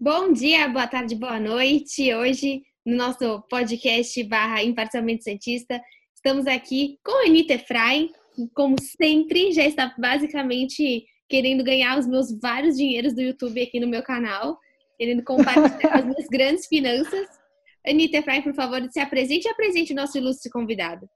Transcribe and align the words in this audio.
Bom 0.00 0.32
dia, 0.32 0.68
boa 0.68 0.86
tarde, 0.86 1.14
boa 1.14 1.40
noite. 1.40 2.12
Hoje, 2.14 2.62
no 2.84 2.96
nosso 2.96 3.42
podcast 3.48 4.22
barra 4.24 4.62
Imparcialmente 4.62 5.24
Cientista, 5.24 5.80
estamos 6.14 6.46
aqui 6.46 6.98
com 7.02 7.22
a 7.22 7.26
Anitta 7.26 7.54
Efraim, 7.54 8.10
como 8.54 8.76
sempre, 8.80 9.52
já 9.52 9.64
está 9.64 9.94
basicamente 9.98 11.06
querendo 11.28 11.62
ganhar 11.62 11.98
os 11.98 12.06
meus 12.06 12.32
vários 12.40 12.76
dinheiros 12.76 13.14
do 13.14 13.20
YouTube 13.20 13.62
aqui 13.62 13.78
no 13.78 13.86
meu 13.86 14.02
canal, 14.02 14.58
querendo 14.96 15.22
compartilhar 15.22 15.94
as 15.98 16.04
minhas 16.04 16.26
grandes 16.28 16.66
finanças. 16.66 17.28
Anitta 17.86 18.18
Efraim, 18.18 18.42
por 18.42 18.54
favor, 18.54 18.82
se 18.90 19.00
apresente 19.00 19.46
e 19.46 19.50
apresente 19.50 19.92
o 19.92 19.96
nosso 19.96 20.18
ilustre 20.18 20.50
convidado. 20.50 21.08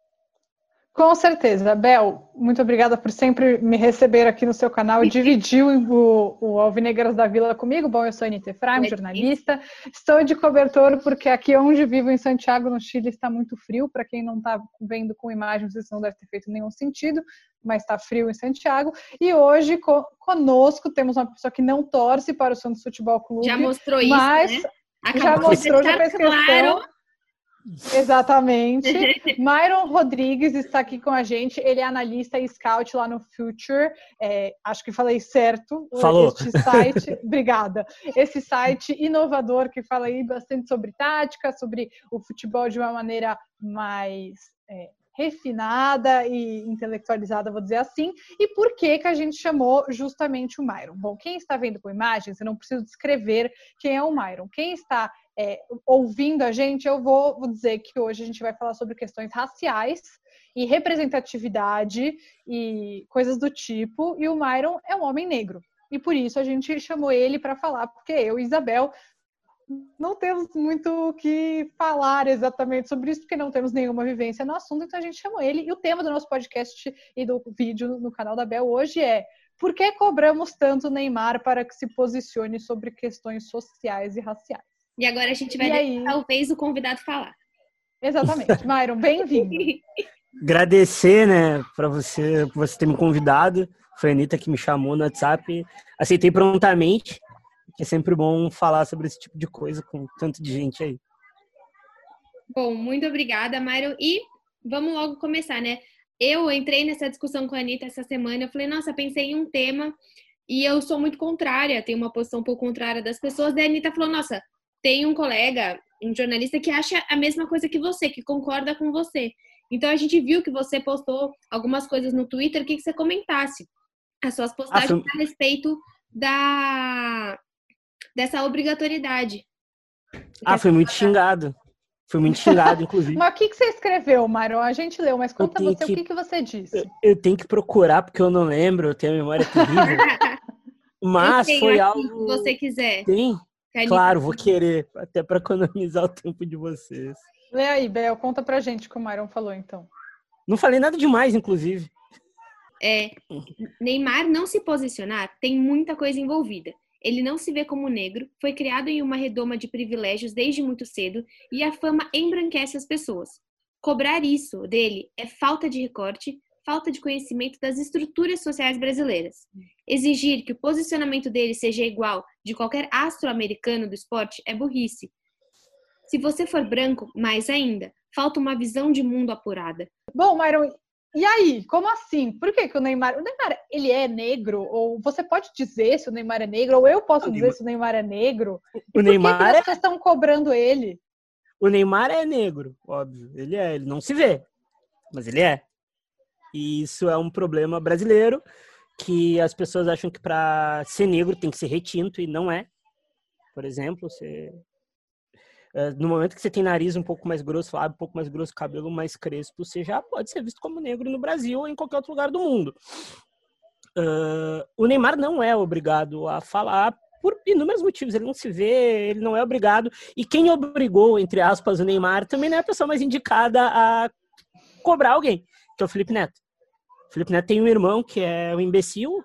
Com 0.93 1.15
certeza. 1.15 1.75
Bel, 1.75 2.31
muito 2.35 2.61
obrigada 2.61 2.99
por 2.99 3.11
sempre 3.11 3.57
me 3.59 3.79
receber 3.79 4.27
aqui 4.27 4.45
no 4.45 4.53
seu 4.53 4.69
canal 4.69 5.03
e 5.03 5.09
dividir 5.09 5.65
o, 5.65 6.37
o 6.39 6.61
Alvinegras 6.61 7.15
da 7.15 7.27
Vila 7.27 7.55
comigo. 7.55 7.89
Bom, 7.89 8.05
eu 8.05 8.13
sou 8.13 8.27
a 8.27 8.29
Anitta 8.29 8.51
Efraim, 8.51 8.87
jornalista. 8.87 9.59
Estou 9.91 10.23
de 10.23 10.35
cobertor 10.35 10.99
porque 11.03 11.31
aqui 11.31 11.57
onde 11.57 11.87
vivo, 11.87 12.11
em 12.11 12.19
Santiago, 12.19 12.69
no 12.69 12.79
Chile, 12.79 13.09
está 13.09 13.31
muito 13.31 13.57
frio. 13.57 13.89
Para 13.89 14.05
quem 14.05 14.23
não 14.23 14.37
está 14.37 14.61
vendo 14.79 15.15
com 15.15 15.31
imagens, 15.31 15.75
isso 15.75 15.95
não 15.95 16.01
deve 16.03 16.17
ter 16.17 16.27
feito 16.27 16.51
nenhum 16.51 16.71
sentido, 16.71 17.23
mas 17.65 17.83
está 17.83 17.99
frio 17.99 18.29
em 18.29 18.35
Santiago. 18.35 18.93
E 19.19 19.33
hoje, 19.33 19.79
co 19.79 20.05
conosco, 20.19 20.93
temos 20.93 21.17
uma 21.17 21.33
pessoa 21.33 21.51
que 21.51 21.63
não 21.63 21.83
torce 21.83 22.35
para 22.35 22.53
o 22.53 22.57
Santos 22.57 22.83
Futebol 22.83 23.19
Clube. 23.21 23.47
Já 23.47 23.57
mostrou 23.57 23.99
isso, 23.99 24.11
mas 24.11 24.51
né? 24.51 24.61
já 25.17 25.39
mostrou, 25.39 25.83
já 25.83 25.97
fez 25.97 26.13
questão. 26.13 26.83
Exatamente. 27.95 28.93
Myron 29.39 29.87
Rodrigues 29.87 30.55
está 30.55 30.81
aqui 30.81 30.99
com 30.99 31.11
a 31.11 31.23
gente. 31.23 31.61
Ele 31.61 31.81
é 31.81 31.85
analista 31.85 32.39
e 32.39 32.49
scout 32.49 32.97
lá 32.97 33.07
no 33.07 33.21
Future. 33.21 33.91
É, 34.21 34.55
acho 34.65 34.85
que 34.85 34.93
falei 34.93 35.21
certo. 35.21 35.89
Falou. 36.01 36.29
Este 36.29 36.51
site, 36.51 37.19
obrigada. 37.23 37.87
Esse 38.17 38.41
site 38.41 38.97
inovador 38.99 39.71
que 39.71 39.83
fala 39.83 40.07
aí 40.07 40.25
bastante 40.25 40.69
sobre 40.69 40.93
tática, 40.93 41.53
sobre 41.53 41.91
o 42.11 42.21
futebol 42.21 42.69
de 42.69 42.79
uma 42.79 42.93
maneira 42.93 43.39
mais 43.61 44.51
é, 44.69 44.91
refinada 45.15 46.27
e 46.27 46.61
intelectualizada, 46.63 47.51
vou 47.51 47.61
dizer 47.61 47.77
assim. 47.77 48.13
E 48.39 48.49
por 48.55 48.75
que 48.75 48.99
que 48.99 49.07
a 49.07 49.15
gente 49.15 49.37
chamou 49.37 49.85
justamente 49.89 50.61
o 50.61 50.65
Myron? 50.65 50.97
Bom, 50.97 51.17
quem 51.17 51.37
está 51.37 51.57
vendo 51.57 51.81
com 51.81 51.91
imagens, 51.91 52.41
eu 52.41 52.47
não 52.47 52.57
preciso 52.57 52.85
descrever 52.85 53.53
quem 53.79 53.97
é 53.97 54.03
o 54.03 54.11
Myron. 54.11 54.49
Quem 54.49 54.73
está 54.73 55.13
é, 55.39 55.61
ouvindo 55.87 56.43
a 56.43 56.53
gente, 56.53 56.87
eu 56.87 57.03
vou, 57.03 57.39
vou 57.39 57.49
dizer 57.49 57.79
que 57.79 57.99
hoje 57.99 58.23
a 58.23 58.27
gente 58.27 58.41
vai 58.41 58.55
falar 58.55 58.75
sobre 58.75 58.95
questões 58.95 59.31
raciais 59.33 60.03
e 60.55 60.65
representatividade 60.65 62.15
e 62.47 63.07
coisas 63.09 63.39
do 63.39 63.51
tipo. 63.51 64.17
E 64.19 64.29
o 64.29 64.37
Myron 64.37 64.79
é 64.87 64.95
um 64.95 65.03
homem 65.03 65.27
negro. 65.27 65.61
E 65.91 65.99
por 65.99 66.15
isso 66.15 66.39
a 66.39 66.45
gente 66.45 66.79
chamou 66.81 67.13
ele 67.13 67.39
para 67.39 67.57
falar, 67.57 67.87
porque 67.87 68.13
eu 68.13 68.39
e 68.39 68.43
Isabel 68.43 68.93
não 69.99 70.15
temos 70.17 70.49
muito 70.55 70.91
o 71.09 71.15
que 71.15 71.71
falar 71.79 72.27
exatamente 72.27 72.89
sobre 72.89 73.11
isso, 73.11 73.21
porque 73.21 73.37
não 73.37 73.51
temos 73.51 73.73
nenhuma 73.73 74.05
vivência 74.05 74.45
no 74.45 74.55
assunto, 74.55 74.85
então 74.85 74.99
a 74.99 75.03
gente 75.03 75.21
chamou 75.21 75.41
ele. 75.41 75.63
E 75.63 75.73
o 75.73 75.77
tema 75.77 76.03
do 76.03 76.11
nosso 76.11 76.29
podcast 76.29 76.95
e 77.17 77.25
do 77.25 77.43
vídeo 77.57 77.99
no 77.99 78.11
canal 78.11 78.37
da 78.37 78.45
Bel 78.45 78.69
hoje 78.69 79.01
é 79.01 79.27
por 79.59 79.75
que 79.75 79.93
cobramos 79.93 80.53
tanto 80.53 80.91
Neymar 80.91 81.43
para 81.43 81.65
que 81.65 81.75
se 81.75 81.87
posicione 81.95 82.59
sobre 82.59 82.91
questões 82.91 83.49
sociais 83.49 84.17
e 84.17 84.21
raciais? 84.21 84.72
E 84.99 85.07
agora 85.07 85.31
a 85.31 85.35
gente 85.35 85.57
vai 85.57 85.71
deixar, 85.71 86.05
talvez 86.05 86.51
o 86.51 86.57
convidado 86.57 87.01
falar. 87.01 87.35
Exatamente. 88.01 88.67
Myron, 88.67 88.97
bem-vindo. 88.97 89.55
Agradecer, 90.43 91.27
né, 91.27 91.63
para 91.77 91.89
você, 91.89 92.47
por 92.53 92.67
você 92.67 92.79
ter 92.79 92.87
me 92.87 92.97
convidado. 92.97 93.69
Foi 93.99 94.11
a 94.11 94.13
Anitta 94.13 94.39
que 94.39 94.51
me 94.51 94.57
chamou 94.57 94.97
no 94.97 95.05
WhatsApp. 95.05 95.65
Aceitei 95.99 96.31
prontamente, 96.31 97.21
é 97.81 97.85
sempre 97.85 98.15
bom 98.15 98.51
falar 98.51 98.85
sobre 98.85 99.07
esse 99.07 99.19
tipo 99.19 99.39
de 99.39 99.47
coisa 99.47 99.83
com 99.83 100.07
tanto 100.19 100.43
de 100.43 100.53
gente 100.53 100.83
aí. 100.83 100.99
Bom, 102.55 102.75
muito 102.75 103.07
obrigada, 103.07 103.61
Myron. 103.61 103.95
E 103.99 104.21
vamos 104.65 104.93
logo 104.93 105.17
começar, 105.17 105.61
né? 105.61 105.79
Eu 106.21 106.51
entrei 106.51 106.85
nessa 106.85 107.09
discussão 107.09 107.49
com 107.49 107.55
a 107.55 107.59
Anitta 107.59 107.87
essa 107.87 108.03
semana. 108.05 108.45
Eu 108.45 108.49
falei, 108.49 108.67
nossa, 108.67 108.93
pensei 108.93 109.31
em 109.31 109.37
um 109.37 109.51
tema 109.51 109.95
e 110.49 110.65
eu 110.65 110.83
sou 110.83 110.99
muito 110.99 111.19
contrária, 111.19 111.83
tenho 111.83 111.99
uma 111.99 112.13
posição 112.13 112.41
um 112.41 112.45
pouco 112.45 112.67
contrária 112.67 113.03
das 113.03 113.19
pessoas. 113.19 113.55
Daí 113.55 113.65
a 113.65 113.69
Anitta 113.69 113.93
falou, 113.93 114.09
nossa, 114.09 114.43
tem 114.83 115.07
um 115.07 115.15
colega, 115.15 115.81
um 116.03 116.15
jornalista 116.15 116.59
que 116.59 116.71
acha 116.71 117.03
a 117.09 117.17
mesma 117.17 117.47
coisa 117.47 117.69
que 117.69 117.79
você, 117.79 118.09
que 118.09 118.23
concorda 118.23 118.75
com 118.75 118.91
você. 118.91 119.33
Então 119.71 119.89
a 119.89 119.97
gente 119.97 120.21
viu 120.21 120.43
que 120.43 120.51
você 120.51 120.81
postou 120.81 121.33
algumas 121.51 121.87
coisas 121.87 122.13
no 122.13 122.27
Twitter, 122.27 122.65
que, 122.67 122.77
que 122.77 122.83
você 122.83 122.93
comentasse 122.93 123.67
as 124.23 124.35
suas 124.35 124.55
postagens 124.55 124.91
foi... 124.91 125.03
a 125.15 125.19
respeito 125.19 125.79
da 126.11 127.39
dessa 128.15 128.45
obrigatoriedade. 128.45 129.45
Ah, 130.45 130.59
foi 130.59 130.71
muito 130.71 130.93
xingado. 130.93 131.55
Foi 132.11 132.21
muito 132.21 132.39
xingado, 132.39 132.83
inclusive. 132.85 133.17
mas 133.17 133.33
o 133.33 133.35
que, 133.35 133.49
que 133.49 133.57
você 133.57 133.65
escreveu, 133.67 134.29
Mário? 134.29 134.59
A 134.59 134.73
gente 134.75 135.01
leu, 135.01 135.17
mas 135.17 135.33
conta 135.33 135.63
você 135.63 135.87
que... 135.87 135.93
o 135.93 135.97
que, 135.97 136.05
que 136.05 136.15
você 136.15 136.43
disse. 136.43 136.77
Eu, 136.77 136.85
eu, 137.03 137.17
tenho 137.17 137.37
que 137.37 137.47
procurar, 137.47 138.03
porque 138.03 138.21
eu 138.21 138.29
não 138.29 138.45
lembro, 138.45 138.89
eu 138.89 138.95
tenho 138.95 139.15
a 139.15 139.17
memória 139.17 139.47
terrível. 139.47 139.97
mas 141.03 141.47
foi 141.59 141.81
algo. 141.81 142.03
Se 142.03 142.09
você 142.27 142.55
quiser. 142.55 143.05
Tem? 143.05 143.35
Claro, 143.89 144.21
vou 144.21 144.33
querer, 144.33 144.89
até 144.97 145.23
para 145.23 145.39
economizar 145.39 146.05
o 146.05 146.09
tempo 146.09 146.45
de 146.45 146.57
vocês. 146.57 147.17
Lê 147.53 147.67
aí, 147.67 147.89
Bel, 147.89 148.17
conta 148.17 148.43
pra 148.43 148.61
gente 148.61 148.87
o 148.87 148.91
que 148.91 148.99
o 148.99 149.01
Myron 149.01 149.29
falou, 149.29 149.53
então. 149.53 149.89
Não 150.47 150.57
falei 150.57 150.81
nada 150.81 150.97
demais, 150.97 151.35
inclusive. 151.35 151.91
É, 152.83 153.13
Neymar 153.81 154.29
não 154.29 154.45
se 154.45 154.61
posicionar 154.61 155.31
tem 155.41 155.57
muita 155.57 155.95
coisa 155.95 156.19
envolvida. 156.19 156.75
Ele 157.01 157.23
não 157.23 157.39
se 157.39 157.53
vê 157.53 157.65
como 157.65 157.89
negro, 157.89 158.29
foi 158.41 158.53
criado 158.53 158.89
em 158.89 159.03
uma 159.03 159.17
redoma 159.17 159.57
de 159.57 159.69
privilégios 159.69 160.33
desde 160.33 160.63
muito 160.63 160.85
cedo 160.85 161.25
e 161.51 161.63
a 161.63 161.73
fama 161.73 162.09
embranquece 162.13 162.77
as 162.77 162.85
pessoas. 162.85 163.41
Cobrar 163.81 164.25
isso 164.25 164.67
dele 164.67 165.11
é 165.17 165.27
falta 165.27 165.69
de 165.69 165.81
recorte, 165.81 166.39
falta 166.65 166.91
de 166.91 167.01
conhecimento 167.01 167.59
das 167.61 167.79
estruturas 167.79 168.43
sociais 168.43 168.79
brasileiras. 168.79 169.47
Exigir 169.87 170.45
que 170.45 170.53
o 170.53 170.59
posicionamento 170.59 171.31
dele 171.31 171.55
seja 171.55 171.85
igual 171.85 172.25
de 172.45 172.55
qualquer 172.55 172.89
astro 172.93 173.29
americano 173.29 173.89
do 173.89 173.95
esporte 173.95 174.43
é 174.47 174.55
burrice. 174.55 175.11
Se 176.07 176.19
você 176.19 176.47
for 176.47 176.65
branco, 176.69 177.11
mais 177.17 177.49
ainda, 177.49 177.93
falta 178.15 178.39
uma 178.39 178.57
visão 178.57 178.93
de 178.93 179.03
mundo 179.03 179.33
apurada. 179.33 179.89
Bom, 180.15 180.37
Myron, 180.37 180.71
e 181.15 181.25
aí, 181.25 181.65
como 181.65 181.89
assim? 181.89 182.33
Por 182.33 182.53
que, 182.53 182.69
que 182.69 182.79
o 182.79 182.81
Neymar. 182.81 183.19
O 183.19 183.23
Neymar, 183.23 183.59
ele 183.71 183.91
é 183.91 184.09
negro? 184.09 184.63
Ou 184.63 184.99
você 185.01 185.23
pode 185.23 185.51
dizer 185.55 185.99
se 185.99 186.09
o 186.09 186.13
Neymar 186.13 186.41
é 186.41 186.47
negro? 186.47 186.79
Ou 186.79 186.89
eu 186.89 187.03
posso 187.03 187.31
dizer 187.31 187.53
se 187.53 187.63
o 187.63 187.67
Neymar 187.67 187.95
é 187.95 188.03
negro? 188.03 188.63
o 188.95 189.03
Neymar 189.03 189.39
por 189.39 189.47
que, 189.47 189.59
que 189.59 189.65
vocês 189.65 189.77
é... 189.77 189.79
estão 189.79 189.99
cobrando 189.99 190.53
ele? 190.53 190.99
O 191.61 191.69
Neymar 191.69 192.11
é 192.11 192.25
negro, 192.25 192.75
óbvio. 192.87 193.31
Ele 193.35 193.57
é, 193.57 193.75
ele 193.75 193.85
não 193.85 194.01
se 194.01 194.15
vê, 194.15 194.43
mas 195.13 195.29
ele 195.29 195.41
é. 195.41 195.63
E 196.53 196.83
isso 196.83 197.09
é 197.09 197.17
um 197.17 197.31
problema 197.31 197.81
brasileiro 197.81 198.43
que 198.99 199.41
as 199.41 199.55
pessoas 199.55 199.89
acham 199.89 200.11
que 200.11 200.21
para 200.21 200.83
ser 200.85 201.07
negro 201.07 201.35
tem 201.35 201.51
que 201.51 201.59
ser 201.59 201.67
retinto 201.67 202.21
e 202.21 202.27
não 202.27 202.51
é. 202.51 202.67
Por 203.55 203.65
exemplo, 203.65 204.09
você 204.09 204.53
eh, 205.75 205.91
no 205.97 206.09
momento 206.09 206.35
que 206.35 206.41
você 206.41 206.51
tem 206.51 206.63
nariz 206.63 206.97
um 206.97 207.03
pouco 207.03 207.27
mais 207.27 207.41
grosso, 207.43 207.77
lábio 207.77 207.95
um 207.95 207.99
pouco 207.99 208.17
mais 208.17 208.29
grosso, 208.29 208.55
cabelo 208.55 208.91
mais 208.91 209.17
crespo, 209.17 209.65
você 209.65 209.83
já 209.83 210.03
pode 210.03 210.31
ser 210.31 210.43
visto 210.43 210.61
como 210.61 210.81
negro 210.81 211.11
no 211.11 211.19
Brasil 211.19 211.61
ou 211.61 211.69
em 211.69 211.75
qualquer 211.75 211.97
outro 211.97 212.13
lugar 212.13 212.31
do 212.31 212.39
mundo. 212.39 212.75
Uh, 213.97 214.65
o 214.77 214.87
Neymar 214.87 215.17
não 215.17 215.43
é 215.43 215.55
obrigado 215.55 216.29
a 216.29 216.41
falar 216.41 216.97
por 217.21 217.39
inúmeros 217.47 217.83
motivos. 217.83 218.15
Ele 218.15 218.25
não 218.25 218.35
se 218.35 218.51
vê, 218.51 219.11
ele 219.11 219.21
não 219.21 219.37
é 219.37 219.43
obrigado. 219.43 219.91
E 220.17 220.25
quem 220.25 220.51
obrigou, 220.51 221.19
entre 221.19 221.41
aspas, 221.41 221.81
o 221.81 221.85
Neymar 221.85 222.27
também 222.27 222.51
não 222.51 222.57
é 222.57 222.61
a 222.61 222.65
pessoa 222.65 222.87
mais 222.87 223.01
indicada 223.01 223.63
a 223.63 224.11
cobrar 224.83 225.13
alguém, 225.13 225.45
que 225.77 225.83
é 225.83 225.85
o 225.85 225.89
Felipe 225.89 226.13
Neto. 226.13 226.42
Felipe 227.13 227.33
Neto 227.33 227.47
tem 227.47 227.61
um 227.61 227.69
irmão 227.69 228.03
que 228.03 228.21
é 228.21 228.57
um 228.57 228.61
imbecil, 228.61 229.23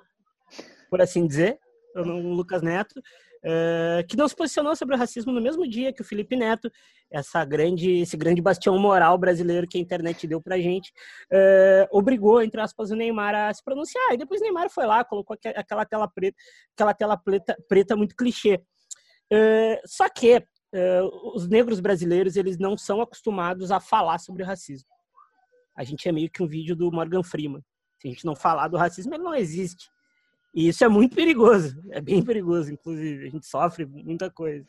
por 0.90 1.02
assim 1.02 1.26
dizer, 1.26 1.58
o 1.96 2.02
Lucas 2.34 2.62
Neto, 2.62 3.00
uh, 3.00 4.06
que 4.08 4.18
não 4.18 4.28
se 4.28 4.36
posicionou 4.36 4.76
sobre 4.76 4.96
o 4.96 4.98
racismo 4.98 5.32
no 5.32 5.42
mesmo 5.42 5.68
dia 5.68 5.94
que 5.94 6.02
o 6.02 6.06
Felipe 6.06 6.36
Neto, 6.36 6.70
essa 7.10 7.46
grande, 7.46 8.02
esse 8.02 8.18
grande 8.18 8.42
bastião 8.42 8.78
moral 8.78 9.18
brasileiro 9.18 9.68
que 9.68 9.78
a 9.78 9.82
internet 9.82 10.28
deu 10.28 10.42
pra 10.42 10.60
gente, 10.60 10.92
uh, 11.32 11.88
obrigou, 11.92 12.42
entre 12.42 12.60
aspas, 12.60 12.92
o 12.92 12.96
Neymar 12.96 13.34
a 13.34 13.54
se 13.54 13.64
pronunciar. 13.64 14.14
E 14.14 14.18
depois 14.18 14.42
o 14.42 14.44
Neymar 14.44 14.70
foi 14.70 14.86
lá, 14.86 15.04
colocou 15.06 15.38
aquela 15.56 15.86
tela 15.86 16.08
preta, 16.08 16.38
aquela 16.74 16.94
tela 16.94 17.18
preta, 17.18 17.58
preta 17.70 17.96
muito 17.96 18.16
clichê. 18.16 18.62
Uh, 19.32 19.80
só 19.86 20.10
que 20.10 20.44
os 21.34 21.48
negros 21.48 21.80
brasileiros, 21.80 22.36
eles 22.36 22.58
não 22.58 22.78
são 22.78 23.02
acostumados 23.02 23.72
a 23.72 23.80
falar 23.80 24.20
sobre 24.20 24.44
racismo. 24.44 24.88
A 25.76 25.84
gente 25.84 26.08
é 26.08 26.12
meio 26.12 26.30
que 26.30 26.44
um 26.44 26.48
vídeo 26.48 26.76
do 26.76 26.92
Morgan 26.92 27.24
Freeman. 27.24 27.64
Se 28.00 28.08
a 28.08 28.12
gente 28.12 28.26
não 28.26 28.36
falar 28.36 28.68
do 28.68 28.78
racismo, 28.78 29.14
ele 29.14 29.24
não 29.24 29.34
existe. 29.34 29.90
E 30.54 30.70
isso 30.70 30.84
é 30.84 30.88
muito 30.88 31.16
perigoso, 31.16 31.80
é 31.92 32.02
bem 32.02 32.24
perigoso, 32.24 32.72
inclusive. 32.72 33.28
A 33.28 33.30
gente 33.30 33.46
sofre 33.46 33.86
muita 33.86 34.30
coisa. 34.30 34.66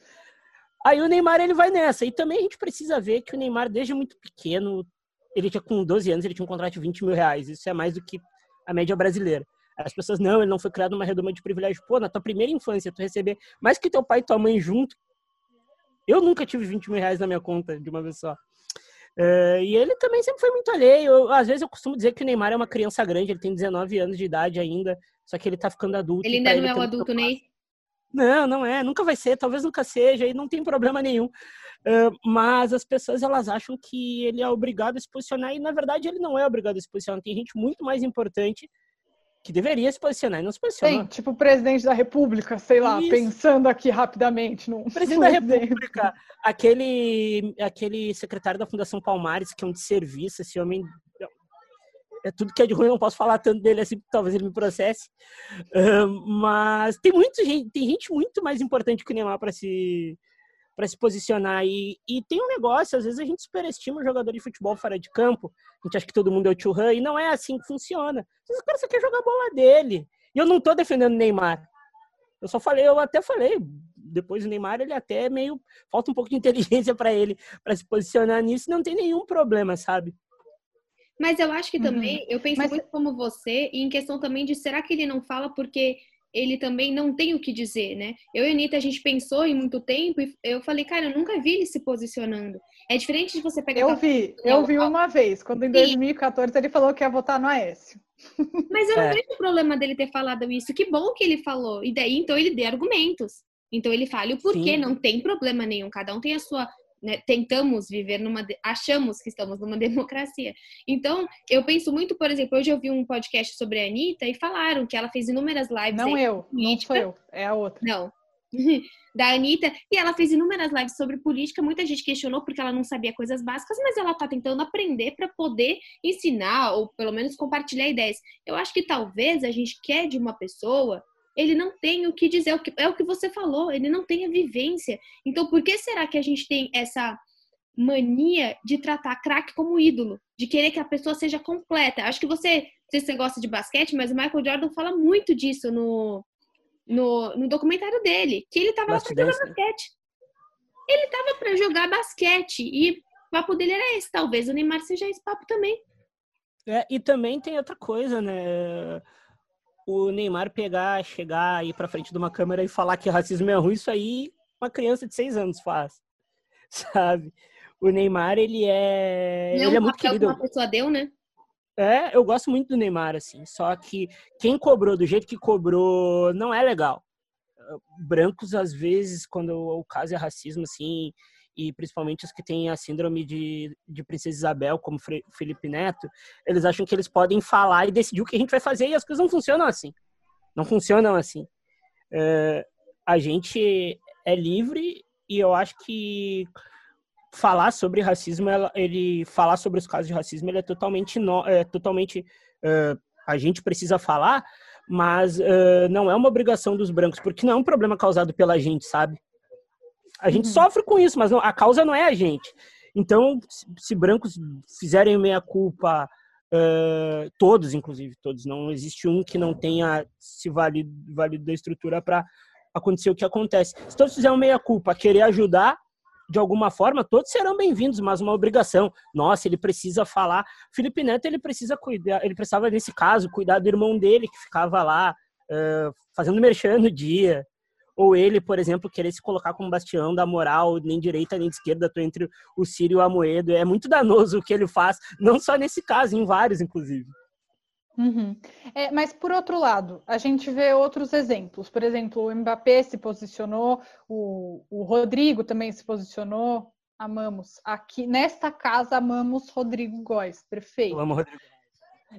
Aí 0.84 1.00
o 1.00 1.08
Neymar 1.08 1.40
ele 1.40 1.54
vai 1.54 1.70
nessa. 1.70 2.04
E 2.04 2.12
também 2.12 2.38
a 2.38 2.42
gente 2.42 2.58
precisa 2.58 3.00
ver 3.00 3.22
que 3.22 3.34
o 3.34 3.38
Neymar, 3.38 3.69
desde 3.69 3.94
muito 3.94 4.16
pequeno, 4.19 4.86
ele 5.34 5.50
tinha 5.50 5.60
com 5.60 5.84
12 5.84 6.10
anos, 6.10 6.25
ele 6.25 6.34
tinha 6.34 6.44
um 6.44 6.48
contrato 6.48 6.75
de 6.75 6.80
20 6.80 7.04
mil 7.04 7.14
reais. 7.14 7.48
Isso 7.48 7.69
é 7.69 7.72
mais 7.72 7.94
do 7.94 8.04
que 8.04 8.20
a 8.66 8.75
média 8.75 8.94
brasileira. 8.94 9.46
As 9.76 9.94
pessoas, 9.94 10.19
não, 10.19 10.42
ele 10.42 10.50
não 10.50 10.58
foi 10.58 10.70
criado 10.70 10.92
numa 10.92 11.04
redoma 11.04 11.32
de 11.32 11.40
privilégio. 11.40 11.82
Pô, 11.86 12.00
na 12.00 12.08
tua 12.08 12.20
primeira 12.20 12.50
infância, 12.50 12.92
tu 12.92 13.00
receber 13.00 13.38
mais 13.60 13.78
que 13.78 13.88
teu 13.88 14.02
pai 14.02 14.19
e 14.19 14.22
tua 14.22 14.38
mãe 14.38 14.60
junto. 14.60 14.96
Eu 16.06 16.20
nunca 16.20 16.44
tive 16.44 16.64
20 16.64 16.90
mil 16.90 16.98
reais 16.98 17.20
na 17.20 17.26
minha 17.26 17.40
conta 17.40 17.78
de 17.78 17.88
uma 17.88 18.02
vez 18.02 18.19
só. 18.19 18.36
Uh, 19.16 19.60
e 19.62 19.76
ele 19.76 19.94
também 19.96 20.22
sempre 20.22 20.40
foi 20.40 20.50
muito 20.50 20.70
alheio. 20.70 21.12
Eu, 21.12 21.32
às 21.32 21.46
vezes 21.46 21.62
eu 21.62 21.69
costumo 21.69 21.96
dizer 21.96 22.12
que 22.12 22.22
o 22.22 22.26
Neymar 22.26 22.52
é 22.52 22.56
uma 22.56 22.66
criança 22.66 23.05
grande, 23.05 23.32
ele 23.32 23.40
tem 23.40 23.55
19 23.55 23.99
anos 23.99 24.16
de 24.16 24.25
idade 24.25 24.60
ainda, 24.60 24.99
só 25.25 25.38
que 25.38 25.49
ele 25.49 25.56
tá 25.56 25.70
ficando 25.70 25.96
adulto. 25.96 26.26
Ele 26.26 26.37
ainda 26.37 26.50
não 26.50 26.58
ele 26.58 26.66
é 26.69 26.75
um 26.75 26.81
adulto, 26.81 27.14
Ney? 27.14 27.43
Não, 28.12 28.46
não 28.46 28.66
é, 28.66 28.82
nunca 28.82 29.05
vai 29.05 29.14
ser, 29.14 29.37
talvez 29.37 29.62
nunca 29.62 29.84
seja, 29.84 30.26
e 30.26 30.32
não 30.32 30.49
tem 30.49 30.64
problema 30.64 31.02
nenhum. 31.02 31.26
Uh, 31.26 32.10
mas 32.25 32.72
as 32.72 32.84
pessoas 32.84 33.22
elas 33.22 33.49
acham 33.49 33.76
que 33.76 34.25
ele 34.25 34.40
é 34.40 34.49
obrigado 34.49 34.96
a 34.96 35.00
se 35.00 35.08
posicionar, 35.11 35.54
e 35.54 35.58
na 35.58 35.72
verdade 35.72 36.08
ele 36.08 36.19
não 36.19 36.38
é 36.38 36.46
obrigado 36.46 36.76
a 36.76 36.81
se 36.81 36.90
posicionar. 36.90 37.22
Tem 37.22 37.34
gente 37.34 37.56
muito 37.56 37.84
mais 37.84 38.02
importante 38.02 38.69
que 39.43 39.52
deveria 39.52 39.90
se 39.90 39.99
posicionar 39.99 40.40
e 40.40 40.43
não 40.43 40.52
se 40.52 40.61
posiciona. 40.61 40.99
Tem, 40.99 41.06
tipo 41.06 41.31
o 41.31 41.37
presidente 41.37 41.85
da 41.85 41.93
República, 41.93 42.58
sei 42.58 42.81
lá, 42.81 43.00
Isso. 43.00 43.11
pensando 43.11 43.69
aqui 43.69 43.90
rapidamente. 43.90 44.70
No, 44.70 44.85
presidente 44.85 45.20
da 45.46 45.56
República, 45.56 46.14
aquele, 46.44 47.55
aquele 47.61 48.14
secretário 48.14 48.58
da 48.58 48.67
Fundação 48.67 49.00
Palmares, 49.00 49.55
que 49.55 49.64
é 49.64 49.67
um 49.67 49.73
de 49.73 49.81
serviço, 49.81 50.43
esse 50.43 50.58
homem. 50.61 50.82
É 52.26 52.32
tudo 52.32 52.52
que 52.52 52.61
é 52.61 52.67
de 52.67 52.75
ruim, 52.75 52.88
não 52.88 52.99
posso 52.99 53.17
falar 53.17 53.38
tanto 53.38 53.62
dele 53.62 53.81
assim, 53.81 54.02
talvez 54.11 54.35
ele 54.35 54.44
me 54.44 54.52
processe. 54.52 55.08
Uh, 55.73 56.08
mas 56.26 56.99
tem, 56.99 57.12
muito, 57.12 57.37
tem 57.73 57.88
gente 57.88 58.12
muito 58.12 58.43
mais 58.43 58.61
importante 58.61 59.05
que 59.05 59.12
o 59.12 59.14
Neymar 59.14 59.38
para 59.38 59.52
se 59.52 60.19
para 60.78 60.86
se 60.86 60.96
posicionar. 60.96 61.66
E, 61.66 61.98
e 62.08 62.22
tem 62.22 62.40
um 62.40 62.46
negócio, 62.46 62.96
às 62.96 63.04
vezes 63.04 63.19
a 63.19 63.25
gente 63.25 63.42
superestima 63.42 64.00
o 64.00 64.04
jogador 64.04 64.30
de 64.30 64.38
futebol 64.38 64.76
fora 64.76 64.96
de 64.96 65.10
campo, 65.10 65.52
a 65.82 65.88
gente 65.88 65.96
acha 65.96 66.06
que 66.06 66.12
todo 66.12 66.30
mundo 66.30 66.46
é 66.46 66.50
o 66.50 66.54
tio 66.54 66.72
Han, 66.72 66.92
e 66.92 67.00
não 67.00 67.19
é 67.19 67.30
assim 67.30 67.58
que 67.58 67.66
funciona. 67.66 68.25
O 68.48 68.64
cara 68.64 68.78
só 68.78 68.86
quer 68.86 69.00
jogar 69.00 69.19
a 69.19 69.22
bola 69.22 69.50
dele. 69.56 70.06
E 70.32 70.38
eu 70.38 70.46
não 70.46 70.60
tô 70.60 70.76
defendendo 70.76 71.14
o 71.14 71.16
Neymar. 71.16 71.69
Eu 72.40 72.46
só 72.46 72.60
falei, 72.60 72.86
eu 72.86 72.96
até 73.00 73.20
falei, 73.20 73.58
depois 73.96 74.44
o 74.44 74.48
Neymar, 74.48 74.80
ele 74.80 74.92
até 74.92 75.28
meio. 75.28 75.60
Falta 75.90 76.12
um 76.12 76.14
pouco 76.14 76.30
de 76.30 76.36
inteligência 76.36 76.94
para 76.94 77.12
ele, 77.12 77.36
para 77.64 77.75
se 77.75 77.84
posicionar 77.84 78.40
nisso, 78.40 78.70
não 78.70 78.80
tem 78.80 78.94
nenhum 78.94 79.26
problema, 79.26 79.76
sabe? 79.76 80.14
Mas 81.20 81.40
eu 81.40 81.50
acho 81.50 81.72
que 81.72 81.80
também, 81.80 82.19
uhum. 82.19 82.26
eu 82.28 82.38
penso 82.38 82.58
Mas... 82.58 82.70
muito 82.70 82.86
como 82.86 83.16
você, 83.16 83.69
e 83.72 83.82
em 83.82 83.88
questão 83.88 84.20
também 84.20 84.44
de 84.44 84.54
será 84.54 84.80
que 84.80 84.94
ele 84.94 85.06
não 85.06 85.20
fala 85.20 85.52
porque 85.52 85.98
ele 86.32 86.58
também 86.58 86.92
não 86.92 87.14
tem 87.14 87.34
o 87.34 87.40
que 87.40 87.52
dizer, 87.52 87.94
né? 87.96 88.14
Eu 88.34 88.44
e 88.44 88.48
a 88.48 88.50
Anitta, 88.50 88.76
a 88.76 88.80
gente 88.80 89.00
pensou 89.02 89.46
em 89.46 89.54
muito 89.54 89.80
tempo 89.80 90.20
e 90.20 90.34
eu 90.44 90.62
falei, 90.62 90.84
cara, 90.84 91.06
eu 91.06 91.16
nunca 91.16 91.40
vi 91.40 91.54
ele 91.54 91.66
se 91.66 91.80
posicionando. 91.80 92.58
É 92.90 92.96
diferente 92.96 93.32
de 93.32 93.42
você 93.42 93.62
pegar... 93.62 93.80
Eu 93.80 93.96
vi, 93.96 94.34
eu 94.44 94.64
vi 94.64 94.78
uma 94.78 95.06
vez, 95.06 95.42
quando 95.42 95.64
em 95.64 95.70
2014 95.70 96.56
ele 96.56 96.69
falou 96.69 96.92
que 96.92 97.02
ia 97.02 97.08
votar 97.08 97.40
no 97.40 97.46
Aécio. 97.46 98.00
Mas 98.70 98.88
eu 98.88 98.96
não 98.96 99.04
é. 99.04 99.14
vejo 99.14 99.38
problema 99.38 99.76
dele 99.76 99.94
ter 99.94 100.10
falado 100.10 100.50
isso. 100.50 100.75
Que 100.75 100.90
bom 100.90 101.12
que 101.14 101.25
ele 101.25 101.42
falou. 101.42 101.84
E 101.84 101.92
daí, 101.92 102.19
então, 102.19 102.36
ele 102.36 102.54
dê 102.54 102.64
argumentos. 102.64 103.44
Então, 103.72 103.92
ele 103.92 104.06
fale 104.06 104.34
o 104.34 104.38
porquê, 104.38 104.72
Sim. 104.72 104.78
não 104.78 104.94
tem 104.94 105.20
problema 105.20 105.64
nenhum. 105.64 105.90
Cada 105.90 106.14
um 106.14 106.20
tem 106.20 106.34
a 106.34 106.40
sua 106.40 106.69
né, 107.03 107.23
tentamos 107.27 107.89
viver 107.89 108.19
numa. 108.19 108.47
achamos 108.65 109.21
que 109.21 109.29
estamos 109.29 109.61
numa 109.61 109.77
democracia. 109.79 110.55
Então, 110.87 111.27
eu 111.50 111.65
penso 111.65 111.93
muito, 111.93 112.17
por 112.17 112.31
exemplo, 112.31 112.59
hoje 112.59 112.71
eu 112.71 112.81
vi 112.81 112.91
um 112.91 113.05
podcast 113.05 113.56
sobre 113.56 113.81
a 113.81 113.87
Anitta 113.87 114.27
e 114.27 114.35
falaram 114.35 114.87
que 114.87 114.97
ela 114.97 115.09
fez 115.09 115.29
inúmeras 115.29 115.69
lives. 115.71 115.95
Não 115.95 116.17
eu, 116.17 116.47
não 116.53 116.81
sou 116.81 116.97
eu, 116.97 117.15
é 117.33 117.47
a 117.47 117.55
outra. 117.55 117.81
Não. 117.83 118.12
da 119.15 119.33
Anitta, 119.35 119.73
e 119.91 119.99
ela 119.99 120.15
fez 120.15 120.33
inúmeras 120.33 120.73
lives 120.73 120.97
sobre 120.97 121.19
política. 121.19 121.62
Muita 121.62 121.85
gente 121.85 122.05
questionou 122.05 122.45
porque 122.45 122.61
ela 122.61 122.73
não 122.73 122.85
sabia 122.85 123.12
coisas 123.12 123.43
básicas, 123.43 123.77
mas 123.83 123.97
ela 123.97 124.12
está 124.12 124.29
tentando 124.29 124.62
aprender 124.62 125.15
para 125.17 125.29
poder 125.29 125.79
ensinar 126.05 126.73
ou 126.73 126.89
pelo 126.97 127.12
menos 127.12 127.37
compartilhar 127.37 127.89
ideias. 127.89 128.19
Eu 128.47 128.55
acho 128.55 128.73
que 128.73 128.87
talvez 128.87 129.45
a 129.45 129.50
gente 129.50 129.79
quer 129.83 130.06
de 130.06 130.19
uma 130.19 130.33
pessoa 130.33 131.03
ele 131.38 131.55
não 131.55 131.70
tem 131.79 132.05
o 132.08 132.12
que 132.12 132.29
dizer, 132.29 132.61
é 132.76 132.88
o 132.88 132.96
que 132.96 133.05
você 133.05 133.31
falou, 133.31 133.70
ele 133.70 133.88
não 133.88 134.05
tem 134.05 134.26
a 134.26 134.29
vivência. 134.29 134.99
Então, 135.25 135.46
por 135.46 135.62
que 135.62 135.79
será 135.79 136.05
que 136.05 136.19
a 136.19 136.23
gente 136.23 136.49
tem 136.49 136.69
essa 136.75 137.17
mania 137.76 138.56
de 138.64 138.79
tratar 138.79 139.23
craque 139.23 139.55
como 139.55 139.79
ídolo, 139.79 140.20
de 140.37 140.49
querer 140.49 140.73
que 140.73 140.81
a 140.81 140.85
pessoa 140.85 141.14
seja 141.14 141.38
completa? 141.38 142.02
Acho 142.02 142.19
que 142.19 142.26
você, 142.26 142.67
você 142.93 143.14
gosta 143.14 143.40
de 143.40 143.46
basquete, 143.46 143.94
mas 143.94 144.11
o 144.11 144.17
Michael 144.17 144.44
Jordan 144.44 144.70
fala 144.70 144.96
muito 144.96 145.32
disso 145.32 145.70
no, 145.70 146.26
no, 146.85 147.37
no 147.37 147.49
documentário 147.49 148.02
dele, 148.02 148.44
que 148.50 148.58
ele 148.58 148.70
estava 148.70 148.94
lá 148.94 149.00
para 149.00 149.14
jogar 149.14 149.26
basquete. 149.26 149.93
Ele 150.88 151.05
estava 151.05 151.38
para 151.38 151.56
jogar 151.56 151.88
basquete 151.88 152.61
e 152.64 152.90
o 152.90 153.31
papo 153.31 153.55
dele 153.55 153.75
era 153.75 153.96
esse, 153.96 154.11
talvez 154.11 154.49
o 154.49 154.52
Neymar 154.52 154.81
seja 154.81 155.08
esse 155.08 155.23
papo 155.23 155.46
também. 155.46 155.81
É, 156.67 156.85
e 156.90 156.99
também 156.99 157.40
tem 157.40 157.56
outra 157.56 157.76
coisa, 157.76 158.20
né? 158.20 159.00
O 159.90 160.11
Neymar 160.11 160.50
pegar, 160.50 161.02
chegar, 161.02 161.64
ir 161.64 161.73
pra 161.73 161.88
frente 161.88 162.12
de 162.12 162.19
uma 162.19 162.31
câmera 162.31 162.62
e 162.62 162.69
falar 162.69 162.99
que 162.99 163.08
racismo 163.08 163.49
é 163.49 163.55
ruim, 163.55 163.73
isso 163.73 163.90
aí 163.90 164.31
uma 164.61 164.69
criança 164.69 165.06
de 165.06 165.14
seis 165.14 165.35
anos 165.35 165.61
faz, 165.61 166.02
sabe? 166.69 167.32
O 167.81 167.88
Neymar, 167.88 168.37
ele 168.37 168.64
é... 168.67 169.55
Não, 169.56 169.64
ele 169.64 169.76
é 169.76 169.81
muito 169.81 169.96
querido. 169.96 170.26
Que 170.26 170.26
uma 170.26 170.38
pessoa 170.38 170.67
deu, 170.67 170.90
né? 170.90 171.11
É, 171.75 172.14
eu 172.14 172.23
gosto 172.23 172.50
muito 172.50 172.69
do 172.69 172.76
Neymar, 172.76 173.17
assim, 173.17 173.46
só 173.46 173.75
que 173.76 174.08
quem 174.38 174.58
cobrou 174.58 174.94
do 174.94 175.06
jeito 175.06 175.26
que 175.26 175.38
cobrou 175.38 176.35
não 176.35 176.52
é 176.52 176.62
legal. 176.62 177.02
Brancos, 178.00 178.55
às 178.55 178.73
vezes, 178.73 179.26
quando 179.26 179.56
o 179.56 179.82
caso 179.85 180.12
é 180.12 180.19
racismo, 180.19 180.64
assim, 180.64 181.12
e 181.58 181.72
principalmente 181.72 182.25
os 182.25 182.31
que 182.31 182.43
têm 182.43 182.70
a 182.70 182.76
síndrome 182.76 183.25
de, 183.25 183.76
de 183.87 184.05
Princesa 184.05 184.38
Isabel, 184.38 184.78
como 184.78 184.96
Felipe 185.37 185.69
Neto, 185.69 186.08
eles 186.46 186.64
acham 186.64 186.87
que 186.87 186.94
eles 186.94 187.08
podem 187.08 187.40
falar 187.40 187.88
e 187.88 187.90
decidir 187.90 188.22
o 188.22 188.25
que 188.25 188.37
a 188.37 188.38
gente 188.38 188.50
vai 188.50 188.60
fazer 188.60 188.87
e 188.87 188.94
as 188.94 189.05
coisas 189.05 189.20
não 189.20 189.28
funcionam 189.28 189.66
assim. 189.66 189.93
Não 190.55 190.64
funcionam 190.64 191.16
assim. 191.16 191.49
É, 192.12 192.64
a 193.05 193.19
gente 193.19 193.99
é 194.25 194.37
livre 194.37 195.05
e 195.28 195.38
eu 195.38 195.52
acho 195.52 195.75
que 195.84 196.46
falar 197.34 197.72
sobre 197.72 198.00
racismo, 198.00 198.49
ele 198.75 199.25
falar 199.25 199.56
sobre 199.56 199.81
os 199.81 199.87
casos 199.87 200.06
de 200.06 200.14
racismo, 200.14 200.49
ele 200.49 200.58
é 200.58 200.62
totalmente, 200.62 201.19
no, 201.19 201.44
é, 201.46 201.64
totalmente 201.64 202.25
uh, 202.64 202.99
a 203.26 203.37
gente 203.37 203.62
precisa 203.62 203.99
falar, 203.99 204.44
mas 204.88 205.38
uh, 205.38 205.88
não 205.90 206.11
é 206.11 206.14
uma 206.14 206.28
obrigação 206.28 206.76
dos 206.76 206.90
brancos, 206.90 207.20
porque 207.20 207.44
não 207.44 207.52
é 207.54 207.56
um 207.56 207.64
problema 207.64 207.96
causado 207.96 208.32
pela 208.32 208.58
gente, 208.58 208.87
sabe? 208.87 209.20
A 210.20 210.30
gente 210.30 210.46
uhum. 210.46 210.52
sofre 210.52 210.82
com 210.82 210.98
isso, 210.98 211.18
mas 211.18 211.30
não, 211.30 211.38
a 211.38 211.52
causa 211.52 211.84
não 211.84 211.94
é 211.94 212.04
a 212.04 212.12
gente. 212.12 212.52
Então, 212.94 213.38
se, 213.78 213.94
brancos 213.94 214.38
fizerem 214.78 215.16
meia 215.16 215.40
culpa, 215.40 216.08
uh, 216.52 217.30
todos, 217.38 217.75
inclusive, 217.75 218.16
todos, 218.20 218.44
não 218.44 218.70
existe 218.70 219.06
um 219.06 219.22
que 219.22 219.38
não 219.38 219.54
tenha 219.54 220.06
se 220.18 220.50
valido, 220.50 220.90
valido 221.14 221.44
da 221.44 221.52
estrutura 221.52 222.02
para 222.02 222.25
acontecer 222.75 223.10
o 223.10 223.14
que 223.14 223.25
acontece. 223.25 223.75
Se 223.88 223.96
todos 223.96 224.14
fizerem 224.14 224.38
meia 224.38 224.58
culpa, 224.58 224.94
querer 224.94 225.22
ajudar 225.22 225.78
de 226.30 226.38
alguma 226.38 226.70
forma, 226.70 227.02
todos 227.02 227.30
serão 227.30 227.56
bem-vindos, 227.56 228.00
mas 228.00 228.20
uma 228.20 228.34
obrigação. 228.34 228.92
Nossa, 229.14 229.48
ele 229.48 229.56
precisa 229.56 230.04
falar. 230.04 230.44
Felipe 230.75 231.02
Neto, 231.02 231.25
ele 231.25 231.38
precisa 231.38 231.75
cuidar, 231.75 232.22
ele 232.22 232.34
precisava, 232.34 232.68
nesse 232.68 232.92
caso, 232.92 233.30
cuidar 233.30 233.60
do 233.60 233.68
irmão 233.68 233.98
dele, 233.98 234.28
que 234.28 234.38
ficava 234.38 234.82
lá 234.82 235.14
uh, 235.50 235.94
fazendo 236.14 236.40
merchan 236.40 236.78
no 236.78 236.90
dia 236.90 237.46
ou 237.99 238.14
ele, 238.14 238.40
por 238.40 238.61
exemplo, 238.61 238.88
querer 238.88 239.11
se 239.11 239.21
colocar 239.21 239.52
como 239.52 239.69
bastião 239.69 240.14
da 240.14 240.25
moral, 240.25 240.78
nem 240.78 241.00
direita 241.00 241.37
nem 241.37 241.49
esquerda, 241.49 241.90
tô 241.93 242.00
entre 242.00 242.31
o 242.57 242.64
Ciro 242.64 242.93
e 242.93 242.97
o 242.97 243.00
Amoedo. 243.00 243.50
É 243.50 243.64
muito 243.64 243.88
danoso 243.88 244.38
o 244.38 244.43
que 244.43 244.55
ele 244.55 244.69
faz, 244.69 244.99
não 245.19 245.40
só 245.40 245.57
nesse 245.57 245.83
caso, 245.83 246.17
em 246.17 246.25
vários, 246.25 246.61
inclusive. 246.61 247.11
Uhum. 247.99 248.37
É, 248.73 248.93
mas 248.93 249.12
por 249.12 249.33
outro 249.33 249.59
lado, 249.59 250.00
a 250.07 250.17
gente 250.17 250.49
vê 250.49 250.73
outros 250.73 251.12
exemplos. 251.12 251.69
Por 251.69 251.83
exemplo, 251.83 252.25
o 252.25 252.33
Mbappé 252.33 252.85
se 252.85 252.97
posicionou, 252.97 253.83
o, 254.09 254.64
o 254.71 254.85
Rodrigo 254.85 255.43
também 255.43 255.73
se 255.73 255.85
posicionou. 255.85 256.73
Amamos. 256.97 257.61
Aqui 257.64 258.07
nesta 258.07 258.52
casa 258.52 258.97
amamos 258.97 259.50
Rodrigo 259.50 260.00
Góes, 260.05 260.45
perfeito. 260.49 260.95
Eu 260.95 261.00
amo 261.00 261.14
Rodrigo. 261.14 261.40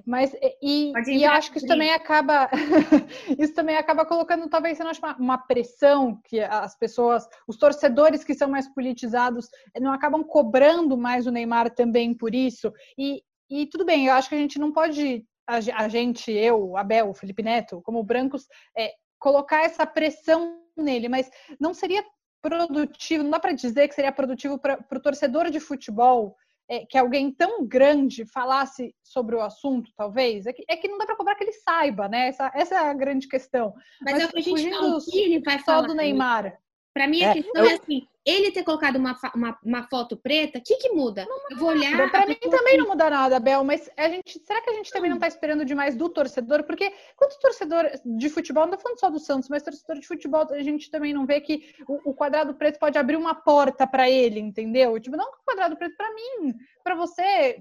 Mas 0.06 0.34
e, 0.62 0.92
e 1.08 1.24
acho 1.24 1.50
que 1.50 1.58
isso 1.58 1.66
também 1.66 1.92
acaba 1.92 2.48
isso 3.38 3.54
também 3.54 3.76
acaba 3.76 4.06
colocando 4.06 4.48
talvez 4.48 4.78
uma, 4.78 5.16
uma 5.16 5.38
pressão 5.38 6.20
que 6.24 6.40
as 6.40 6.76
pessoas, 6.78 7.26
os 7.46 7.56
torcedores 7.56 8.22
que 8.22 8.34
são 8.34 8.48
mais 8.48 8.72
politizados 8.72 9.48
não 9.80 9.92
acabam 9.92 10.22
cobrando 10.22 10.96
mais 10.96 11.26
o 11.26 11.30
Neymar 11.30 11.74
também 11.74 12.14
por 12.14 12.34
isso. 12.34 12.72
E, 12.96 13.22
e 13.50 13.66
tudo 13.66 13.84
bem, 13.84 14.06
eu 14.06 14.14
acho 14.14 14.28
que 14.28 14.34
a 14.36 14.38
gente 14.38 14.58
não 14.58 14.72
pode 14.72 15.24
a, 15.46 15.88
gente, 15.88 16.30
eu, 16.30 16.76
Abel, 16.76 17.12
Felipe 17.12 17.42
Neto, 17.42 17.82
como 17.82 18.04
brancos, 18.04 18.46
é, 18.76 18.92
colocar 19.18 19.64
essa 19.64 19.84
pressão 19.84 20.60
nele, 20.76 21.08
mas 21.08 21.28
não 21.58 21.74
seria 21.74 22.04
produtivo, 22.40 23.24
não 23.24 23.30
dá 23.30 23.40
para 23.40 23.52
dizer 23.52 23.88
que 23.88 23.94
seria 23.94 24.12
produtivo 24.12 24.58
para 24.58 24.78
o 24.90 25.00
torcedor 25.00 25.50
de 25.50 25.60
futebol 25.60 26.36
é, 26.70 26.86
que 26.86 26.96
alguém 26.96 27.32
tão 27.32 27.66
grande 27.66 28.24
falasse 28.24 28.94
sobre 29.02 29.34
o 29.34 29.40
assunto, 29.40 29.90
talvez? 29.96 30.46
É 30.46 30.52
que, 30.52 30.64
é 30.68 30.76
que 30.76 30.86
não 30.86 30.98
dá 30.98 31.04
para 31.04 31.16
cobrar 31.16 31.34
que 31.34 31.42
ele 31.42 31.52
saiba, 31.52 32.08
né? 32.08 32.28
Essa, 32.28 32.52
essa 32.54 32.74
é 32.76 32.78
a 32.78 32.94
grande 32.94 33.26
questão. 33.26 33.74
Mas, 34.00 34.14
Mas 34.14 34.22
é 34.22 34.26
o 34.26 34.28
que 34.30 34.38
a 34.38 34.42
gente 34.42 34.70
fala, 34.70 34.96
o 34.96 35.04
que 35.04 35.18
ele 35.18 35.40
vai 35.40 35.58
falar. 35.58 35.88
do 35.88 35.94
Neymar. 35.94 36.56
Para 36.92 37.06
mim, 37.06 37.22
a 37.22 37.30
é, 37.30 37.34
questão 37.34 37.64
eu... 37.64 37.70
é 37.70 37.74
assim: 37.74 38.06
ele 38.24 38.50
ter 38.50 38.62
colocado 38.62 38.96
uma, 38.96 39.16
uma, 39.34 39.58
uma 39.64 39.82
foto 39.88 40.16
preta, 40.16 40.58
o 40.58 40.62
que, 40.62 40.76
que 40.76 40.90
muda? 40.90 41.26
eu 41.50 41.56
vou 41.56 41.70
olhar. 41.70 42.10
Para 42.10 42.26
mim 42.26 42.36
também 42.36 42.76
não 42.76 42.88
muda 42.88 43.08
nada, 43.08 43.40
Bel, 43.40 43.64
mas 43.64 43.88
a 43.96 44.08
gente, 44.08 44.38
será 44.40 44.60
que 44.60 44.70
a 44.70 44.74
gente 44.74 44.90
também 44.90 45.08
não 45.08 45.16
está 45.16 45.28
esperando 45.28 45.64
demais 45.64 45.96
do 45.96 46.08
torcedor? 46.08 46.64
Porque 46.64 46.92
quanto 47.16 47.38
torcedor 47.38 47.90
de 48.04 48.28
futebol, 48.28 48.66
não 48.66 48.74
estou 48.74 48.82
falando 48.82 49.00
só 49.00 49.10
do 49.10 49.18
Santos, 49.18 49.48
mas 49.48 49.62
torcedor 49.62 49.98
de 49.98 50.06
futebol, 50.06 50.46
a 50.50 50.62
gente 50.62 50.90
também 50.90 51.14
não 51.14 51.24
vê 51.24 51.40
que 51.40 51.74
o, 51.88 52.10
o 52.10 52.14
quadrado 52.14 52.54
preto 52.54 52.78
pode 52.78 52.98
abrir 52.98 53.16
uma 53.16 53.34
porta 53.34 53.86
para 53.86 54.10
ele, 54.10 54.38
entendeu? 54.38 54.98
Tipo, 55.00 55.16
não 55.16 55.26
o 55.26 55.44
quadrado 55.44 55.76
preto 55.76 55.96
para 55.96 56.12
mim, 56.12 56.54
para 56.84 56.94
você, 56.94 57.58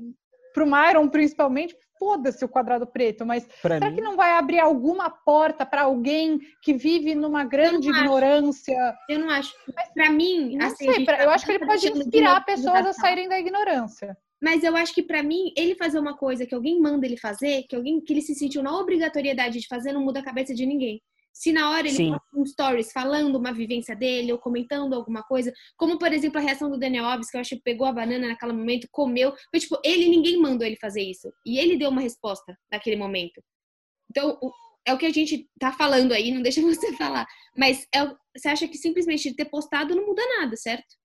para 0.54 0.64
o 0.64 0.68
Myron 0.68 1.08
principalmente, 1.08 1.76
foda-se 2.00 2.44
o 2.44 2.50
quadrado 2.50 2.88
preto, 2.88 3.26
mas 3.26 3.46
pra 3.62 3.76
será 3.76 3.90
mim... 3.90 3.98
que 3.98 4.02
não 4.02 4.16
vai 4.16 4.32
abrir 4.32 4.60
alguma 4.60 5.10
porta 5.10 5.66
para 5.66 5.82
alguém 5.82 6.40
que 6.64 6.74
vive 6.74 7.14
numa 7.14 7.44
grande 7.44 7.90
eu 7.90 7.96
ignorância? 7.96 8.80
Acho. 8.80 8.98
Eu 9.10 9.20
não 9.20 9.30
acho. 9.30 9.54
Para 9.94 10.10
mim, 10.10 10.56
não 10.56 10.68
assim, 10.68 10.92
sei, 10.92 11.06
pra, 11.06 11.18
tá 11.18 11.24
eu 11.24 11.30
acho 11.30 11.46
que 11.46 11.52
ele 11.52 11.66
pode 11.66 11.88
inspirar 11.88 12.46
pessoas 12.46 12.86
a 12.86 12.94
saírem 12.94 13.28
da 13.28 13.38
ignorância. 13.38 14.18
Mas 14.42 14.64
eu 14.64 14.76
acho 14.76 14.94
que 14.94 15.04
para 15.04 15.22
mim, 15.22 15.52
ele 15.56 15.76
fazer 15.76 16.00
uma 16.00 16.16
coisa 16.16 16.46
que 16.46 16.56
alguém 16.56 16.80
manda 16.80 17.06
ele 17.06 17.18
fazer, 17.18 17.64
que 17.64 17.76
alguém 17.76 18.00
que 18.00 18.14
ele 18.14 18.22
se 18.22 18.34
sentiu 18.34 18.64
na 18.64 18.76
obrigatoriedade 18.78 19.60
de 19.60 19.68
fazer, 19.68 19.92
não 19.92 20.02
muda 20.02 20.22
a 20.22 20.24
cabeça 20.24 20.56
de 20.56 20.66
ninguém. 20.66 21.02
Se 21.34 21.52
na 21.54 21.70
hora 21.70 21.88
ele 21.88 21.96
Sim. 21.96 22.16
um 22.34 22.46
stories 22.46 22.92
falando 22.92 23.36
uma 23.38 23.54
vivência 23.54 23.96
dele 23.96 24.32
ou 24.32 24.38
comentando 24.38 24.94
alguma 24.94 25.24
coisa, 25.24 25.54
como 25.78 25.98
por 25.98 26.12
exemplo 26.12 26.38
a 26.38 26.42
reação 26.42 26.70
do 26.70 26.78
Daniel 26.78 27.06
Alves, 27.06 27.30
que 27.30 27.38
eu 27.38 27.42
acho 27.42 27.56
que 27.56 27.62
pegou 27.62 27.88
a 27.88 27.94
banana 27.94 28.28
naquele 28.28 28.54
momento, 28.54 28.88
comeu, 28.92 29.34
foi 29.50 29.60
tipo, 29.60 29.80
ele 29.84 30.10
ninguém 30.10 30.38
mandou 30.38 30.68
ele 30.68 30.76
fazer 30.76 31.02
isso. 31.02 31.32
E 31.46 31.58
ele 31.58 31.78
deu 31.78 31.90
uma 31.90 32.02
resposta 32.02 32.58
naquele 32.72 32.96
momento. 32.96 33.42
Então, 34.10 34.38
o, 34.42 34.52
é 34.86 34.94
o 34.94 34.98
que 34.98 35.06
a 35.06 35.14
gente 35.14 35.48
tá 35.60 35.72
falando 35.72 36.12
aí, 36.12 36.32
não 36.32 36.42
deixa 36.42 36.62
você 36.62 36.94
falar. 36.94 37.26
Mas 37.56 37.88
é, 37.94 38.06
você 38.36 38.50
acha 38.50 38.68
que 38.68 38.78
simplesmente 38.78 39.36
ter 39.36 39.46
postado 39.46 39.96
não 39.96 40.06
muda 40.06 40.22
nada, 40.40 40.56
certo? 40.58 40.98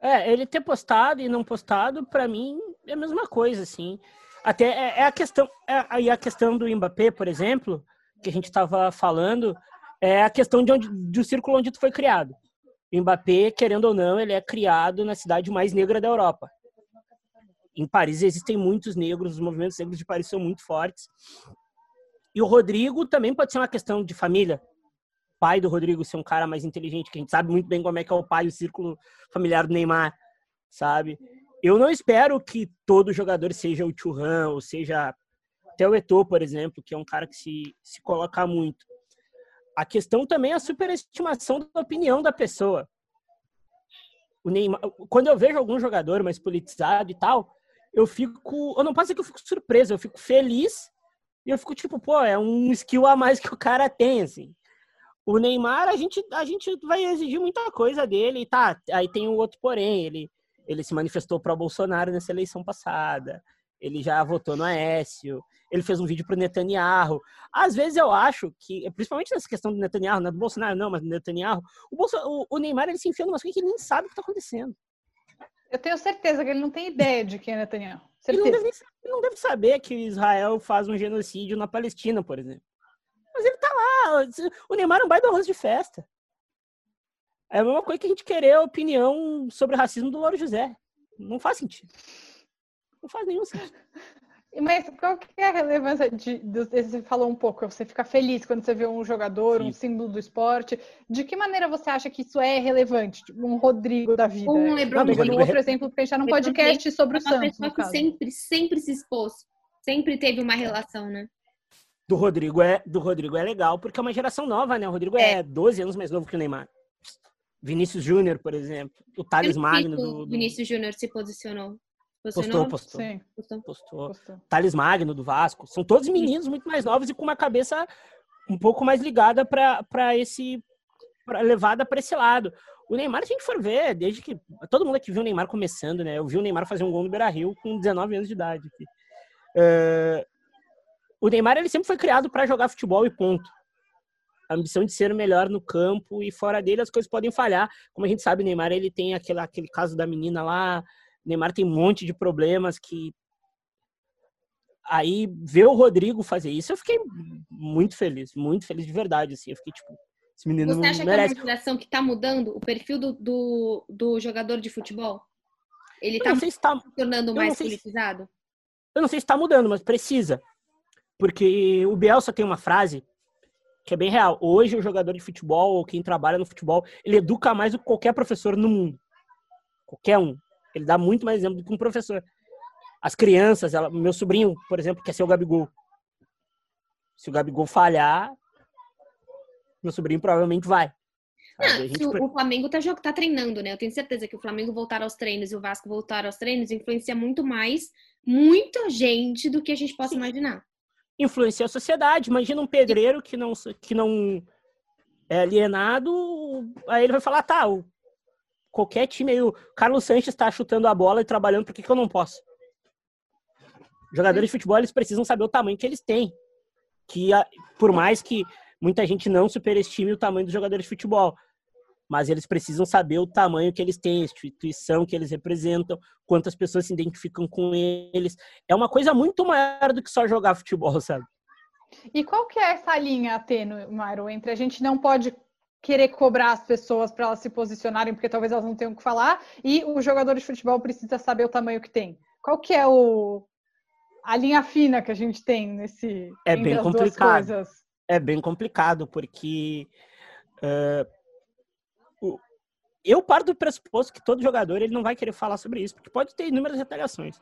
É, 0.00 0.30
ele 0.30 0.44
ter 0.44 0.60
postado 0.60 1.22
e 1.22 1.28
não 1.28 1.42
postado, 1.42 2.06
para 2.06 2.28
mim, 2.28 2.58
é 2.86 2.92
a 2.92 2.96
mesma 2.96 3.26
coisa, 3.26 3.62
assim. 3.62 3.98
Até 4.44 4.66
é, 4.66 5.00
é 5.00 5.04
a 5.04 5.12
questão, 5.12 5.48
é, 5.66 6.10
a 6.10 6.16
questão 6.16 6.58
do 6.58 6.68
Mbappé, 6.68 7.10
por 7.10 7.26
exemplo, 7.26 7.82
que 8.24 8.30
a 8.30 8.32
gente 8.32 8.46
estava 8.46 8.90
falando 8.90 9.54
é 10.00 10.22
a 10.22 10.30
questão 10.30 10.64
de 10.64 10.72
onde, 10.72 10.88
do 10.88 11.22
círculo 11.22 11.58
onde 11.58 11.70
tu 11.70 11.78
foi 11.78 11.92
criado. 11.92 12.34
O 12.92 13.00
Mbappé, 13.00 13.50
querendo 13.50 13.84
ou 13.84 13.94
não, 13.94 14.18
ele 14.18 14.32
é 14.32 14.40
criado 14.40 15.04
na 15.04 15.14
cidade 15.14 15.50
mais 15.50 15.72
negra 15.72 16.00
da 16.00 16.08
Europa. 16.08 16.50
Em 17.76 17.86
Paris 17.86 18.22
existem 18.22 18.56
muitos 18.56 18.96
negros, 18.96 19.34
os 19.34 19.40
movimentos 19.40 19.78
negros 19.78 19.98
de 19.98 20.04
Paris 20.04 20.28
são 20.28 20.38
muito 20.38 20.64
fortes. 20.64 21.06
E 22.34 22.40
o 22.40 22.46
Rodrigo 22.46 23.06
também 23.06 23.34
pode 23.34 23.52
ser 23.52 23.58
uma 23.58 23.68
questão 23.68 24.04
de 24.04 24.14
família. 24.14 24.60
O 25.36 25.40
pai 25.40 25.60
do 25.60 25.68
Rodrigo 25.68 26.04
ser 26.04 26.16
um 26.16 26.22
cara 26.22 26.46
mais 26.46 26.64
inteligente, 26.64 27.10
que 27.10 27.18
a 27.18 27.20
gente 27.20 27.30
sabe 27.30 27.50
muito 27.50 27.66
bem 27.66 27.82
como 27.82 27.98
é 27.98 28.04
que 28.04 28.12
é 28.12 28.16
o 28.16 28.24
pai, 28.24 28.46
o 28.46 28.52
círculo 28.52 28.96
familiar 29.32 29.66
do 29.66 29.74
Neymar, 29.74 30.14
sabe? 30.70 31.18
Eu 31.62 31.78
não 31.78 31.90
espero 31.90 32.40
que 32.40 32.70
todo 32.86 33.12
jogador 33.12 33.52
seja 33.52 33.84
o 33.84 33.92
Churran, 33.96 34.48
ou 34.50 34.60
seja 34.60 35.14
até 35.74 35.88
o 35.88 35.94
Eto'o, 35.94 36.24
por 36.24 36.40
exemplo, 36.40 36.82
que 36.82 36.94
é 36.94 36.96
um 36.98 37.04
cara 37.04 37.26
que 37.26 37.34
se, 37.34 37.76
se 37.82 38.00
coloca 38.00 38.46
muito. 38.46 38.86
A 39.76 39.84
questão 39.84 40.24
também 40.24 40.52
é 40.52 40.54
a 40.54 40.60
superestimação 40.60 41.58
da 41.58 41.80
opinião 41.80 42.22
da 42.22 42.32
pessoa. 42.32 42.88
O 44.44 44.50
Neymar, 44.50 44.80
quando 45.08 45.26
eu 45.26 45.36
vejo 45.36 45.58
algum 45.58 45.78
jogador 45.80 46.22
mais 46.22 46.38
politizado 46.38 47.10
e 47.10 47.14
tal, 47.18 47.56
eu 47.92 48.06
fico. 48.06 48.74
Eu 48.78 48.84
não 48.84 48.94
posso 48.94 49.06
dizer 49.06 49.14
que 49.14 49.20
eu 49.20 49.24
fico 49.24 49.40
surpreso, 49.40 49.92
eu 49.92 49.98
fico 49.98 50.18
feliz 50.18 50.90
e 51.44 51.50
eu 51.50 51.58
fico 51.58 51.74
tipo, 51.74 51.98
pô, 51.98 52.20
é 52.20 52.38
um 52.38 52.70
skill 52.72 53.06
a 53.06 53.16
mais 53.16 53.40
que 53.40 53.52
o 53.52 53.56
cara 53.56 53.88
tem, 53.88 54.22
assim. 54.22 54.54
O 55.26 55.38
Neymar, 55.38 55.88
a 55.88 55.96
gente, 55.96 56.24
a 56.32 56.44
gente 56.44 56.78
vai 56.82 57.04
exigir 57.04 57.40
muita 57.40 57.70
coisa 57.72 58.06
dele, 58.06 58.40
e 58.40 58.46
tá. 58.46 58.80
Aí 58.92 59.10
tem 59.10 59.26
o 59.26 59.32
outro 59.32 59.58
porém, 59.60 60.04
ele, 60.06 60.30
ele 60.68 60.84
se 60.84 60.94
manifestou 60.94 61.40
para 61.40 61.56
Bolsonaro 61.56 62.12
nessa 62.12 62.30
eleição 62.30 62.62
passada 62.62 63.42
ele 63.80 64.02
já 64.02 64.22
votou 64.24 64.56
no 64.56 64.64
Aécio, 64.64 65.42
ele 65.70 65.82
fez 65.82 66.00
um 66.00 66.06
vídeo 66.06 66.24
pro 66.26 66.36
Netanyahu. 66.36 67.20
Às 67.52 67.74
vezes 67.74 67.96
eu 67.96 68.10
acho 68.10 68.52
que, 68.58 68.90
principalmente 68.92 69.32
nessa 69.32 69.48
questão 69.48 69.72
do 69.72 69.78
Netanyahu, 69.78 70.20
não 70.20 70.28
é 70.28 70.32
do 70.32 70.38
Bolsonaro 70.38 70.76
não, 70.76 70.90
mas 70.90 71.02
do 71.02 71.08
Netanyahu, 71.08 71.60
o, 71.90 72.04
o, 72.04 72.46
o 72.50 72.58
Neymar 72.58 72.88
ele 72.88 72.98
se 72.98 73.08
enfia 73.08 73.26
numa 73.26 73.38
coisa 73.38 73.52
que 73.52 73.60
ele 73.60 73.68
nem 73.68 73.78
sabe 73.78 74.02
o 74.02 74.08
que 74.08 74.12
está 74.12 74.22
acontecendo. 74.22 74.74
Eu 75.70 75.78
tenho 75.78 75.98
certeza 75.98 76.44
que 76.44 76.50
ele 76.50 76.60
não 76.60 76.70
tem 76.70 76.88
ideia 76.88 77.24
de 77.24 77.38
quem 77.38 77.54
é 77.54 77.56
Netanyahu. 77.58 78.00
Ele 78.28 78.38
não, 78.38 78.50
deve, 78.50 78.68
ele 78.68 79.12
não, 79.12 79.20
deve, 79.20 79.36
saber 79.36 79.80
que 79.80 79.94
Israel 79.94 80.58
faz 80.58 80.88
um 80.88 80.96
genocídio 80.96 81.56
na 81.56 81.68
Palestina, 81.68 82.22
por 82.22 82.38
exemplo. 82.38 82.62
Mas 83.34 83.44
ele 83.44 83.56
tá 83.56 83.68
lá. 83.68 84.26
O 84.70 84.74
Neymar 84.76 85.00
não 85.00 85.08
vai 85.08 85.20
do 85.20 85.26
arroz 85.26 85.44
de 85.44 85.52
festa. 85.52 86.06
É 87.50 87.58
a 87.58 87.64
mesma 87.64 87.82
coisa 87.82 87.98
que 87.98 88.06
a 88.06 88.08
gente 88.08 88.24
querer 88.24 88.52
a 88.52 88.62
opinião 88.62 89.48
sobre 89.50 89.76
o 89.76 89.78
racismo 89.78 90.10
do 90.10 90.18
Louro 90.18 90.36
José. 90.36 90.74
Não 91.18 91.38
faz 91.38 91.58
sentido. 91.58 91.92
Não 93.04 93.08
faz 93.10 93.26
nenhum 93.26 93.44
sentido. 93.44 93.70
Mas 94.62 94.88
qual 94.98 95.18
que 95.18 95.28
é 95.36 95.48
a 95.48 95.52
relevância 95.52 96.08
de, 96.08 96.38
de, 96.38 96.64
Você 96.64 97.02
falou 97.02 97.28
um 97.28 97.34
pouco, 97.34 97.68
você 97.68 97.84
fica 97.84 98.04
feliz 98.04 98.46
quando 98.46 98.64
você 98.64 98.72
vê 98.72 98.86
um 98.86 99.04
jogador, 99.04 99.60
Sim. 99.60 99.66
um 99.66 99.72
símbolo 99.72 100.08
do 100.08 100.18
esporte. 100.18 100.78
De 101.10 101.24
que 101.24 101.36
maneira 101.36 101.68
você 101.68 101.90
acha 101.90 102.08
que 102.08 102.22
isso 102.22 102.40
é 102.40 102.60
relevante? 102.60 103.24
Tipo, 103.24 103.46
um 103.46 103.56
Rodrigo 103.56 104.16
da 104.16 104.26
vida. 104.26 104.50
Um 104.50 104.72
Lebron 104.72 105.04
não, 105.04 105.34
um 105.34 105.40
outro 105.40 105.58
exemplo, 105.58 105.88
porque 105.90 106.02
a 106.02 106.04
gente 106.04 106.10
tá 106.10 106.18
num 106.18 106.26
podcast 106.26 106.90
sobre 106.92 107.16
o 107.16 107.18
é 107.18 107.20
Santos. 107.20 107.58
Uma 107.58 107.70
pessoa 107.70 107.74
que 107.74 107.84
sempre, 107.84 108.30
sempre 108.30 108.80
se 108.80 108.92
expôs. 108.92 109.32
Sempre 109.82 110.16
teve 110.16 110.40
uma 110.40 110.54
relação, 110.54 111.10
né? 111.10 111.26
Do 112.08 112.16
Rodrigo 112.16 112.62
é, 112.62 112.80
do 112.86 113.00
Rodrigo 113.00 113.36
é 113.36 113.42
legal, 113.42 113.78
porque 113.78 113.98
é 113.98 114.02
uma 114.02 114.12
geração 114.12 114.46
nova, 114.46 114.78
né? 114.78 114.88
O 114.88 114.92
Rodrigo 114.92 115.18
é, 115.18 115.32
é 115.32 115.42
12 115.42 115.82
anos 115.82 115.96
mais 115.96 116.10
novo 116.10 116.26
que 116.26 116.36
o 116.36 116.38
Neymar. 116.38 116.68
Vinícius 117.60 118.04
Júnior, 118.04 118.38
por 118.38 118.54
exemplo. 118.54 118.94
O 119.18 119.24
Thales 119.24 119.56
Magno 119.56 119.96
do, 119.96 120.12
do... 120.24 120.26
Vinícius 120.28 120.68
Júnior 120.68 120.94
se 120.94 121.08
posicionou. 121.08 121.76
Postou, 122.32 122.68
postou. 122.68 123.00
Sim. 123.00 123.20
Postou. 123.36 123.62
postou. 123.62 124.08
postou. 124.08 124.40
Thales 124.48 124.74
Magno, 124.74 125.12
do 125.12 125.22
Vasco. 125.22 125.66
São 125.66 125.84
todos 125.84 126.08
meninos 126.08 126.48
muito 126.48 126.66
mais 126.66 126.84
novos 126.84 127.10
e 127.10 127.14
com 127.14 127.22
uma 127.22 127.36
cabeça 127.36 127.86
um 128.48 128.58
pouco 128.58 128.84
mais 128.84 129.02
ligada 129.02 129.44
para 129.44 130.16
esse. 130.16 130.64
Pra, 131.26 131.42
levada 131.42 131.84
para 131.84 131.98
esse 131.98 132.14
lado. 132.16 132.52
O 132.88 132.96
Neymar, 132.96 133.26
se 133.26 133.32
a 133.32 133.36
gente 133.36 133.44
for 133.44 133.60
ver, 133.60 133.94
desde 133.94 134.22
que. 134.22 134.40
Todo 134.70 134.86
mundo 134.86 134.96
aqui 134.96 135.12
viu 135.12 135.20
o 135.20 135.24
Neymar 135.24 135.46
começando, 135.46 136.02
né? 136.02 136.18
Eu 136.18 136.26
vi 136.26 136.38
o 136.38 136.42
Neymar 136.42 136.66
fazer 136.66 136.84
um 136.84 136.90
gol 136.90 137.02
no 137.02 137.10
Beira 137.10 137.28
Rio 137.28 137.54
com 137.62 137.78
19 137.78 138.16
anos 138.16 138.28
de 138.28 138.34
idade. 138.34 138.66
Uh, 139.56 140.24
o 141.20 141.28
Neymar, 141.28 141.58
ele 141.58 141.68
sempre 141.68 141.86
foi 141.86 141.96
criado 141.96 142.30
para 142.30 142.46
jogar 142.46 142.68
futebol 142.68 143.04
e 143.04 143.10
ponto. 143.10 143.48
A 144.48 144.54
ambição 144.54 144.84
de 144.84 144.92
ser 144.92 145.12
o 145.12 145.14
melhor 145.14 145.48
no 145.48 145.60
campo 145.60 146.22
e 146.22 146.30
fora 146.30 146.62
dele 146.62 146.82
as 146.82 146.90
coisas 146.90 147.08
podem 147.08 147.30
falhar. 147.30 147.70
Como 147.92 148.06
a 148.06 148.08
gente 148.08 148.22
sabe, 148.22 148.42
o 148.42 148.44
Neymar, 148.44 148.72
ele 148.72 148.90
tem 148.90 149.14
aquele, 149.14 149.40
aquele 149.40 149.68
caso 149.68 149.96
da 149.96 150.06
menina 150.06 150.42
lá 150.42 150.82
Neymar 151.24 151.52
tem 151.52 151.64
um 151.64 151.74
monte 151.74 152.04
de 152.04 152.12
problemas 152.12 152.78
que 152.78 153.12
aí 154.86 155.26
ver 155.42 155.66
o 155.66 155.74
Rodrigo 155.74 156.22
fazer 156.22 156.50
isso, 156.50 156.72
eu 156.72 156.76
fiquei 156.76 156.98
muito 157.50 157.96
feliz, 157.96 158.34
muito 158.34 158.66
feliz 158.66 158.86
de 158.86 158.92
verdade, 158.92 159.34
assim. 159.34 159.50
Eu 159.50 159.56
fiquei 159.56 159.72
tipo, 159.72 159.96
esse 160.36 160.46
menino 160.46 160.74
Você 160.74 160.86
acha 160.86 161.04
merece. 161.04 161.34
que 161.34 161.40
é 161.40 161.42
uma 161.42 161.50
geração 161.50 161.76
que 161.76 161.88
tá 161.88 162.02
mudando 162.02 162.56
o 162.56 162.60
perfil 162.60 162.98
do, 162.98 163.12
do, 163.14 163.84
do 163.88 164.20
jogador 164.20 164.60
de 164.60 164.68
futebol? 164.68 165.22
Ele 166.02 166.18
tá, 166.18 166.34
se 166.36 166.60
tá 166.60 166.78
se 166.78 166.90
tornando 166.94 167.34
mais 167.34 167.56
politizado? 167.56 168.28
eu 168.94 169.02
não 169.02 169.08
sei 169.08 169.18
se 169.18 169.24
está 169.24 169.36
mudando, 169.36 169.68
mas 169.68 169.82
precisa. 169.82 170.40
Porque 171.18 171.84
o 171.86 171.96
Bielsa 171.96 172.32
tem 172.32 172.44
uma 172.44 172.56
frase 172.56 173.04
que 173.84 173.94
é 173.94 173.96
bem 173.96 174.10
real. 174.10 174.38
Hoje 174.40 174.76
o 174.76 174.82
jogador 174.82 175.12
de 175.12 175.20
futebol 175.20 175.74
ou 175.74 175.84
quem 175.84 176.02
trabalha 176.02 176.38
no 176.38 176.46
futebol, 176.46 176.84
ele 177.04 177.16
educa 177.16 177.54
mais 177.54 177.72
do 177.72 177.78
que 177.78 177.84
qualquer 177.84 178.12
professor 178.12 178.56
no 178.56 178.68
mundo. 178.68 178.98
Qualquer 179.84 180.18
um. 180.18 180.36
Ele 180.74 180.84
dá 180.84 180.98
muito 180.98 181.24
mais 181.24 181.38
exemplo 181.38 181.58
do 181.58 181.64
que 181.64 181.72
um 181.72 181.78
professor. 181.78 182.22
As 183.00 183.14
crianças, 183.14 183.74
ela, 183.74 183.90
meu 183.90 184.12
sobrinho, 184.12 184.54
por 184.68 184.78
exemplo, 184.78 185.02
quer 185.02 185.12
ser 185.12 185.22
o 185.22 185.26
Gabigol. 185.26 185.68
Se 187.16 187.28
o 187.28 187.32
Gabigol 187.32 187.66
falhar, 187.66 188.32
meu 189.82 189.92
sobrinho 189.92 190.20
provavelmente 190.20 190.66
vai. 190.66 190.92
Ah, 191.58 191.68
gente... 191.68 192.04
o, 192.04 192.28
Flamengo 192.32 192.68
tá, 192.68 192.78
tá 193.00 193.12
treinando, 193.12 193.62
né? 193.62 193.72
Eu 193.72 193.78
tenho 193.78 193.92
certeza 193.92 194.26
que 194.26 194.34
o 194.34 194.40
Flamengo 194.40 194.72
voltar 194.72 195.02
aos 195.02 195.14
treinos 195.14 195.52
e 195.52 195.56
o 195.56 195.60
Vasco 195.60 195.88
voltar 195.88 196.26
aos 196.26 196.36
treinos 196.36 196.70
influencia 196.70 197.14
muito 197.14 197.44
mais 197.44 197.90
muita 198.26 198.88
gente 198.90 199.50
do 199.50 199.62
que 199.62 199.70
a 199.70 199.76
gente 199.76 199.94
possa 199.94 200.10
Sim. 200.10 200.16
imaginar. 200.16 200.64
Influencia 201.18 201.66
a 201.66 201.68
sociedade. 201.68 202.30
Imagina 202.30 202.60
um 202.60 202.66
pedreiro 202.66 203.22
que 203.22 203.36
não, 203.36 203.52
que 203.80 203.94
não 203.94 204.42
é 205.28 205.40
alienado, 205.40 206.10
aí 206.88 207.04
ele 207.04 207.12
vai 207.12 207.20
falar, 207.20 207.42
tá, 207.42 207.66
o 207.68 207.84
qualquer 208.74 209.06
time 209.06 209.30
aí, 209.30 209.40
o 209.40 209.52
Carlos 209.76 210.04
Sanches 210.04 210.28
está 210.28 210.50
chutando 210.50 210.88
a 210.88 210.94
bola 210.94 211.20
e 211.20 211.24
trabalhando, 211.24 211.64
por 211.64 211.72
que, 211.72 211.82
que 211.82 211.90
eu 211.90 211.94
não 211.96 212.08
posso? 212.08 212.42
Jogadores 214.12 214.48
de 214.48 214.52
futebol, 214.52 214.76
eles 214.76 214.92
precisam 214.92 215.24
saber 215.24 215.44
o 215.44 215.48
tamanho 215.48 215.78
que 215.78 215.86
eles 215.86 216.00
têm. 216.00 216.32
Que 217.08 217.30
por 217.78 217.92
mais 217.92 218.20
que 218.20 218.42
muita 218.80 219.06
gente 219.06 219.28
não 219.28 219.48
superestime 219.48 220.12
o 220.12 220.16
tamanho 220.16 220.46
dos 220.46 220.52
jogadores 220.52 220.84
de 220.84 220.88
futebol, 220.88 221.34
mas 222.08 222.28
eles 222.28 222.46
precisam 222.46 222.84
saber 222.84 223.18
o 223.18 223.26
tamanho 223.26 223.72
que 223.72 223.80
eles 223.80 223.96
têm, 223.96 224.22
a 224.22 224.24
instituição 224.24 225.06
que 225.06 225.14
eles 225.14 225.30
representam, 225.30 225.98
quantas 226.26 226.54
pessoas 226.56 226.86
se 226.86 226.92
identificam 226.92 227.46
com 227.46 227.72
eles. 227.74 228.36
É 228.68 228.74
uma 228.74 228.88
coisa 228.88 229.14
muito 229.14 229.44
maior 229.44 229.92
do 229.92 230.02
que 230.02 230.10
só 230.10 230.26
jogar 230.26 230.54
futebol, 230.56 231.00
sabe? 231.00 231.24
E 232.12 232.24
qual 232.24 232.46
que 232.48 232.58
é 232.58 232.72
essa 232.72 232.98
linha 232.98 233.38
tênue, 233.38 233.86
Mauro, 233.86 234.28
entre 234.28 234.50
a 234.50 234.54
gente 234.56 234.82
não 234.82 234.98
pode 234.98 235.32
querer 235.84 236.08
cobrar 236.08 236.52
as 236.52 236.64
pessoas 236.64 237.12
para 237.12 237.26
elas 237.26 237.40
se 237.40 237.50
posicionarem, 237.50 238.14
porque 238.14 238.28
talvez 238.28 238.50
elas 238.50 238.64
não 238.64 238.74
tenham 238.74 238.92
o 238.92 238.96
que 238.96 239.02
falar, 239.02 239.38
e 239.62 239.84
o 239.84 240.00
jogador 240.00 240.34
de 240.34 240.44
futebol 240.44 240.80
precisa 240.80 241.18
saber 241.18 241.44
o 241.44 241.48
tamanho 241.48 241.80
que 241.80 241.90
tem? 241.90 242.18
Qual 242.40 242.58
que 242.58 242.72
é 242.72 242.86
o, 242.86 243.46
a 244.24 244.36
linha 244.36 244.62
fina 244.62 245.02
que 245.02 245.12
a 245.12 245.14
gente 245.14 245.44
tem 245.44 245.68
nesse 245.68 246.32
é 246.46 246.56
bem 246.56 246.82
complicado. 246.82 247.66
É 248.08 248.18
bem 248.18 248.40
complicado, 248.40 249.06
porque 249.06 249.86
uh, 250.62 252.38
eu 253.04 253.22
parto 253.22 253.46
do 253.46 253.54
pressuposto 253.54 254.12
que 254.12 254.24
todo 254.24 254.42
jogador 254.42 254.80
ele 254.80 254.92
não 254.92 255.02
vai 255.02 255.14
querer 255.14 255.32
falar 255.32 255.58
sobre 255.58 255.80
isso, 255.80 255.94
porque 255.94 256.10
pode 256.10 256.34
ter 256.34 256.48
inúmeras 256.48 256.78
retaliações. 256.78 257.40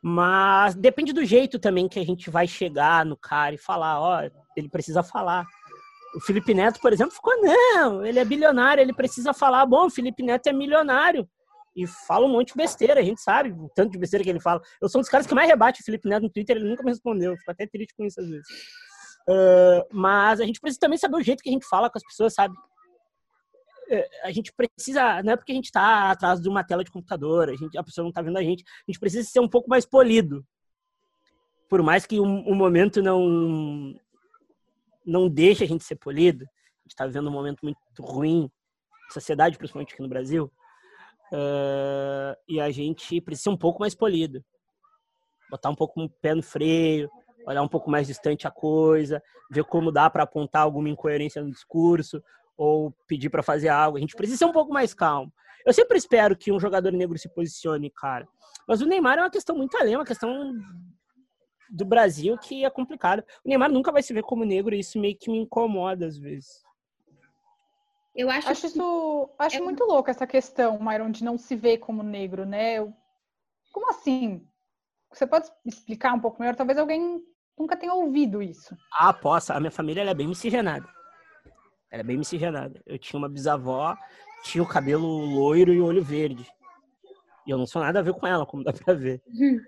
Mas 0.00 0.74
depende 0.74 1.12
do 1.12 1.24
jeito 1.24 1.58
também 1.58 1.88
que 1.88 1.98
a 1.98 2.04
gente 2.04 2.30
vai 2.30 2.46
chegar 2.46 3.04
no 3.04 3.16
cara 3.16 3.54
e 3.54 3.58
falar, 3.58 4.00
ó, 4.00 4.30
ele 4.56 4.68
precisa 4.68 5.02
falar. 5.02 5.44
O 6.14 6.20
Felipe 6.20 6.54
Neto, 6.54 6.80
por 6.80 6.92
exemplo, 6.92 7.14
ficou, 7.14 7.34
não, 7.40 8.04
ele 8.04 8.18
é 8.18 8.24
bilionário, 8.24 8.80
ele 8.80 8.94
precisa 8.94 9.34
falar, 9.34 9.66
bom, 9.66 9.86
o 9.86 9.90
Felipe 9.90 10.22
Neto 10.22 10.46
é 10.46 10.52
milionário. 10.52 11.28
E 11.76 11.86
fala 11.86 12.26
um 12.26 12.30
monte 12.30 12.48
de 12.48 12.56
besteira, 12.56 13.00
a 13.00 13.04
gente 13.04 13.20
sabe 13.20 13.52
o 13.52 13.70
tanto 13.74 13.92
de 13.92 13.98
besteira 13.98 14.24
que 14.24 14.30
ele 14.30 14.40
fala. 14.40 14.60
Eu 14.80 14.88
sou 14.88 14.98
um 14.98 15.02
dos 15.02 15.10
caras 15.10 15.26
que 15.26 15.34
mais 15.34 15.48
rebate 15.48 15.80
o 15.80 15.84
Felipe 15.84 16.08
Neto 16.08 16.22
no 16.22 16.30
Twitter, 16.30 16.56
ele 16.56 16.68
nunca 16.68 16.82
me 16.82 16.90
respondeu, 16.90 17.36
fico 17.36 17.50
até 17.50 17.66
triste 17.66 17.94
com 17.94 18.04
isso 18.04 18.20
às 18.20 18.28
vezes. 18.28 18.46
Uh, 19.28 19.86
mas 19.92 20.40
a 20.40 20.44
gente 20.44 20.60
precisa 20.60 20.80
também 20.80 20.98
saber 20.98 21.16
o 21.16 21.22
jeito 21.22 21.42
que 21.42 21.50
a 21.50 21.52
gente 21.52 21.66
fala 21.66 21.90
com 21.90 21.98
as 21.98 22.04
pessoas, 22.04 22.34
sabe? 22.34 22.54
A 24.22 24.30
gente 24.32 24.52
precisa, 24.52 25.22
não 25.22 25.32
é 25.32 25.36
porque 25.36 25.52
a 25.52 25.54
gente 25.54 25.66
está 25.66 26.10
atrás 26.10 26.40
de 26.40 26.48
uma 26.48 26.64
tela 26.64 26.84
de 26.84 26.90
computador, 26.90 27.48
a, 27.48 27.54
gente, 27.54 27.76
a 27.78 27.82
pessoa 27.82 28.02
não 28.02 28.10
está 28.10 28.20
vendo 28.20 28.36
a 28.36 28.42
gente, 28.42 28.62
a 28.66 28.90
gente 28.90 29.00
precisa 29.00 29.28
ser 29.28 29.40
um 29.40 29.48
pouco 29.48 29.68
mais 29.68 29.86
polido. 29.86 30.44
Por 31.68 31.82
mais 31.82 32.04
que 32.04 32.18
o 32.18 32.24
um, 32.24 32.52
um 32.52 32.54
momento 32.54 33.02
não 33.02 33.94
não 35.08 35.28
deixe 35.28 35.64
a 35.64 35.66
gente 35.66 35.84
ser 35.84 35.96
polido, 35.96 36.44
a 36.44 36.82
gente 36.82 36.92
está 36.92 37.06
vivendo 37.06 37.28
um 37.28 37.32
momento 37.32 37.60
muito 37.62 37.78
ruim, 38.00 38.50
sociedade, 39.10 39.56
principalmente 39.56 39.94
aqui 39.94 40.02
no 40.02 40.08
Brasil, 40.08 40.52
uh, 41.32 42.36
e 42.46 42.60
a 42.60 42.70
gente 42.70 43.20
precisa 43.20 43.44
ser 43.44 43.50
um 43.50 43.56
pouco 43.56 43.80
mais 43.80 43.94
polido. 43.94 44.44
Botar 45.50 45.70
um 45.70 45.74
pouco 45.74 46.02
o 46.02 46.10
pé 46.10 46.34
no 46.34 46.42
freio, 46.42 47.10
olhar 47.46 47.62
um 47.62 47.68
pouco 47.68 47.90
mais 47.90 48.06
distante 48.06 48.46
a 48.46 48.50
coisa, 48.50 49.22
ver 49.50 49.64
como 49.64 49.90
dá 49.90 50.10
para 50.10 50.24
apontar 50.24 50.62
alguma 50.62 50.90
incoerência 50.90 51.42
no 51.42 51.50
discurso 51.50 52.22
ou 52.54 52.92
pedir 53.06 53.30
para 53.30 53.42
fazer 53.42 53.68
algo. 53.68 53.96
A 53.96 54.00
gente 54.00 54.14
precisa 54.14 54.38
ser 54.38 54.44
um 54.44 54.52
pouco 54.52 54.72
mais 54.72 54.92
calmo. 54.92 55.32
Eu 55.64 55.72
sempre 55.72 55.96
espero 55.96 56.36
que 56.36 56.52
um 56.52 56.60
jogador 56.60 56.92
negro 56.92 57.16
se 57.16 57.28
posicione, 57.28 57.90
cara. 57.90 58.28
Mas 58.66 58.82
o 58.82 58.86
Neymar 58.86 59.18
é 59.18 59.22
uma 59.22 59.30
questão 59.30 59.56
muito 59.56 59.74
além, 59.78 59.94
é 59.94 59.98
uma 59.98 60.04
questão 60.04 60.52
do 61.70 61.84
Brasil 61.84 62.36
que 62.38 62.64
é 62.64 62.70
complicada. 62.70 63.24
O 63.44 63.48
Neymar 63.48 63.70
nunca 63.70 63.92
vai 63.92 64.02
se 64.02 64.12
ver 64.12 64.22
como 64.22 64.44
negro 64.44 64.74
e 64.74 64.80
isso 64.80 64.98
meio 64.98 65.16
que 65.16 65.30
me 65.30 65.38
incomoda 65.38 66.06
às 66.06 66.16
vezes. 66.16 66.62
Eu 68.14 68.28
acho, 68.30 68.48
acho 68.48 68.66
isso, 68.66 69.30
acho 69.38 69.58
é... 69.58 69.60
muito 69.60 69.84
louco 69.84 70.10
essa 70.10 70.26
questão, 70.26 70.78
Myron, 70.80 71.10
de 71.10 71.22
não 71.22 71.38
se 71.38 71.54
ver 71.54 71.78
como 71.78 72.02
negro, 72.02 72.44
né? 72.44 72.80
Como 73.72 73.90
assim? 73.90 74.44
Você 75.12 75.26
pode 75.26 75.48
explicar 75.64 76.14
um 76.14 76.20
pouco 76.20 76.40
melhor? 76.40 76.56
Talvez 76.56 76.78
alguém 76.78 77.22
nunca 77.56 77.76
tenha 77.76 77.94
ouvido 77.94 78.42
isso. 78.42 78.76
Ah, 78.92 79.12
posso. 79.12 79.52
A 79.52 79.60
minha 79.60 79.70
família 79.70 80.02
é 80.02 80.14
bem 80.14 80.26
miscigenada. 80.26 80.88
Ela 81.90 82.00
é 82.00 82.04
bem 82.04 82.18
miscigenada. 82.18 82.82
Eu 82.84 82.98
tinha 82.98 83.18
uma 83.18 83.28
bisavó, 83.28 83.96
tinha 84.42 84.62
o 84.62 84.68
cabelo 84.68 85.06
loiro 85.06 85.72
e 85.72 85.80
o 85.80 85.86
olho 85.86 86.02
verde. 86.02 86.46
E 87.46 87.50
eu 87.50 87.56
não 87.56 87.66
sou 87.66 87.80
nada 87.80 88.00
a 88.00 88.02
ver 88.02 88.12
com 88.12 88.26
ela, 88.26 88.44
como 88.44 88.62
dá 88.62 88.72
pra 88.72 88.92
ver. 88.94 89.22
Uhum. 89.26 89.60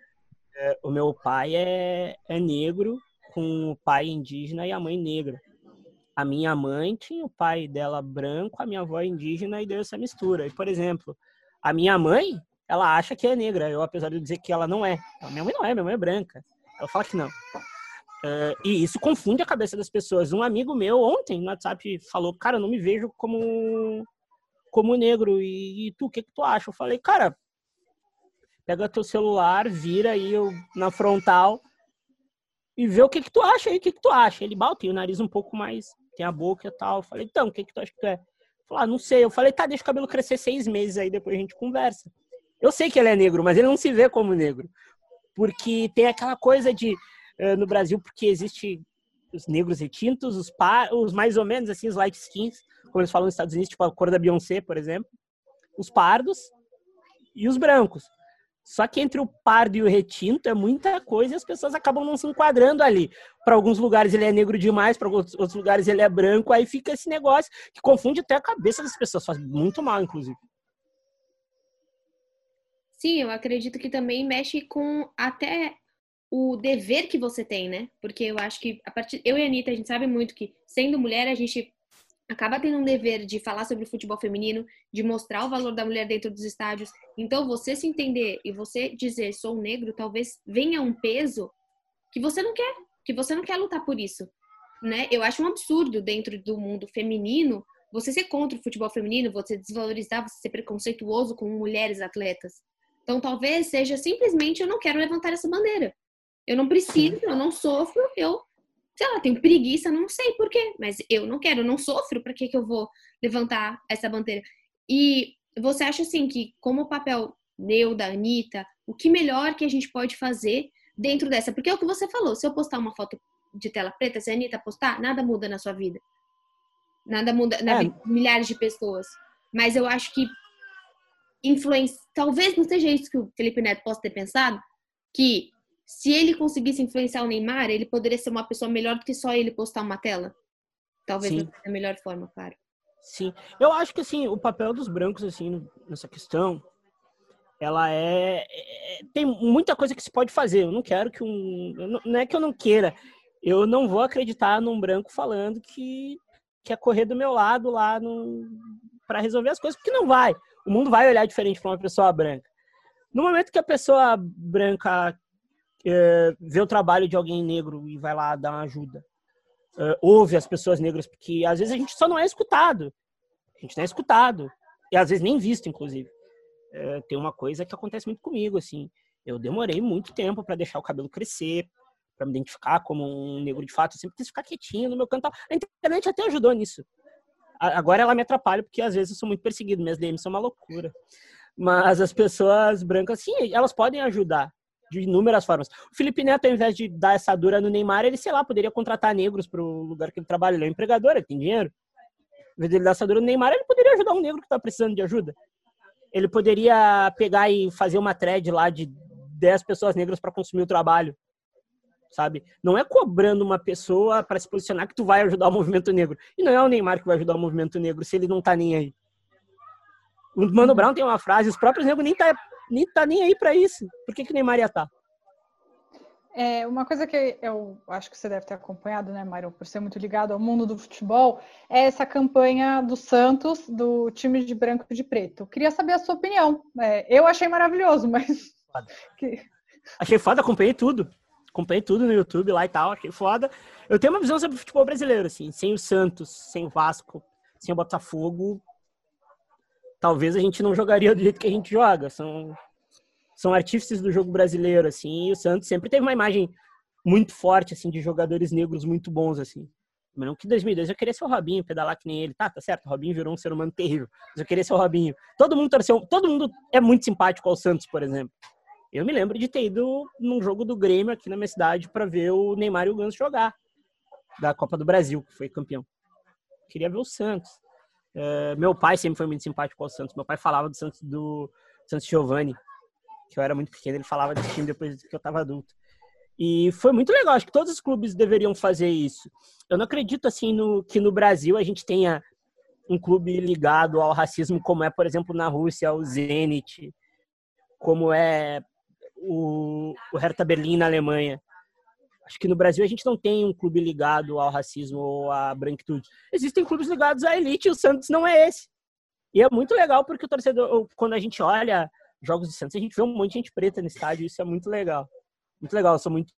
É, 0.57 0.79
o 0.83 0.91
meu 0.91 1.15
pai 1.15 1.55
é, 1.55 2.17
é 2.29 2.39
negro, 2.39 2.99
com 3.33 3.71
o 3.71 3.77
pai 3.77 4.07
indígena 4.09 4.67
e 4.67 4.73
a 4.73 4.81
mãe 4.81 4.99
negra. 4.99 5.41
A 6.15 6.25
minha 6.25 6.55
mãe 6.55 6.97
tinha 6.97 7.25
o 7.25 7.31
pai 7.31 7.67
dela 7.67 8.03
branco, 8.03 8.63
a 8.63 8.67
minha 8.67 8.81
avó 8.81 9.01
indígena 9.01 9.63
e 9.63 9.67
deu 9.67 9.81
essa 9.81 9.97
mistura. 9.97 10.47
E, 10.47 10.51
por 10.51 10.69
exemplo, 10.69 11.17
a 11.63 11.73
minha 11.73 11.97
mãe, 11.99 12.39
ela 12.69 12.97
acha 12.97 13.17
que 13.17 13.27
é 13.27 13.35
negra. 13.35 13.71
Eu, 13.71 13.83
apesar 13.83 14.11
de 14.11 14.21
dizer 14.21 14.39
que 14.39 14.53
ela 14.53 14.67
não 14.67 14.85
é. 14.85 14.99
A 15.23 15.31
minha 15.31 15.45
mãe 15.45 15.55
não 15.55 15.65
é, 15.65 15.73
minha 15.73 15.85
mãe 15.85 15.95
é 15.95 15.99
branca. 15.99 16.45
Ela 16.79 16.89
fala 16.89 17.05
que 17.05 17.17
não. 17.17 17.29
Uh, 17.29 18.53
e 18.65 18.83
isso 18.83 19.01
confunde 19.01 19.43
a 19.43 19.47
cabeça 19.47 19.77
das 19.77 19.89
pessoas. 19.89 20.33
Um 20.33 20.43
amigo 20.43 20.75
meu 20.75 21.01
ontem 21.01 21.41
no 21.41 21.47
WhatsApp 21.47 21.99
falou, 22.11 22.35
cara, 22.35 22.57
eu 22.57 22.61
não 22.61 22.69
me 22.69 22.79
vejo 22.79 23.11
como 23.17 24.05
como 24.71 24.97
negro. 24.97 25.41
E, 25.41 25.89
e 25.89 25.93
tu, 25.93 26.07
o 26.07 26.11
que 26.11 26.23
que 26.23 26.33
tu 26.33 26.43
acha? 26.43 26.71
Eu 26.71 26.75
falei, 26.75 26.99
cara, 26.99 27.37
pega 28.71 28.89
teu 28.89 29.03
celular, 29.03 29.69
vira 29.69 30.13
aí 30.13 30.33
na 30.77 30.93
frontal 30.93 31.61
e 32.77 32.87
vê 32.87 33.03
o 33.03 33.09
que 33.09 33.21
que 33.21 33.31
tu 33.31 33.43
acha 33.43 33.69
aí, 33.69 33.79
o 33.79 33.81
que 33.81 33.91
que 33.91 34.01
tu 34.01 34.11
acha. 34.11 34.45
Ele, 34.45 34.55
bah, 34.55 34.77
tem 34.77 34.89
o 34.89 34.93
nariz 34.93 35.19
um 35.19 35.27
pouco 35.27 35.57
mais, 35.57 35.89
tem 36.17 36.25
a 36.25 36.31
boca 36.31 36.69
e 36.69 36.71
tal. 36.71 36.99
Eu 36.99 37.03
falei, 37.03 37.27
então, 37.29 37.49
o 37.49 37.53
que 37.53 37.65
que 37.65 37.75
tu 37.75 37.81
acha 37.81 37.91
que 37.91 37.99
tu 37.99 38.07
é? 38.07 38.21
Falei, 38.69 38.85
ah, 38.85 38.87
não 38.87 38.97
sei. 38.97 39.25
Eu 39.25 39.31
falei, 39.31 39.51
tá, 39.51 39.67
deixa 39.67 39.83
o 39.83 39.85
cabelo 39.87 40.07
crescer 40.07 40.37
seis 40.37 40.69
meses 40.69 40.99
aí, 40.99 41.11
depois 41.11 41.35
a 41.35 41.41
gente 41.41 41.57
conversa. 41.57 42.09
Eu 42.61 42.71
sei 42.71 42.89
que 42.89 43.01
ele 43.01 43.09
é 43.09 43.17
negro, 43.17 43.43
mas 43.43 43.59
ele 43.59 43.67
não 43.67 43.77
se 43.77 43.91
vê 43.93 44.09
como 44.09 44.35
negro. 44.35 44.71
Porque 45.35 45.91
tem 45.93 46.07
aquela 46.07 46.37
coisa 46.37 46.73
de 46.73 46.95
uh, 46.95 47.57
no 47.59 47.67
Brasil, 47.67 47.99
porque 47.99 48.27
existe 48.27 48.81
os 49.33 49.49
negros 49.49 49.81
retintos, 49.81 50.37
os, 50.37 50.49
par, 50.49 50.95
os 50.95 51.13
mais 51.13 51.37
ou 51.37 51.45
menos 51.45 51.71
assim, 51.71 51.89
os 51.89 51.97
light 51.97 52.15
skins, 52.15 52.61
como 52.93 53.01
eles 53.01 53.11
falam 53.11 53.27
nos 53.27 53.35
Estados 53.35 53.53
Unidos, 53.53 53.71
tipo 53.71 53.83
a 53.83 53.93
cor 53.93 54.13
da 54.13 54.19
Beyoncé, 54.19 54.61
por 54.61 54.77
exemplo, 54.77 55.11
os 55.77 55.91
pardos 55.91 56.39
e 57.35 57.49
os 57.49 57.57
brancos. 57.57 58.05
Só 58.71 58.87
que 58.87 59.01
entre 59.01 59.21
o 59.21 59.27
pardo 59.27 59.75
e 59.75 59.83
o 59.83 59.89
retinto 59.89 60.49
é 60.49 60.55
muita 60.55 61.01
coisa 61.01 61.35
e 61.35 61.37
as 61.37 61.45
pessoas 61.45 61.75
acabam 61.75 62.05
não 62.05 62.17
se 62.17 62.25
enquadrando 62.25 62.85
ali. 62.85 63.11
Para 63.45 63.57
alguns 63.57 63.81
lugares 63.81 64.15
ele 64.15 64.25
é 64.25 64.31
negro 64.31 64.57
demais, 64.57 64.97
para 64.97 65.09
outros 65.09 65.55
lugares 65.55 65.89
ele 65.89 66.01
é 66.01 66.09
branco, 66.09 66.53
aí 66.53 66.65
fica 66.65 66.93
esse 66.93 67.09
negócio 67.09 67.51
que 67.75 67.81
confunde 67.81 68.21
até 68.21 68.37
a 68.37 68.41
cabeça 68.41 68.81
das 68.81 68.97
pessoas, 68.97 69.25
faz 69.27 69.41
muito 69.41 69.83
mal, 69.83 70.01
inclusive. 70.01 70.37
Sim, 72.93 73.23
eu 73.23 73.31
acredito 73.33 73.77
que 73.77 73.91
também 73.91 74.25
mexe 74.25 74.61
com 74.61 75.11
até 75.17 75.75
o 76.31 76.57
dever 76.57 77.09
que 77.09 77.19
você 77.19 77.45
tem, 77.45 77.69
né? 77.69 77.89
Porque 78.01 78.23
eu 78.23 78.39
acho 78.39 78.61
que 78.61 78.81
a 78.87 78.91
partir 78.93 79.21
eu 79.25 79.37
e 79.37 79.43
a 79.43 79.47
Anitta, 79.47 79.73
a 79.73 79.75
gente 79.75 79.89
sabe 79.89 80.07
muito 80.07 80.33
que 80.33 80.55
sendo 80.65 80.97
mulher 80.97 81.27
a 81.27 81.35
gente 81.35 81.75
acaba 82.31 82.61
tendo 82.61 82.79
um 82.79 82.85
dever 82.85 83.27
de 83.27 83.41
falar 83.41 83.65
sobre 83.65 83.85
o 83.85 83.87
futebol 83.87 84.19
feminino, 84.19 84.65
de 84.93 85.03
mostrar 85.03 85.45
o 85.45 85.51
valor 85.51 85.73
da 85.73 85.85
mulher 85.85 86.07
dentro 86.07 86.31
dos 86.31 86.45
estádios. 86.45 86.91
Então, 87.19 87.47
você 87.47 87.75
se 87.75 87.87
entender 87.87 88.41
e 88.45 88.53
você 88.53 88.91
dizer 88.91 89.33
sou 89.33 89.61
negro, 89.61 89.93
talvez 89.93 90.41
venha 90.47 90.81
um 90.81 90.93
peso 90.93 91.51
que 92.13 92.21
você 92.21 92.43
não 92.43 92.55
quer, 92.55 92.75
que 93.05 93.13
você 93.13 93.35
não 93.35 93.43
quer 93.43 93.57
lutar 93.57 93.85
por 93.85 93.99
isso, 93.99 94.29
né? 94.83 95.09
Eu 95.11 95.23
acho 95.23 95.43
um 95.43 95.47
absurdo 95.47 96.01
dentro 96.01 96.41
do 96.43 96.57
mundo 96.57 96.87
feminino 96.89 97.65
você 97.93 98.13
ser 98.13 98.25
contra 98.25 98.57
o 98.57 98.63
futebol 98.63 98.89
feminino, 98.89 99.33
você 99.33 99.57
desvalorizar, 99.57 100.23
você 100.23 100.39
ser 100.41 100.51
preconceituoso 100.51 101.35
com 101.35 101.49
mulheres 101.51 102.01
atletas. 102.01 102.63
Então, 103.03 103.21
talvez 103.21 103.67
seja 103.67 103.97
simplesmente 103.97 104.63
eu 104.63 104.69
não 104.69 104.79
quero 104.79 104.99
levantar 104.99 105.33
essa 105.33 105.49
bandeira. 105.49 105.93
Eu 106.47 106.57
não 106.57 106.69
preciso, 106.69 107.19
eu 107.23 107.35
não 107.35 107.51
sofro, 107.51 108.01
eu, 108.17 108.41
sei 109.01 109.15
lá, 109.15 109.21
tenho 109.21 109.41
preguiça, 109.41 109.91
não 109.91 110.07
sei 110.11 110.33
por 110.35 110.51
quê, 110.51 110.75
mas 110.79 110.99
eu 111.09 111.27
não 111.27 111.39
quero, 111.39 111.61
eu 111.61 111.65
não 111.65 111.79
sofro, 111.79 112.23
para 112.23 112.35
que, 112.35 112.49
que 112.49 112.57
eu 112.57 112.67
vou 112.67 112.87
levantar 113.23 113.81
essa 113.89 114.11
bandeira? 114.11 114.43
E 114.87 115.37
você 115.59 115.85
acha 115.85 116.03
assim 116.03 116.29
que, 116.29 116.53
como 116.61 116.83
o 116.83 116.87
papel 116.87 117.35
meu, 117.59 117.95
da 117.95 118.09
Anitta, 118.09 118.67
o 118.87 118.95
que 118.95 119.09
melhor 119.09 119.55
que 119.55 119.65
a 119.65 119.69
gente 119.69 119.91
pode 119.91 120.19
fazer 120.19 120.69
dentro 120.95 121.31
dessa? 121.31 121.51
Porque 121.51 121.71
é 121.71 121.75
o 121.75 121.79
que 121.79 121.87
você 121.87 122.07
falou, 122.11 122.37
se 122.37 122.47
eu 122.47 122.53
postar 122.53 122.79
uma 122.79 122.95
foto 122.95 123.19
de 123.55 123.71
tela 123.71 123.91
preta, 123.91 124.21
se 124.21 124.31
a 124.31 124.35
Anitta 124.35 124.59
postar, 124.59 125.01
nada 125.01 125.23
muda 125.23 125.49
na 125.49 125.59
sua 125.59 125.73
vida. 125.73 125.99
Nada 127.07 127.33
muda 127.33 127.63
na 127.63 127.77
é. 127.77 127.79
vida 127.79 127.99
de 128.05 128.13
milhares 128.13 128.47
de 128.47 128.55
pessoas. 128.55 129.07
Mas 129.51 129.77
eu 129.77 129.87
acho 129.87 130.13
que 130.13 130.27
influência. 131.43 131.97
Talvez 132.15 132.55
não 132.55 132.65
seja 132.65 132.91
isso 132.91 133.11
que 133.11 133.17
o 133.17 133.33
Felipe 133.35 133.63
Neto 133.63 133.83
possa 133.83 134.03
ter 134.03 134.11
pensado, 134.11 134.61
que 135.17 135.49
se 135.91 136.13
ele 136.13 136.37
conseguisse 136.37 136.81
influenciar 136.81 137.25
o 137.25 137.27
Neymar, 137.27 137.69
ele 137.69 137.85
poderia 137.85 138.17
ser 138.17 138.31
uma 138.31 138.45
pessoa 138.45 138.71
melhor 138.71 138.97
do 138.97 139.05
que 139.05 139.13
só 139.13 139.35
ele 139.35 139.51
postar 139.51 139.83
uma 139.83 139.99
tela. 139.99 140.33
Talvez 141.05 141.35
Sim. 141.35 141.51
da 141.65 141.71
melhor 141.71 141.97
forma, 141.97 142.31
claro. 142.33 142.55
Sim, 143.03 143.35
eu 143.59 143.73
acho 143.73 143.93
que 143.93 144.01
assim, 144.01 144.29
o 144.29 144.39
papel 144.39 144.73
dos 144.73 144.87
brancos 144.87 145.25
assim 145.25 145.67
nessa 145.89 146.07
questão, 146.07 146.63
ela 147.59 147.91
é, 147.91 148.47
é, 148.49 149.01
tem 149.13 149.27
muita 149.27 149.75
coisa 149.75 149.93
que 149.93 150.01
se 150.01 150.13
pode 150.13 150.33
fazer. 150.33 150.63
Eu 150.63 150.71
não 150.71 150.81
quero 150.81 151.11
que 151.11 151.25
um, 151.25 151.75
não 152.05 152.21
é 152.21 152.25
que 152.25 152.37
eu 152.37 152.41
não 152.41 152.53
queira, 152.53 152.95
eu 153.43 153.67
não 153.67 153.89
vou 153.89 154.01
acreditar 154.01 154.61
num 154.61 154.79
branco 154.79 155.11
falando 155.11 155.61
que 155.61 156.17
quer 156.63 156.77
correr 156.77 157.05
do 157.05 157.17
meu 157.17 157.33
lado 157.33 157.69
lá 157.69 158.01
para 159.09 159.21
resolver 159.21 159.51
as 159.51 159.59
coisas, 159.59 159.77
porque 159.77 159.91
não 159.91 160.07
vai. 160.07 160.37
O 160.65 160.71
mundo 160.71 160.89
vai 160.89 161.09
olhar 161.09 161.27
diferente 161.27 161.61
para 161.61 161.73
uma 161.73 161.79
pessoa 161.79 162.13
branca. 162.13 162.49
No 163.13 163.25
momento 163.25 163.51
que 163.51 163.59
a 163.59 163.63
pessoa 163.63 164.17
branca 164.17 165.19
é, 165.87 166.35
vê 166.41 166.61
o 166.61 166.67
trabalho 166.67 167.09
de 167.09 167.17
alguém 167.17 167.43
negro 167.43 167.89
e 167.89 167.97
vai 167.97 168.15
lá 168.15 168.37
dar 168.37 168.51
uma 168.51 168.63
ajuda. 168.63 169.05
É, 169.79 169.99
ouve 170.03 170.37
as 170.37 170.47
pessoas 170.47 170.81
negras, 170.81 171.07
porque 171.07 171.45
às 171.47 171.59
vezes 171.59 171.73
a 171.73 171.77
gente 171.77 171.93
só 171.93 172.09
não 172.09 172.19
é 172.19 172.25
escutado. 172.25 172.93
A 173.57 173.61
gente 173.61 173.77
não 173.77 173.83
é 173.83 173.85
escutado. 173.85 174.51
E 174.93 174.97
às 174.97 175.09
vezes 175.09 175.23
nem 175.23 175.39
visto, 175.39 175.69
inclusive. 175.69 176.09
É, 176.73 177.01
tem 177.03 177.17
uma 177.17 177.33
coisa 177.33 177.65
que 177.65 177.75
acontece 177.75 178.07
muito 178.07 178.21
comigo, 178.21 178.59
assim. 178.59 178.91
Eu 179.25 179.39
demorei 179.39 179.81
muito 179.81 180.13
tempo 180.15 180.43
para 180.45 180.55
deixar 180.55 180.79
o 180.79 180.83
cabelo 180.83 181.09
crescer, 181.09 181.69
para 182.17 182.27
me 182.27 182.33
identificar 182.33 182.81
como 182.81 183.05
um 183.05 183.43
negro 183.43 183.65
de 183.65 183.73
fato. 183.73 183.95
Eu 183.95 184.01
sempre 184.01 184.17
quis 184.17 184.29
ficar 184.29 184.43
quietinho 184.43 184.91
no 184.91 184.97
meu 184.97 185.07
canto. 185.07 185.27
A 185.27 185.55
internet 185.55 186.09
até 186.09 186.27
ajudou 186.27 186.53
nisso. 186.53 186.85
Agora 187.59 188.03
ela 188.03 188.15
me 188.15 188.23
atrapalha 188.23 188.63
porque 188.63 188.81
às 188.81 188.95
vezes 188.95 189.13
eu 189.13 189.19
sou 189.19 189.27
muito 189.27 189.43
perseguido, 189.43 189.83
minhas 189.83 189.99
DMs 189.99 190.23
são 190.23 190.31
uma 190.31 190.39
loucura. 190.39 190.93
Mas 191.57 192.01
as 192.01 192.11
pessoas 192.11 192.83
brancas, 192.83 193.21
sim, 193.21 193.53
elas 193.53 193.73
podem 193.73 194.01
ajudar 194.01 194.51
de 194.91 195.01
inúmeras 195.01 195.45
formas. 195.45 195.69
O 195.69 195.97
Felipe 195.97 196.25
Neto, 196.25 196.47
ao 196.47 196.53
invés 196.53 196.75
de 196.75 196.89
dar 196.89 197.15
essa 197.15 197.35
dura 197.37 197.61
no 197.61 197.69
Neymar, 197.69 198.05
ele, 198.05 198.17
sei 198.17 198.33
lá, 198.33 198.45
poderia 198.45 198.71
contratar 198.71 199.15
negros 199.15 199.47
para 199.47 199.63
o 199.63 199.83
lugar 199.83 200.11
que 200.11 200.19
ele 200.19 200.27
trabalha. 200.27 200.57
Ele 200.57 200.65
é 200.65 200.69
um 200.69 200.71
empregador, 200.71 201.13
ele 201.13 201.23
tem 201.23 201.39
dinheiro. 201.39 201.71
Ao 201.71 202.55
invés 202.59 202.71
de 202.71 202.77
ele 202.77 202.85
dar 202.85 202.91
essa 202.91 203.07
dura 203.07 203.21
no 203.21 203.27
Neymar, 203.27 203.53
ele 203.53 203.65
poderia 203.65 203.95
ajudar 203.95 204.13
um 204.13 204.21
negro 204.21 204.41
que 204.41 204.47
está 204.47 204.59
precisando 204.59 204.95
de 204.95 205.03
ajuda. 205.03 205.35
Ele 206.13 206.29
poderia 206.29 207.13
pegar 207.17 207.49
e 207.49 207.71
fazer 207.71 207.99
uma 207.99 208.15
thread 208.15 208.51
lá 208.51 208.69
de 208.69 208.91
10 209.39 209.65
pessoas 209.65 209.95
negras 209.95 210.19
para 210.19 210.33
consumir 210.33 210.63
o 210.63 210.67
trabalho 210.67 211.17
sabe? 212.11 212.45
Não 212.63 212.77
é 212.77 212.85
cobrando 212.85 213.45
uma 213.45 213.59
pessoa 213.59 214.23
para 214.23 214.39
se 214.39 214.49
posicionar 214.49 214.87
que 214.89 214.95
tu 214.95 215.05
vai 215.05 215.23
ajudar 215.23 215.49
o 215.49 215.53
movimento 215.53 215.93
negro. 215.93 216.19
E 216.37 216.43
não 216.43 216.53
é 216.53 216.61
o 216.61 216.69
Neymar 216.69 216.99
que 216.99 217.07
vai 217.07 217.17
ajudar 217.17 217.37
o 217.37 217.39
movimento 217.39 217.79
negro 217.79 218.05
se 218.05 218.17
ele 218.17 218.27
não 218.27 218.43
tá 218.43 218.57
nem 218.57 218.77
aí. 218.77 218.95
O 220.37 220.47
Mano 220.47 220.75
Brown 220.75 220.95
tem 220.95 221.05
uma 221.05 221.19
frase, 221.19 221.49
os 221.49 221.57
próprios 221.57 221.87
negros 221.87 222.05
nem 222.05 222.15
tá, 222.15 222.35
nem 222.71 222.87
tá 222.87 223.05
nem 223.07 223.23
aí 223.23 223.37
para 223.37 223.55
isso. 223.55 223.87
Por 224.07 224.15
que, 224.15 224.25
que 224.25 224.33
Neymar 224.33 224.59
ia 224.59 224.67
estar? 224.67 224.87
Tá? 224.87 224.93
É, 226.33 226.65
uma 226.67 226.87
coisa 226.87 227.07
que 227.07 227.39
eu 227.43 227.77
acho 227.89 228.09
que 228.09 228.17
você 228.17 228.29
deve 228.29 228.47
ter 228.47 228.55
acompanhado, 228.55 229.13
né, 229.13 229.25
Myron, 229.25 229.51
por 229.51 229.67
ser 229.67 229.81
muito 229.81 229.99
ligado 229.99 230.33
ao 230.33 230.39
mundo 230.39 230.65
do 230.65 230.79
futebol, 230.79 231.41
é 231.69 231.81
essa 231.81 232.07
campanha 232.07 232.81
do 232.81 232.95
Santos, 232.95 233.69
do 233.69 234.11
time 234.13 234.45
de 234.45 234.55
branco 234.55 234.87
e 234.89 234.95
de 234.95 235.03
preto. 235.03 235.47
queria 235.47 235.73
saber 235.73 235.95
a 235.95 235.99
sua 235.99 236.15
opinião. 236.15 236.63
É, 236.81 237.05
eu 237.13 237.27
achei 237.27 237.49
maravilhoso, 237.49 238.09
mas. 238.09 238.55
Foda. 238.73 238.87
Que... 239.19 239.43
Achei 239.99 240.19
foda, 240.19 240.41
acompanhei 240.41 240.75
tudo 240.75 241.11
acompanhei 241.51 241.83
tudo 241.83 242.07
no 242.07 242.13
YouTube 242.13 242.53
lá 242.53 242.65
e 242.65 242.69
tal, 242.69 242.93
achei 242.93 243.11
foda. 243.11 243.51
Eu 243.89 243.99
tenho 243.99 244.13
uma 244.13 244.21
visão 244.21 244.39
sobre 244.39 244.57
o 244.57 244.59
futebol 244.59 244.85
brasileiro, 244.85 245.27
assim, 245.27 245.51
sem 245.51 245.75
o 245.75 245.79
Santos, 245.79 246.31
sem 246.31 246.67
o 246.67 246.71
Vasco, 246.71 247.23
sem 247.59 247.73
o 247.73 247.77
Botafogo, 247.77 248.63
talvez 250.01 250.35
a 250.35 250.41
gente 250.41 250.63
não 250.63 250.75
jogaria 250.75 251.15
do 251.15 251.23
jeito 251.23 251.39
que 251.39 251.47
a 251.47 251.51
gente 251.51 251.71
joga. 251.71 252.09
São, 252.09 252.57
são 253.37 253.53
artífices 253.55 254.01
do 254.01 254.11
jogo 254.11 254.33
brasileiro, 254.33 254.89
assim, 254.89 255.29
e 255.29 255.33
o 255.33 255.37
Santos 255.37 255.69
sempre 255.69 255.91
teve 255.91 256.03
uma 256.03 256.13
imagem 256.13 256.51
muito 257.05 257.33
forte, 257.33 257.75
assim, 257.75 257.91
de 257.91 258.01
jogadores 258.01 258.51
negros 258.51 258.85
muito 258.85 259.11
bons, 259.11 259.39
assim. 259.39 259.69
Mas 260.17 260.27
não 260.27 260.35
que 260.35 260.49
2002 260.49 260.89
eu 260.89 260.97
queria 260.97 261.15
ser 261.15 261.25
o 261.25 261.29
Robinho, 261.29 261.65
pedalar 261.65 261.97
que 261.97 262.09
nem 262.09 262.25
ele. 262.25 262.35
Tá, 262.35 262.51
tá 262.51 262.61
certo, 262.61 262.87
o 262.87 262.89
Robinho 262.89 263.15
virou 263.15 263.33
um 263.33 263.37
ser 263.37 263.53
humano 263.53 263.71
terrível. 263.71 264.09
Mas 264.31 264.39
eu 264.41 264.47
queria 264.47 264.65
ser 264.65 264.75
o 264.75 264.77
Robinho. 264.77 265.15
Todo 265.39 265.57
mundo 265.57 265.71
torceu, 265.71 266.01
todo 266.01 266.29
mundo 266.29 266.51
é 266.73 266.81
muito 266.81 267.05
simpático 267.05 267.49
ao 267.49 267.57
Santos, 267.57 267.87
por 267.87 268.03
exemplo. 268.03 268.33
Eu 268.93 269.05
me 269.05 269.13
lembro 269.13 269.39
de 269.39 269.47
ter 269.47 269.65
ido 269.65 270.05
num 270.19 270.43
jogo 270.43 270.65
do 270.65 270.77
Grêmio 270.77 271.13
aqui 271.13 271.29
na 271.29 271.37
minha 271.37 271.47
cidade 271.47 271.89
para 271.89 272.07
ver 272.07 272.33
o 272.33 272.57
Neymar 272.57 272.89
e 272.89 272.91
o 272.91 272.97
Ganso 272.97 273.17
jogar 273.17 273.55
da 274.41 274.53
Copa 274.53 274.77
do 274.77 274.85
Brasil, 274.85 275.23
que 275.23 275.33
foi 275.33 275.49
campeão. 275.49 275.87
Queria 276.69 276.91
ver 276.91 276.99
o 276.99 277.05
Santos. 277.05 277.51
Uh, 278.15 278.59
meu 278.59 278.75
pai 278.75 278.97
sempre 278.97 279.17
foi 279.17 279.27
muito 279.27 279.43
simpático 279.43 279.83
ao 279.83 279.89
Santos. 279.89 280.15
Meu 280.17 280.25
pai 280.25 280.37
falava 280.37 280.69
do 280.69 280.77
Santos 280.77 281.01
do 281.03 281.51
Santos 281.87 282.07
Giovanni, 282.07 282.55
que 283.31 283.39
eu 283.39 283.43
era 283.43 283.55
muito 283.55 283.71
pequeno, 283.71 283.97
ele 283.97 284.05
falava 284.05 284.35
desse 284.35 284.53
time 284.55 284.67
depois 284.67 285.03
que 285.03 285.15
eu 285.15 285.19
estava 285.19 285.41
adulto. 285.41 285.75
E 286.39 286.73
foi 286.73 286.93
muito 286.93 287.13
legal, 287.13 287.35
acho 287.35 287.47
que 287.47 287.53
todos 287.53 287.73
os 287.73 287.81
clubes 287.81 288.15
deveriam 288.15 288.55
fazer 288.55 288.89
isso. 288.89 289.31
Eu 289.69 289.77
não 289.77 289.85
acredito 289.85 290.27
assim 290.27 290.53
no 290.53 290.83
que 290.83 290.99
no 290.99 291.13
Brasil 291.13 291.57
a 291.57 291.63
gente 291.63 291.85
tenha 291.85 292.23
um 292.89 292.99
clube 292.99 293.39
ligado 293.39 294.01
ao 294.01 294.13
racismo 294.13 294.61
como 294.61 294.83
é, 294.83 294.91
por 294.91 295.07
exemplo, 295.07 295.35
na 295.35 295.49
Rússia, 295.49 295.93
o 295.93 296.03
Zenit, 296.05 296.93
como 297.79 298.13
é 298.13 298.65
o, 299.17 299.95
o 300.13 300.19
Hertha 300.19 300.45
Berlim 300.45 300.77
na 300.77 300.87
Alemanha. 300.87 301.41
Acho 302.31 302.39
que 302.39 302.47
no 302.47 302.55
Brasil 302.55 302.85
a 302.85 302.87
gente 302.87 303.05
não 303.05 303.17
tem 303.17 303.45
um 303.45 303.53
clube 303.53 303.81
ligado 303.81 304.39
ao 304.39 304.53
racismo 304.53 305.01
ou 305.01 305.33
à 305.33 305.53
branquitude. 305.53 306.09
Existem 306.33 306.65
clubes 306.65 306.89
ligados 306.89 307.25
à 307.25 307.37
elite 307.37 307.67
e 307.67 307.71
o 307.73 307.75
Santos 307.75 308.09
não 308.09 308.25
é 308.25 308.47
esse. 308.47 308.69
E 309.35 309.43
é 309.43 309.49
muito 309.51 309.75
legal 309.75 310.05
porque 310.05 310.27
o 310.27 310.29
torcedor, 310.29 310.87
quando 310.95 311.15
a 311.15 311.19
gente 311.19 311.43
olha 311.43 311.91
jogos 312.23 312.47
do 312.47 312.55
Santos, 312.55 312.77
a 312.77 312.79
gente 312.79 312.95
vê 312.95 313.03
um 313.03 313.13
monte 313.13 313.33
de 313.33 313.39
gente 313.39 313.53
preta 313.53 313.81
no 313.81 313.89
estádio. 313.89 314.27
Isso 314.27 314.41
é 314.41 314.45
muito 314.45 314.71
legal. 314.71 315.09
Muito 315.61 315.73
legal. 315.73 315.95
Eu 315.95 315.99
sou 315.99 316.13
muito. 316.13 316.33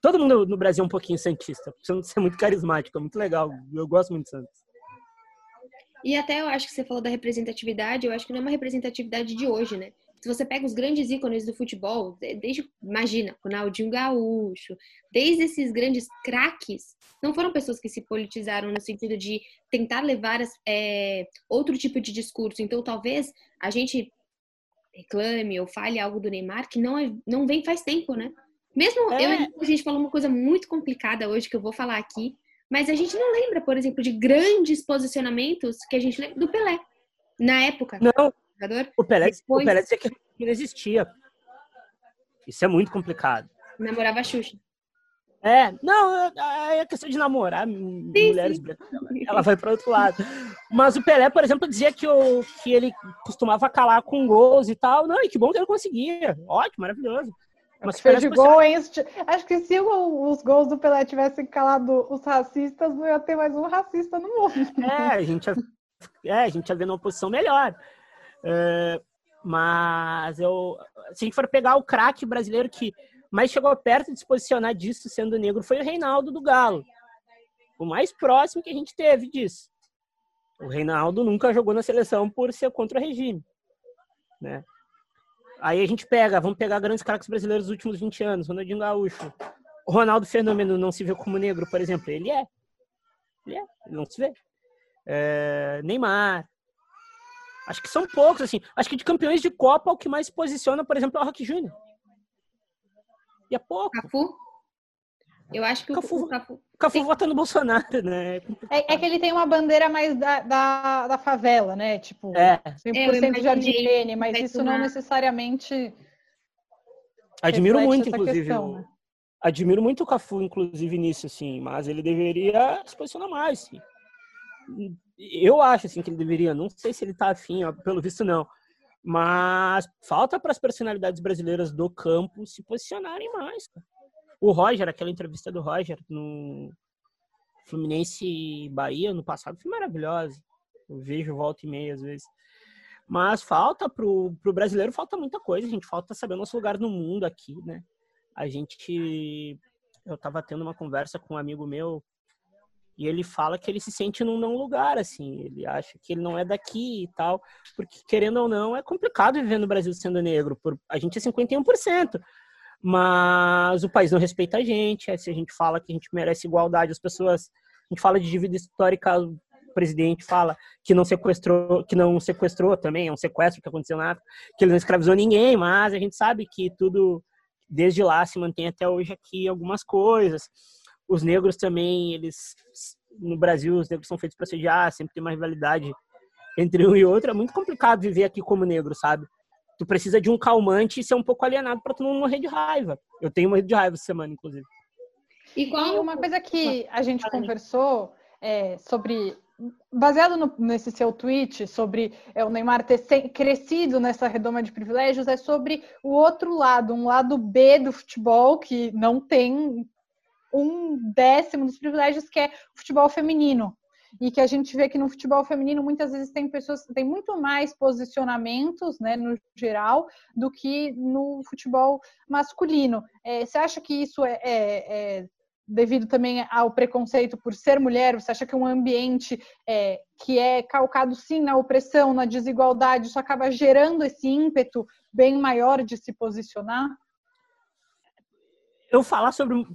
Todo 0.00 0.20
mundo 0.20 0.46
no 0.46 0.56
Brasil 0.56 0.84
é 0.84 0.86
um 0.86 0.88
pouquinho 0.88 1.18
santista. 1.18 1.70
O 1.70 1.84
Santos 1.84 2.16
é 2.16 2.20
muito 2.20 2.38
carismático, 2.38 2.96
é 2.96 3.00
muito 3.00 3.18
legal. 3.18 3.50
Eu 3.74 3.88
gosto 3.88 4.12
muito 4.12 4.26
do 4.26 4.30
Santos. 4.30 4.64
E 6.04 6.14
até 6.14 6.42
eu 6.42 6.46
acho 6.46 6.68
que 6.68 6.74
você 6.74 6.84
falou 6.84 7.02
da 7.02 7.10
representatividade, 7.10 8.06
eu 8.06 8.12
acho 8.12 8.24
que 8.24 8.32
não 8.32 8.38
é 8.38 8.42
uma 8.42 8.50
representatividade 8.50 9.34
de 9.34 9.48
hoje, 9.48 9.76
né? 9.76 9.92
Se 10.20 10.28
você 10.28 10.44
pega 10.44 10.66
os 10.66 10.74
grandes 10.74 11.10
ícones 11.10 11.44
do 11.44 11.54
futebol, 11.54 12.16
desde, 12.20 12.68
imagina, 12.82 13.36
Ronaldinho 13.44 13.90
Gaúcho, 13.90 14.76
desde 15.12 15.44
esses 15.44 15.72
grandes 15.72 16.06
craques, 16.24 16.96
não 17.22 17.34
foram 17.34 17.52
pessoas 17.52 17.80
que 17.80 17.88
se 17.88 18.02
politizaram 18.02 18.70
no 18.70 18.80
sentido 18.80 19.16
de 19.16 19.40
tentar 19.70 20.00
levar 20.00 20.40
é, 20.66 21.26
outro 21.48 21.76
tipo 21.76 22.00
de 22.00 22.12
discurso. 22.12 22.62
Então, 22.62 22.82
talvez 22.82 23.32
a 23.60 23.70
gente 23.70 24.10
reclame 24.94 25.60
ou 25.60 25.66
fale 25.66 25.98
algo 25.98 26.18
do 26.18 26.30
Neymar 26.30 26.68
que 26.68 26.80
não, 26.80 26.98
é, 26.98 27.12
não 27.26 27.46
vem 27.46 27.64
faz 27.64 27.82
tempo, 27.82 28.14
né? 28.14 28.32
Mesmo 28.74 29.12
é. 29.12 29.44
eu 29.44 29.60
a 29.60 29.64
gente 29.64 29.82
falou 29.82 30.00
uma 30.00 30.10
coisa 30.10 30.28
muito 30.28 30.68
complicada 30.68 31.28
hoje 31.28 31.48
que 31.48 31.56
eu 31.56 31.60
vou 31.60 31.72
falar 31.72 31.98
aqui, 31.98 32.36
mas 32.70 32.90
a 32.90 32.94
gente 32.94 33.16
não 33.16 33.32
lembra, 33.32 33.60
por 33.60 33.76
exemplo, 33.76 34.02
de 34.02 34.12
grandes 34.12 34.84
posicionamentos 34.84 35.76
que 35.88 35.96
a 35.96 36.00
gente 36.00 36.20
lembra 36.20 36.38
do 36.38 36.48
Pelé 36.48 36.78
na 37.38 37.64
época. 37.64 37.98
Não, 38.00 38.32
jogador. 38.58 38.92
O 38.96 39.04
Pelé, 39.04 39.30
Depois... 39.30 39.62
o 39.62 39.66
Pelé 39.66 39.82
dizia 39.82 39.98
que 39.98 40.10
não 40.10 40.48
existia. 40.48 41.06
Isso 42.46 42.64
é 42.64 42.68
muito 42.68 42.90
complicado. 42.90 43.48
Namorava 43.78 44.20
a 44.20 44.24
Xuxa. 44.24 44.56
É, 45.42 45.72
não, 45.80 46.32
é, 46.72 46.84
questão 46.86 47.08
de 47.08 47.16
namorar 47.16 47.68
sim, 47.68 48.08
mulheres 48.28 48.58
brancas. 48.58 48.88
Ela 49.28 49.42
vai 49.42 49.56
para 49.56 49.70
outro 49.70 49.90
lado. 49.90 50.16
Mas 50.70 50.96
o 50.96 51.02
Pelé, 51.02 51.30
por 51.30 51.44
exemplo, 51.44 51.68
dizia 51.68 51.92
que, 51.92 52.06
o, 52.06 52.42
que 52.64 52.72
ele 52.72 52.92
costumava 53.24 53.68
calar 53.68 54.02
com 54.02 54.26
gols 54.26 54.68
e 54.68 54.74
tal. 54.74 55.06
Não, 55.06 55.22
e 55.22 55.28
que 55.28 55.38
bom 55.38 55.52
que 55.52 55.58
ele 55.58 55.66
conseguia. 55.66 56.36
Ótimo, 56.48 56.82
maravilhoso. 56.82 57.30
Mas 57.84 58.00
foi 58.00 58.16
de 58.16 58.28
gol, 58.28 58.60
hein? 58.60 58.76
Acho 59.26 59.46
que 59.46 59.60
se 59.60 59.78
os 59.78 60.42
gols 60.42 60.66
do 60.68 60.78
Pelé 60.78 61.04
tivessem 61.04 61.46
calado 61.46 62.06
os 62.10 62.24
racistas, 62.24 62.92
não 62.92 63.06
ia 63.06 63.20
ter 63.20 63.36
mais 63.36 63.54
um 63.54 63.68
racista 63.68 64.18
no 64.18 64.28
mundo. 64.28 64.54
É, 64.82 65.14
a 65.14 65.22
gente 65.22 65.46
ia, 65.46 65.54
é, 66.24 66.32
a 66.32 66.48
gente 66.48 66.68
ia 66.68 66.74
ver 66.76 66.86
numa 66.86 66.98
posição 66.98 67.30
melhor. 67.30 67.74
É, 68.44 69.00
mas 69.44 70.38
eu, 70.40 70.78
se 71.12 71.24
a 71.24 71.26
gente 71.26 71.34
for 71.34 71.48
pegar 71.48 71.76
o 71.76 71.82
craque 71.82 72.26
brasileiro 72.26 72.68
que 72.68 72.92
mais 73.30 73.50
chegou 73.50 73.74
perto 73.76 74.12
de 74.12 74.18
se 74.18 74.26
posicionar 74.26 74.74
disso 74.74 75.08
sendo 75.08 75.38
negro 75.38 75.62
foi 75.62 75.78
o 75.80 75.84
Reinaldo 75.84 76.30
do 76.30 76.40
Galo. 76.40 76.84
O 77.78 77.84
mais 77.84 78.12
próximo 78.12 78.62
que 78.62 78.70
a 78.70 78.74
gente 78.74 78.94
teve 78.94 79.28
disso. 79.28 79.68
O 80.60 80.68
Reinaldo 80.68 81.22
nunca 81.22 81.52
jogou 81.52 81.74
na 81.74 81.82
seleção 81.82 82.30
por 82.30 82.52
ser 82.52 82.70
contra 82.70 82.98
o 82.98 83.02
regime. 83.02 83.44
Né? 84.40 84.64
Aí 85.60 85.82
a 85.82 85.86
gente 85.86 86.06
pega, 86.06 86.40
vamos 86.40 86.56
pegar 86.56 86.80
grandes 86.80 87.02
craques 87.02 87.28
brasileiros 87.28 87.66
dos 87.66 87.72
últimos 87.72 88.00
20 88.00 88.24
anos, 88.24 88.48
Ronaldinho 88.48 88.78
Gaúcho. 88.78 89.32
O 89.86 89.92
Ronaldo 89.92 90.26
Fenômeno 90.26 90.76
não 90.76 90.90
se 90.90 91.04
vê 91.04 91.14
como 91.14 91.38
negro, 91.38 91.68
por 91.70 91.80
exemplo. 91.80 92.10
Ele 92.10 92.30
é. 92.30 92.46
Ele 93.46 93.56
é, 93.56 93.62
ele 93.86 93.96
não 93.96 94.04
se 94.04 94.20
vê. 94.20 94.32
É, 95.06 95.80
Neymar, 95.84 96.48
Acho 97.66 97.82
que 97.82 97.88
são 97.88 98.06
poucos, 98.06 98.42
assim. 98.42 98.60
Acho 98.76 98.88
que 98.88 98.96
de 98.96 99.04
campeões 99.04 99.42
de 99.42 99.50
Copa, 99.50 99.90
o 99.90 99.96
que 99.96 100.08
mais 100.08 100.26
se 100.26 100.32
posiciona, 100.32 100.84
por 100.84 100.96
exemplo, 100.96 101.18
é 101.18 101.22
o 101.22 101.24
Rock 101.24 101.44
Júnior. 101.44 101.74
E 103.50 103.56
é 103.56 103.58
pouco. 103.58 103.90
Cafu? 103.90 104.36
Eu 105.52 105.64
acho 105.64 105.86
que 105.86 105.92
Cafu, 105.92 106.24
o 106.24 106.28
Cafu, 106.28 106.60
Cafu 106.76 107.04
vota 107.04 107.24
no 107.26 107.34
Bolsonaro, 107.34 108.02
né? 108.02 108.38
É, 108.68 108.94
é, 108.94 108.98
que 108.98 109.04
ele 109.04 109.20
tem 109.20 109.32
uma 109.32 109.46
bandeira 109.46 109.88
mais 109.88 110.16
da, 110.16 110.40
da, 110.40 111.08
da 111.08 111.18
favela, 111.18 111.76
né? 111.76 111.98
Tipo, 111.98 112.36
é. 112.36 112.60
100% 112.84 113.40
de 113.40 113.48
Argentina, 113.48 114.16
mas 114.16 114.38
isso 114.38 114.62
não 114.62 114.78
necessariamente. 114.78 115.94
Admiro 117.40 117.80
muito, 117.80 118.08
inclusive. 118.08 118.46
Questão, 118.46 118.72
né? 118.72 118.84
Admiro 119.40 119.82
muito 119.82 120.02
o 120.02 120.06
Cafu, 120.06 120.42
inclusive, 120.42 120.98
nisso, 120.98 121.26
assim, 121.26 121.60
mas 121.60 121.86
ele 121.86 122.02
deveria 122.02 122.82
se 122.84 122.96
posicionar 122.96 123.28
mais. 123.28 123.64
Assim 123.64 123.80
eu 125.18 125.60
acho 125.60 125.86
assim 125.86 126.02
que 126.02 126.10
ele 126.10 126.16
deveria, 126.16 126.54
não 126.54 126.68
sei 126.68 126.92
se 126.92 127.04
ele 127.04 127.14
tá 127.14 127.30
afim, 127.30 127.64
ó, 127.64 127.72
pelo 127.72 128.02
visto 128.02 128.24
não, 128.24 128.46
mas 129.02 129.88
falta 130.02 130.38
para 130.38 130.50
as 130.50 130.58
personalidades 130.58 131.20
brasileiras 131.20 131.72
do 131.72 131.88
campo 131.88 132.46
se 132.46 132.62
posicionarem 132.62 133.32
mais. 133.32 133.68
Cara. 133.68 133.86
O 134.40 134.50
Roger, 134.52 134.88
aquela 134.88 135.10
entrevista 135.10 135.50
do 135.50 135.60
Roger 135.60 135.98
no 136.08 136.72
Fluminense 137.66 138.68
Bahia 138.70 139.14
no 139.14 139.24
passado 139.24 139.58
foi 139.60 139.70
maravilhosa. 139.70 140.42
Eu 140.88 140.98
vejo 140.98 141.36
volta 141.36 141.64
e 141.64 141.68
meia 141.68 141.94
às 141.94 142.02
vezes. 142.02 142.26
Mas 143.08 143.42
falta 143.42 143.88
pro, 143.88 144.36
pro 144.42 144.52
brasileiro 144.52 144.92
falta 144.92 145.16
muita 145.16 145.38
coisa, 145.38 145.66
a 145.66 145.70
gente 145.70 145.86
falta 145.86 146.12
saber 146.12 146.34
o 146.34 146.38
nosso 146.38 146.56
lugar 146.56 146.76
no 146.76 146.90
mundo 146.90 147.24
aqui, 147.24 147.54
né? 147.64 147.84
A 148.34 148.48
gente 148.48 149.58
eu 150.04 150.16
tava 150.18 150.42
tendo 150.42 150.62
uma 150.62 150.74
conversa 150.74 151.18
com 151.18 151.34
um 151.34 151.38
amigo 151.38 151.66
meu 151.66 152.02
E 152.96 153.06
ele 153.06 153.22
fala 153.22 153.58
que 153.58 153.70
ele 153.70 153.80
se 153.80 153.92
sente 153.92 154.24
num 154.24 154.38
não 154.38 154.56
lugar, 154.56 154.96
assim. 154.96 155.40
Ele 155.42 155.66
acha 155.66 155.98
que 156.00 156.14
ele 156.14 156.22
não 156.22 156.38
é 156.38 156.44
daqui 156.44 157.04
e 157.04 157.08
tal. 157.14 157.42
Porque, 157.76 157.98
querendo 158.08 158.38
ou 158.38 158.48
não, 158.48 158.74
é 158.74 158.82
complicado 158.82 159.34
viver 159.34 159.58
no 159.58 159.66
Brasil 159.66 159.92
sendo 159.92 160.22
negro. 160.22 160.58
Por, 160.62 160.78
a 160.88 160.98
gente 160.98 161.18
é 161.18 161.20
51%. 161.20 162.18
Mas 162.82 163.84
o 163.84 163.88
país 163.90 164.12
não 164.12 164.18
respeita 164.18 164.58
a 164.58 164.62
gente. 164.62 165.10
É, 165.10 165.16
se 165.16 165.28
a 165.28 165.34
gente 165.34 165.52
fala 165.52 165.78
que 165.78 165.92
a 165.92 165.94
gente 165.94 166.08
merece 166.12 166.46
igualdade, 166.46 166.92
as 166.92 166.98
pessoas. 166.98 167.50
A 167.90 167.94
gente 167.94 168.00
fala 168.00 168.18
de 168.18 168.28
dívida 168.28 168.56
histórica, 168.56 169.20
o 169.20 169.38
presidente 169.74 170.24
fala 170.24 170.56
que 170.82 170.94
não 170.94 171.04
sequestrou, 171.04 171.84
que 171.84 171.94
não 171.94 172.18
sequestrou 172.18 172.76
também, 172.76 173.06
é 173.06 173.12
um 173.12 173.16
sequestro 173.16 173.62
que 173.62 173.68
aconteceu 173.68 173.96
na 173.96 174.10
África, 174.10 174.26
que 174.58 174.64
ele 174.64 174.72
não 174.72 174.76
escravizou 174.76 175.14
ninguém, 175.14 175.56
mas 175.56 175.94
a 175.94 175.98
gente 175.98 176.16
sabe 176.16 176.48
que 176.50 176.68
tudo 176.76 177.22
desde 177.68 178.02
lá 178.02 178.26
se 178.26 178.40
mantém 178.40 178.66
até 178.66 178.88
hoje 178.88 179.12
aqui 179.12 179.46
algumas 179.46 179.84
coisas 179.84 180.48
os 181.08 181.22
negros 181.22 181.56
também, 181.56 182.14
eles 182.14 182.56
no 183.18 183.36
Brasil 183.36 183.76
os 183.76 183.88
negros 183.88 184.08
são 184.08 184.18
feitos 184.18 184.36
para 184.36 184.46
sediar, 184.46 184.92
sempre 184.92 185.14
tem 185.14 185.20
uma 185.20 185.30
rivalidade 185.30 185.90
entre 186.58 186.86
um 186.86 186.96
e 186.96 187.04
outro. 187.04 187.30
É 187.30 187.34
muito 187.34 187.52
complicado 187.52 188.00
viver 188.00 188.24
aqui 188.24 188.40
como 188.40 188.64
negro, 188.64 188.94
sabe? 188.94 189.26
Tu 189.78 189.86
precisa 189.86 190.20
de 190.20 190.30
um 190.30 190.38
calmante 190.38 191.00
e 191.00 191.04
ser 191.04 191.14
um 191.14 191.22
pouco 191.22 191.44
alienado 191.44 191.80
para 191.82 191.94
tu 191.94 192.02
não 192.02 192.14
morrer 192.14 192.38
de 192.38 192.46
raiva. 192.46 192.98
Eu 193.20 193.30
tenho 193.30 193.48
morrido 193.48 193.68
de 193.68 193.74
raiva 193.74 193.94
essa 193.94 194.04
semana, 194.04 194.32
inclusive. 194.32 194.64
Igual 195.56 195.96
e 195.96 195.98
uma 195.98 196.16
coisa 196.16 196.40
que 196.40 196.86
a 196.90 197.02
gente 197.02 197.28
conversou 197.30 198.14
é, 198.40 198.76
sobre 198.78 199.36
baseado 199.92 200.36
no, 200.36 200.52
nesse 200.58 200.90
seu 200.90 201.12
tweet 201.12 201.66
sobre 201.66 202.12
é, 202.34 202.44
o 202.44 202.50
Neymar 202.50 202.84
ter 202.84 202.98
crescido 203.30 203.98
nessa 203.98 204.28
redoma 204.28 204.62
de 204.62 204.72
privilégios, 204.72 205.28
é 205.28 205.36
sobre 205.36 205.82
o 206.02 206.10
outro 206.10 206.56
lado, 206.56 206.92
um 206.92 207.06
lado 207.06 207.38
B 207.38 207.78
do 207.78 207.92
futebol 207.92 208.58
que 208.58 208.92
não 208.92 209.20
tem 209.20 209.88
um 210.56 211.12
décimo 211.12 211.66
dos 211.66 211.78
privilégios 211.78 212.28
que 212.28 212.40
é 212.40 212.48
o 212.48 212.78
futebol 212.78 213.08
feminino. 213.08 213.76
E 214.20 214.30
que 214.30 214.40
a 214.40 214.46
gente 214.46 214.74
vê 214.76 214.88
que 214.88 214.96
no 214.96 215.08
futebol 215.08 215.44
feminino 215.44 215.82
muitas 215.82 216.12
vezes 216.12 216.30
tem 216.30 216.48
pessoas 216.48 216.86
tem 216.86 217.04
muito 217.04 217.38
mais 217.38 217.74
posicionamentos, 217.74 218.98
né, 218.98 219.16
no 219.16 219.38
geral, 219.54 220.06
do 220.34 220.50
que 220.50 220.92
no 220.92 221.42
futebol 221.44 222.00
masculino. 222.28 223.02
É, 223.22 223.44
você 223.44 223.58
acha 223.58 223.80
que 223.80 223.94
isso 223.94 224.24
é, 224.24 224.40
é, 224.42 225.18
é 225.18 225.28
devido 225.66 226.06
também 226.06 226.46
ao 226.50 226.70
preconceito 226.70 227.36
por 227.36 227.52
ser 227.52 227.80
mulher? 227.80 228.14
Você 228.14 228.30
acha 228.30 228.46
que 228.46 228.54
um 228.54 228.66
ambiente 228.66 229.42
é, 229.66 230.00
que 230.24 230.38
é 230.38 230.62
calcado 230.62 231.14
sim 231.14 231.40
na 231.40 231.56
opressão, 231.56 232.14
na 232.14 232.24
desigualdade, 232.24 233.08
isso 233.08 233.18
acaba 233.18 233.50
gerando 233.50 234.04
esse 234.04 234.28
ímpeto 234.28 234.86
bem 235.12 235.36
maior 235.36 235.82
de 235.82 235.96
se 235.96 236.12
posicionar? 236.12 236.88
Eu 238.90 239.02
falar 239.02 239.32
sobre 239.32 239.66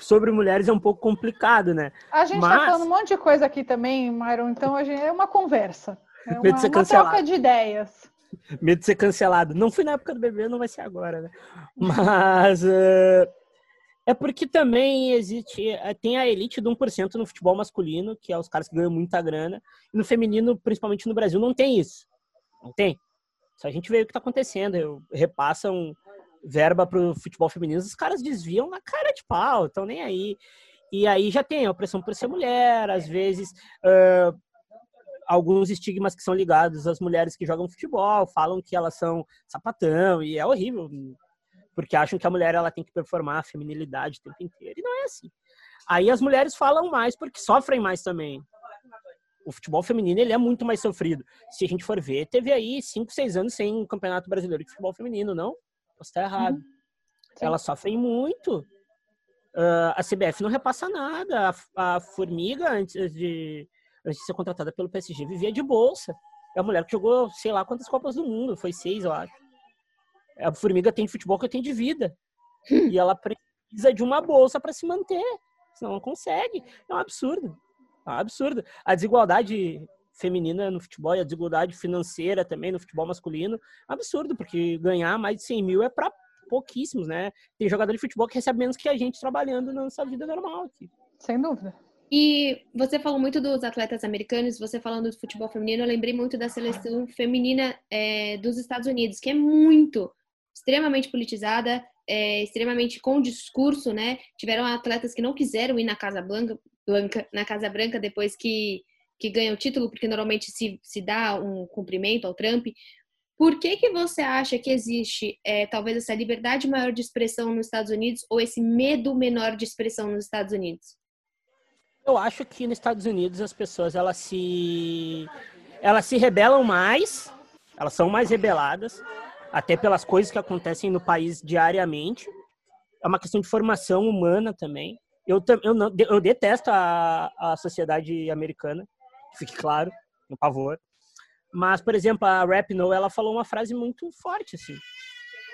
sobre 0.00 0.30
mulheres 0.30 0.68
é 0.68 0.72
um 0.72 0.78
pouco 0.78 1.00
complicado, 1.00 1.74
né? 1.74 1.92
A 2.10 2.24
gente 2.24 2.40
Mas... 2.40 2.58
tá 2.58 2.66
falando 2.66 2.86
um 2.86 2.88
monte 2.88 3.08
de 3.08 3.16
coisa 3.16 3.46
aqui 3.46 3.62
também, 3.62 4.10
Myron, 4.10 4.50
então 4.50 4.74
a 4.74 4.84
gente... 4.84 5.00
é 5.00 5.12
uma 5.12 5.26
conversa. 5.26 5.98
É 6.26 6.34
uma, 6.34 6.52
de 6.52 6.60
ser 6.60 6.68
uma 6.68 6.84
troca 6.84 7.22
de 7.22 7.34
ideias. 7.34 8.10
Medo 8.60 8.80
de 8.80 8.86
ser 8.86 8.94
cancelado. 8.94 9.54
Não 9.54 9.70
fui 9.70 9.84
na 9.84 9.92
época 9.92 10.14
do 10.14 10.20
bebê, 10.20 10.48
não 10.48 10.58
vai 10.58 10.68
ser 10.68 10.82
agora, 10.82 11.22
né? 11.22 11.30
Mas 11.76 12.62
uh, 12.62 13.26
é 14.06 14.14
porque 14.14 14.46
também 14.46 15.12
existe. 15.12 15.68
Eh, 15.68 15.94
tem 15.94 16.16
a 16.16 16.26
elite 16.26 16.60
do 16.60 16.70
1% 16.74 17.14
no 17.14 17.26
futebol 17.26 17.56
masculino, 17.56 18.16
que 18.16 18.32
é 18.32 18.38
os 18.38 18.48
caras 18.48 18.68
que 18.68 18.74
ganham 18.74 18.90
muita 18.90 19.20
grana. 19.20 19.62
E 19.92 19.96
no 19.96 20.04
feminino, 20.04 20.56
principalmente 20.56 21.08
no 21.08 21.14
Brasil, 21.14 21.40
não 21.40 21.54
tem 21.54 21.78
isso. 21.78 22.06
Não 22.62 22.72
tem. 22.72 22.98
Se 23.56 23.66
a 23.66 23.70
gente 23.70 23.90
vê 23.90 24.02
o 24.02 24.06
que 24.06 24.10
está 24.10 24.18
acontecendo, 24.18 25.02
repassam 25.12 25.94
verba 26.44 26.86
pro 26.86 27.14
futebol 27.14 27.48
feminino, 27.48 27.80
os 27.80 27.94
caras 27.94 28.22
desviam 28.22 28.68
na 28.68 28.80
cara 28.80 29.12
de 29.12 29.24
pau, 29.26 29.66
estão 29.66 29.84
nem 29.84 30.02
aí. 30.02 30.36
E 30.92 31.06
aí 31.06 31.30
já 31.30 31.44
tem 31.44 31.66
a 31.66 31.70
opressão 31.70 32.02
por 32.02 32.14
ser 32.14 32.26
mulher, 32.26 32.90
às 32.90 33.06
vezes 33.06 33.50
uh, 33.84 34.36
alguns 35.26 35.70
estigmas 35.70 36.14
que 36.14 36.22
são 36.22 36.34
ligados 36.34 36.86
às 36.86 36.98
mulheres 36.98 37.36
que 37.36 37.46
jogam 37.46 37.68
futebol, 37.68 38.26
falam 38.26 38.60
que 38.60 38.74
elas 38.74 38.96
são 38.96 39.24
sapatão, 39.46 40.22
e 40.22 40.36
é 40.36 40.44
horrível, 40.44 40.90
porque 41.74 41.94
acham 41.94 42.18
que 42.18 42.26
a 42.26 42.30
mulher 42.30 42.56
ela 42.56 42.70
tem 42.70 42.82
que 42.82 42.92
performar 42.92 43.38
a 43.38 43.42
feminilidade 43.44 44.18
o 44.18 44.22
tempo 44.22 44.42
inteiro, 44.42 44.80
e 44.80 44.82
não 44.82 45.02
é 45.02 45.04
assim. 45.04 45.30
Aí 45.88 46.10
as 46.10 46.20
mulheres 46.20 46.56
falam 46.56 46.90
mais 46.90 47.16
porque 47.16 47.40
sofrem 47.40 47.80
mais 47.80 48.02
também. 48.02 48.42
O 49.46 49.52
futebol 49.52 49.82
feminino 49.82 50.20
ele 50.20 50.32
é 50.32 50.38
muito 50.38 50.64
mais 50.64 50.80
sofrido. 50.80 51.24
Se 51.50 51.64
a 51.64 51.68
gente 51.68 51.84
for 51.84 52.00
ver, 52.00 52.26
teve 52.26 52.52
aí 52.52 52.82
5, 52.82 53.12
6 53.12 53.36
anos 53.36 53.54
sem 53.54 53.86
campeonato 53.86 54.28
brasileiro 54.28 54.64
de 54.64 54.70
futebol 54.70 54.92
feminino, 54.92 55.34
não? 55.34 55.54
Posso 56.00 56.08
estar 56.08 56.22
errado. 56.22 56.54
Uhum. 56.54 56.62
Elas 57.42 57.60
sofrem 57.60 57.98
muito. 57.98 58.60
Uh, 59.54 59.92
a 59.94 60.02
CBF 60.02 60.42
não 60.42 60.48
repassa 60.48 60.88
nada. 60.88 61.50
A, 61.76 61.96
a, 61.96 62.00
Formiga, 62.00 62.72
antes 62.72 63.12
de, 63.12 63.68
antes 64.06 64.18
de 64.18 64.24
ser 64.24 64.32
contratada 64.32 64.72
pelo 64.72 64.88
PSG, 64.88 65.26
vivia 65.26 65.52
de 65.52 65.62
bolsa. 65.62 66.14
É 66.56 66.60
a 66.60 66.62
mulher 66.62 66.86
que 66.86 66.92
jogou, 66.92 67.30
sei 67.32 67.52
lá 67.52 67.66
quantas 67.66 67.86
Copas 67.86 68.14
do 68.14 68.24
Mundo. 68.24 68.56
Foi 68.56 68.72
seis, 68.72 69.04
eu 69.04 69.12
acho. 69.12 69.32
A 70.38 70.54
Formiga 70.54 70.90
tem 70.90 71.04
de 71.04 71.12
futebol 71.12 71.38
que 71.38 71.44
eu 71.44 71.50
tenho 71.50 71.62
de 71.62 71.74
vida. 71.74 72.16
e 72.70 72.98
ela 72.98 73.14
precisa 73.14 73.92
de 73.92 74.02
uma 74.02 74.22
bolsa 74.22 74.58
para 74.58 74.72
se 74.72 74.86
manter. 74.86 75.22
Senão 75.74 75.92
não 75.92 76.00
consegue. 76.00 76.64
É 76.88 76.94
um 76.94 76.98
absurdo. 76.98 77.54
É 78.06 78.10
um 78.10 78.14
absurdo. 78.14 78.64
A 78.86 78.94
desigualdade 78.94 79.86
feminina 80.12 80.70
no 80.70 80.80
futebol 80.80 81.14
e 81.14 81.20
a 81.20 81.24
desigualdade 81.24 81.76
financeira 81.76 82.44
também 82.44 82.72
no 82.72 82.80
futebol 82.80 83.06
masculino. 83.06 83.58
Absurdo, 83.88 84.36
porque 84.36 84.78
ganhar 84.78 85.18
mais 85.18 85.36
de 85.36 85.42
100 85.44 85.62
mil 85.62 85.82
é 85.82 85.88
para 85.88 86.12
pouquíssimos, 86.48 87.06
né? 87.06 87.30
Tem 87.58 87.68
jogador 87.68 87.92
de 87.92 87.98
futebol 87.98 88.26
que 88.26 88.34
recebe 88.34 88.58
menos 88.58 88.76
que 88.76 88.88
a 88.88 88.96
gente 88.96 89.20
trabalhando 89.20 89.72
na 89.72 89.84
nossa 89.84 90.04
vida 90.04 90.26
normal 90.26 90.64
aqui. 90.64 90.90
Sem 91.18 91.40
dúvida. 91.40 91.74
E 92.12 92.62
você 92.74 92.98
falou 92.98 93.20
muito 93.20 93.40
dos 93.40 93.62
atletas 93.62 94.02
americanos, 94.02 94.58
você 94.58 94.80
falando 94.80 95.08
do 95.08 95.18
futebol 95.18 95.48
feminino, 95.48 95.84
eu 95.84 95.86
lembrei 95.86 96.12
muito 96.12 96.36
da 96.36 96.48
seleção 96.48 97.06
feminina 97.06 97.78
é, 97.88 98.36
dos 98.38 98.58
Estados 98.58 98.88
Unidos, 98.88 99.20
que 99.20 99.30
é 99.30 99.34
muito, 99.34 100.10
extremamente 100.52 101.08
politizada, 101.08 101.84
é, 102.08 102.42
extremamente 102.42 102.98
com 103.00 103.20
discurso, 103.20 103.92
né? 103.92 104.18
Tiveram 104.36 104.66
atletas 104.66 105.14
que 105.14 105.22
não 105.22 105.32
quiseram 105.32 105.78
ir 105.78 105.84
na 105.84 105.94
Casa 105.94 106.20
Branca, 106.20 106.58
na 107.32 107.44
Casa 107.44 107.70
Branca 107.70 108.00
depois 108.00 108.34
que 108.36 108.82
que 109.20 109.28
ganha 109.28 109.52
o 109.52 109.56
título, 109.56 109.90
porque 109.90 110.08
normalmente 110.08 110.50
se, 110.50 110.80
se 110.82 111.02
dá 111.02 111.34
um 111.34 111.66
cumprimento 111.66 112.26
ao 112.26 112.34
Trump. 112.34 112.66
Por 113.36 113.60
que, 113.60 113.76
que 113.76 113.90
você 113.90 114.22
acha 114.22 114.58
que 114.58 114.70
existe 114.70 115.38
é, 115.44 115.66
talvez 115.66 115.98
essa 115.98 116.14
liberdade 116.14 116.66
maior 116.66 116.90
de 116.90 117.02
expressão 117.02 117.54
nos 117.54 117.66
Estados 117.66 117.90
Unidos 117.90 118.24
ou 118.30 118.40
esse 118.40 118.60
medo 118.60 119.14
menor 119.14 119.56
de 119.56 119.64
expressão 119.64 120.10
nos 120.10 120.24
Estados 120.24 120.52
Unidos? 120.52 120.96
Eu 122.06 122.16
acho 122.16 122.44
que 122.46 122.66
nos 122.66 122.78
Estados 122.78 123.04
Unidos 123.04 123.40
as 123.42 123.52
pessoas 123.52 123.94
elas 123.94 124.16
se 124.16 125.26
elas 125.82 126.06
se 126.06 126.16
rebelam 126.16 126.64
mais, 126.64 127.32
elas 127.78 127.92
são 127.92 128.08
mais 128.08 128.30
rebeladas, 128.30 129.02
até 129.52 129.76
pelas 129.76 130.04
coisas 130.04 130.32
que 130.32 130.38
acontecem 130.38 130.90
no 130.90 131.00
país 131.00 131.40
diariamente. 131.42 132.26
É 133.02 133.08
uma 133.08 133.18
questão 133.18 133.40
de 133.40 133.48
formação 133.48 134.06
humana 134.06 134.52
também. 134.52 134.98
Eu, 135.26 135.42
eu, 135.62 135.74
não, 135.74 135.94
eu 135.98 136.20
detesto 136.20 136.70
a, 136.70 137.30
a 137.38 137.56
sociedade 137.56 138.30
americana 138.30 138.86
fique 139.38 139.56
claro, 139.56 139.90
um 140.30 140.36
pavor. 140.36 140.78
Mas, 141.52 141.80
por 141.80 141.94
exemplo, 141.94 142.26
a 142.26 142.44
Rap 142.44 142.72
No, 142.74 142.92
ela 142.92 143.10
falou 143.10 143.34
uma 143.34 143.44
frase 143.44 143.74
muito 143.74 144.10
forte, 144.22 144.56
assim. 144.56 144.76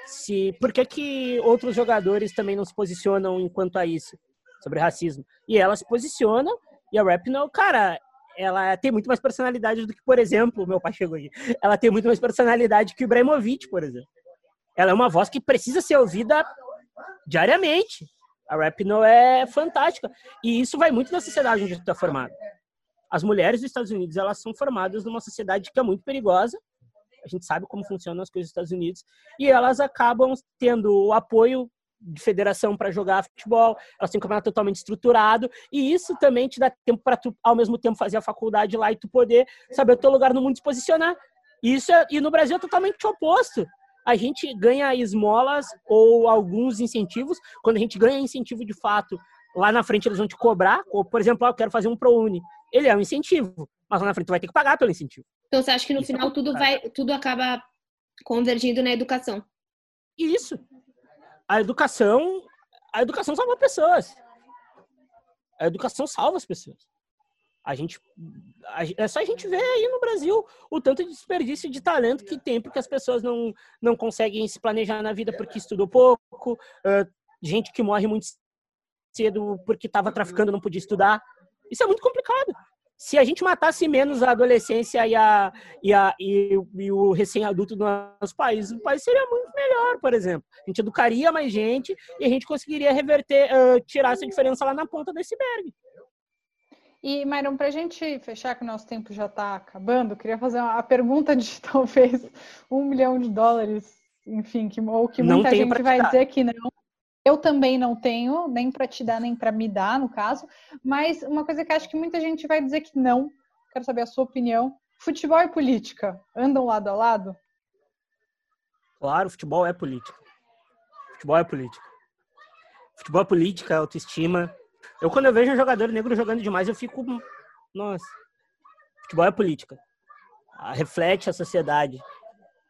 Se, 0.06 0.52
por 0.60 0.72
que, 0.72 0.84
que 0.84 1.40
outros 1.40 1.74
jogadores 1.74 2.32
também 2.32 2.54
não 2.54 2.64
se 2.64 2.74
posicionam 2.74 3.40
enquanto 3.40 3.76
a 3.76 3.86
isso, 3.86 4.16
sobre 4.62 4.78
racismo? 4.78 5.24
E 5.48 5.58
ela 5.58 5.74
se 5.74 5.86
posiciona, 5.86 6.50
e 6.92 6.98
a 6.98 7.02
Rap 7.02 7.28
No, 7.30 7.48
cara, 7.50 7.98
ela 8.36 8.76
tem 8.76 8.92
muito 8.92 9.06
mais 9.06 9.18
personalidade 9.18 9.86
do 9.86 9.94
que, 9.94 10.02
por 10.04 10.18
exemplo, 10.18 10.66
meu 10.66 10.80
pai 10.80 10.92
chegou 10.92 11.16
aqui, 11.16 11.30
ela 11.62 11.78
tem 11.78 11.90
muito 11.90 12.06
mais 12.06 12.20
personalidade 12.20 12.94
que 12.94 13.04
o 13.04 13.06
Ibrahimovic, 13.06 13.68
por 13.68 13.82
exemplo. 13.82 14.08
Ela 14.76 14.90
é 14.90 14.94
uma 14.94 15.08
voz 15.08 15.30
que 15.30 15.40
precisa 15.40 15.80
ser 15.80 15.96
ouvida 15.96 16.44
diariamente. 17.26 18.06
A 18.48 18.56
Rap 18.56 18.84
No 18.84 19.02
é 19.02 19.46
fantástica. 19.46 20.08
E 20.44 20.60
isso 20.60 20.78
vai 20.78 20.90
muito 20.90 21.10
da 21.10 21.20
sociedade 21.20 21.64
onde 21.64 21.76
tu 21.76 21.84
tá 21.84 21.94
formado 21.94 22.32
as 23.10 23.22
mulheres 23.22 23.60
dos 23.60 23.70
Estados 23.70 23.90
Unidos 23.90 24.16
elas 24.16 24.40
são 24.40 24.54
formadas 24.54 25.04
numa 25.04 25.20
sociedade 25.20 25.70
que 25.72 25.78
é 25.78 25.82
muito 25.82 26.02
perigosa. 26.02 26.58
A 27.24 27.28
gente 27.28 27.44
sabe 27.44 27.66
como 27.68 27.84
funcionam 27.84 28.22
as 28.22 28.30
coisas 28.30 28.46
nos 28.46 28.50
Estados 28.50 28.70
Unidos 28.70 29.04
e 29.38 29.50
elas 29.50 29.80
acabam 29.80 30.32
tendo 30.58 31.06
o 31.06 31.12
apoio 31.12 31.70
de 32.00 32.20
federação 32.20 32.76
para 32.76 32.90
jogar 32.90 33.24
futebol, 33.24 33.76
elas 33.98 34.10
têm 34.10 34.18
um 34.18 34.20
campeonato 34.20 34.44
totalmente 34.44 34.76
estruturado 34.76 35.50
e 35.72 35.92
isso 35.92 36.14
também 36.18 36.46
te 36.46 36.60
dá 36.60 36.70
tempo 36.84 37.02
para 37.02 37.16
tu 37.16 37.34
ao 37.42 37.56
mesmo 37.56 37.78
tempo 37.78 37.96
fazer 37.96 38.18
a 38.18 38.22
faculdade 38.22 38.76
lá 38.76 38.92
e 38.92 38.96
tu 38.96 39.08
poder 39.08 39.46
saber 39.72 39.94
o 39.94 39.96
teu 39.96 40.10
lugar 40.10 40.32
no 40.34 40.42
mundo 40.42 40.56
se 40.56 40.62
posicionar. 40.62 41.16
Isso 41.62 41.90
é, 41.90 42.06
e 42.10 42.20
no 42.20 42.30
Brasil 42.30 42.56
é 42.56 42.60
totalmente 42.60 43.04
oposto. 43.06 43.66
A 44.06 44.14
gente 44.14 44.54
ganha 44.54 44.94
esmolas 44.94 45.66
ou 45.84 46.28
alguns 46.28 46.78
incentivos. 46.78 47.38
Quando 47.62 47.76
a 47.76 47.80
gente 47.80 47.98
ganha 47.98 48.20
incentivo 48.20 48.64
de 48.64 48.74
fato, 48.74 49.18
lá 49.56 49.72
na 49.72 49.82
frente 49.82 50.06
eles 50.06 50.18
vão 50.18 50.28
te 50.28 50.36
cobrar. 50.36 50.80
Ou, 50.92 51.04
por 51.04 51.20
exemplo, 51.20 51.44
ah, 51.44 51.50
eu 51.50 51.54
quero 51.54 51.72
fazer 51.72 51.88
um 51.88 51.96
ProUni 51.96 52.40
ele 52.72 52.88
é 52.88 52.96
um 52.96 53.00
incentivo, 53.00 53.68
mas 53.88 54.00
lá 54.00 54.06
na 54.06 54.14
frente 54.14 54.26
tu 54.26 54.30
vai 54.30 54.40
ter 54.40 54.46
que 54.46 54.52
pagar 54.52 54.76
pelo 54.76 54.90
incentivo. 54.90 55.26
Então 55.46 55.62
você 55.62 55.70
acha 55.70 55.86
que 55.86 55.94
no 55.94 56.00
Isso 56.00 56.12
é 56.12 56.14
final 56.14 56.28
é 56.28 56.32
tudo 56.32 56.52
vai, 56.52 56.80
tudo 56.90 57.12
acaba 57.12 57.62
convergindo 58.24 58.82
na 58.82 58.90
educação? 58.90 59.44
Isso. 60.18 60.58
A 61.48 61.60
educação, 61.60 62.42
a 62.92 63.02
educação 63.02 63.36
salva 63.36 63.56
pessoas. 63.56 64.14
A 65.60 65.66
educação 65.66 66.06
salva 66.06 66.36
as 66.36 66.44
pessoas. 66.44 66.86
A 67.64 67.74
gente, 67.74 68.00
a, 68.66 68.82
é 68.96 69.08
só 69.08 69.20
a 69.20 69.24
gente 69.24 69.48
ver 69.48 69.60
aí 69.60 69.88
no 69.88 70.00
Brasil 70.00 70.44
o 70.70 70.80
tanto 70.80 71.02
de 71.02 71.10
desperdício 71.10 71.68
de 71.68 71.80
talento 71.80 72.24
que 72.24 72.38
tem, 72.38 72.60
porque 72.60 72.78
as 72.78 72.86
pessoas 72.86 73.22
não, 73.22 73.52
não 73.82 73.96
conseguem 73.96 74.46
se 74.46 74.60
planejar 74.60 75.02
na 75.02 75.12
vida 75.12 75.36
porque 75.36 75.58
estudou 75.58 75.88
pouco, 75.88 76.52
uh, 76.52 77.12
gente 77.42 77.72
que 77.72 77.82
morre 77.82 78.06
muito 78.06 78.26
cedo 79.16 79.58
porque 79.64 79.86
estava 79.86 80.12
traficando 80.12 80.52
não 80.52 80.60
podia 80.60 80.78
estudar. 80.78 81.22
Isso 81.70 81.82
é 81.82 81.86
muito 81.86 82.02
complicado. 82.02 82.52
Se 82.96 83.18
a 83.18 83.24
gente 83.24 83.44
matasse 83.44 83.86
menos 83.86 84.22
a 84.22 84.30
adolescência 84.30 85.06
e, 85.06 85.14
a, 85.14 85.52
e, 85.82 85.92
a, 85.92 86.14
e, 86.18 86.58
e 86.78 86.90
o 86.90 87.12
recém-adulto 87.12 87.76
do 87.76 87.84
nosso 87.84 88.34
país, 88.34 88.70
o 88.70 88.80
país 88.80 89.02
seria 89.02 89.26
muito 89.26 89.52
melhor, 89.54 90.00
por 90.00 90.14
exemplo. 90.14 90.46
A 90.66 90.70
gente 90.70 90.78
educaria 90.80 91.30
mais 91.30 91.52
gente 91.52 91.94
e 92.18 92.24
a 92.24 92.28
gente 92.28 92.46
conseguiria 92.46 92.92
reverter, 92.92 93.50
uh, 93.52 93.80
tirar 93.80 94.14
essa 94.14 94.26
diferença 94.26 94.64
lá 94.64 94.72
na 94.72 94.86
ponta 94.86 95.12
do 95.12 95.18
iceberg. 95.18 95.74
E, 97.02 97.24
Myron, 97.24 97.56
para 97.56 97.66
a 97.68 97.70
gente 97.70 98.18
fechar, 98.20 98.54
que 98.54 98.64
o 98.64 98.66
nosso 98.66 98.86
tempo 98.86 99.12
já 99.12 99.26
está 99.26 99.56
acabando, 99.56 100.16
queria 100.16 100.38
fazer 100.38 100.58
uma 100.58 100.82
pergunta 100.82 101.36
de 101.36 101.60
talvez 101.62 102.26
um 102.70 102.84
milhão 102.84 103.18
de 103.18 103.28
dólares, 103.28 103.94
enfim, 104.26 104.68
que, 104.68 104.80
ou 104.80 105.06
que 105.06 105.22
muita 105.22 105.54
gente 105.54 105.82
vai 105.82 106.02
dizer 106.02 106.26
que 106.26 106.42
não. 106.42 106.72
Eu 107.26 107.36
também 107.36 107.76
não 107.76 107.96
tenho, 107.96 108.46
nem 108.46 108.70
para 108.70 108.86
te 108.86 109.02
dar, 109.02 109.20
nem 109.20 109.34
para 109.34 109.50
me 109.50 109.68
dar, 109.68 109.98
no 109.98 110.08
caso. 110.08 110.46
Mas 110.84 111.24
uma 111.24 111.44
coisa 111.44 111.64
que 111.64 111.72
acho 111.72 111.88
que 111.88 111.96
muita 111.96 112.20
gente 112.20 112.46
vai 112.46 112.62
dizer 112.62 112.82
que 112.82 112.96
não, 112.96 113.28
quero 113.72 113.84
saber 113.84 114.02
a 114.02 114.06
sua 114.06 114.22
opinião. 114.22 114.78
Futebol 115.00 115.40
e 115.40 115.48
política 115.48 116.20
andam 116.36 116.64
lado 116.64 116.86
a 116.86 116.92
lado? 116.92 117.36
Claro, 119.00 119.28
futebol 119.28 119.66
é 119.66 119.72
política. 119.72 120.16
Futebol 121.14 121.36
é 121.36 121.42
política. 121.42 121.84
Futebol 122.96 123.22
é 123.22 123.24
política, 123.24 123.74
é 123.74 123.78
autoestima. 123.78 124.54
Eu, 125.02 125.10
quando 125.10 125.26
eu 125.26 125.32
vejo 125.32 125.50
um 125.50 125.56
jogador 125.56 125.88
negro 125.88 126.14
jogando 126.14 126.40
demais, 126.40 126.68
eu 126.68 126.76
fico. 126.76 127.04
Nossa. 127.74 128.06
Futebol 129.02 129.24
é 129.24 129.32
política. 129.32 129.76
Ah, 130.52 130.72
reflete 130.72 131.28
a 131.28 131.32
sociedade. 131.32 131.98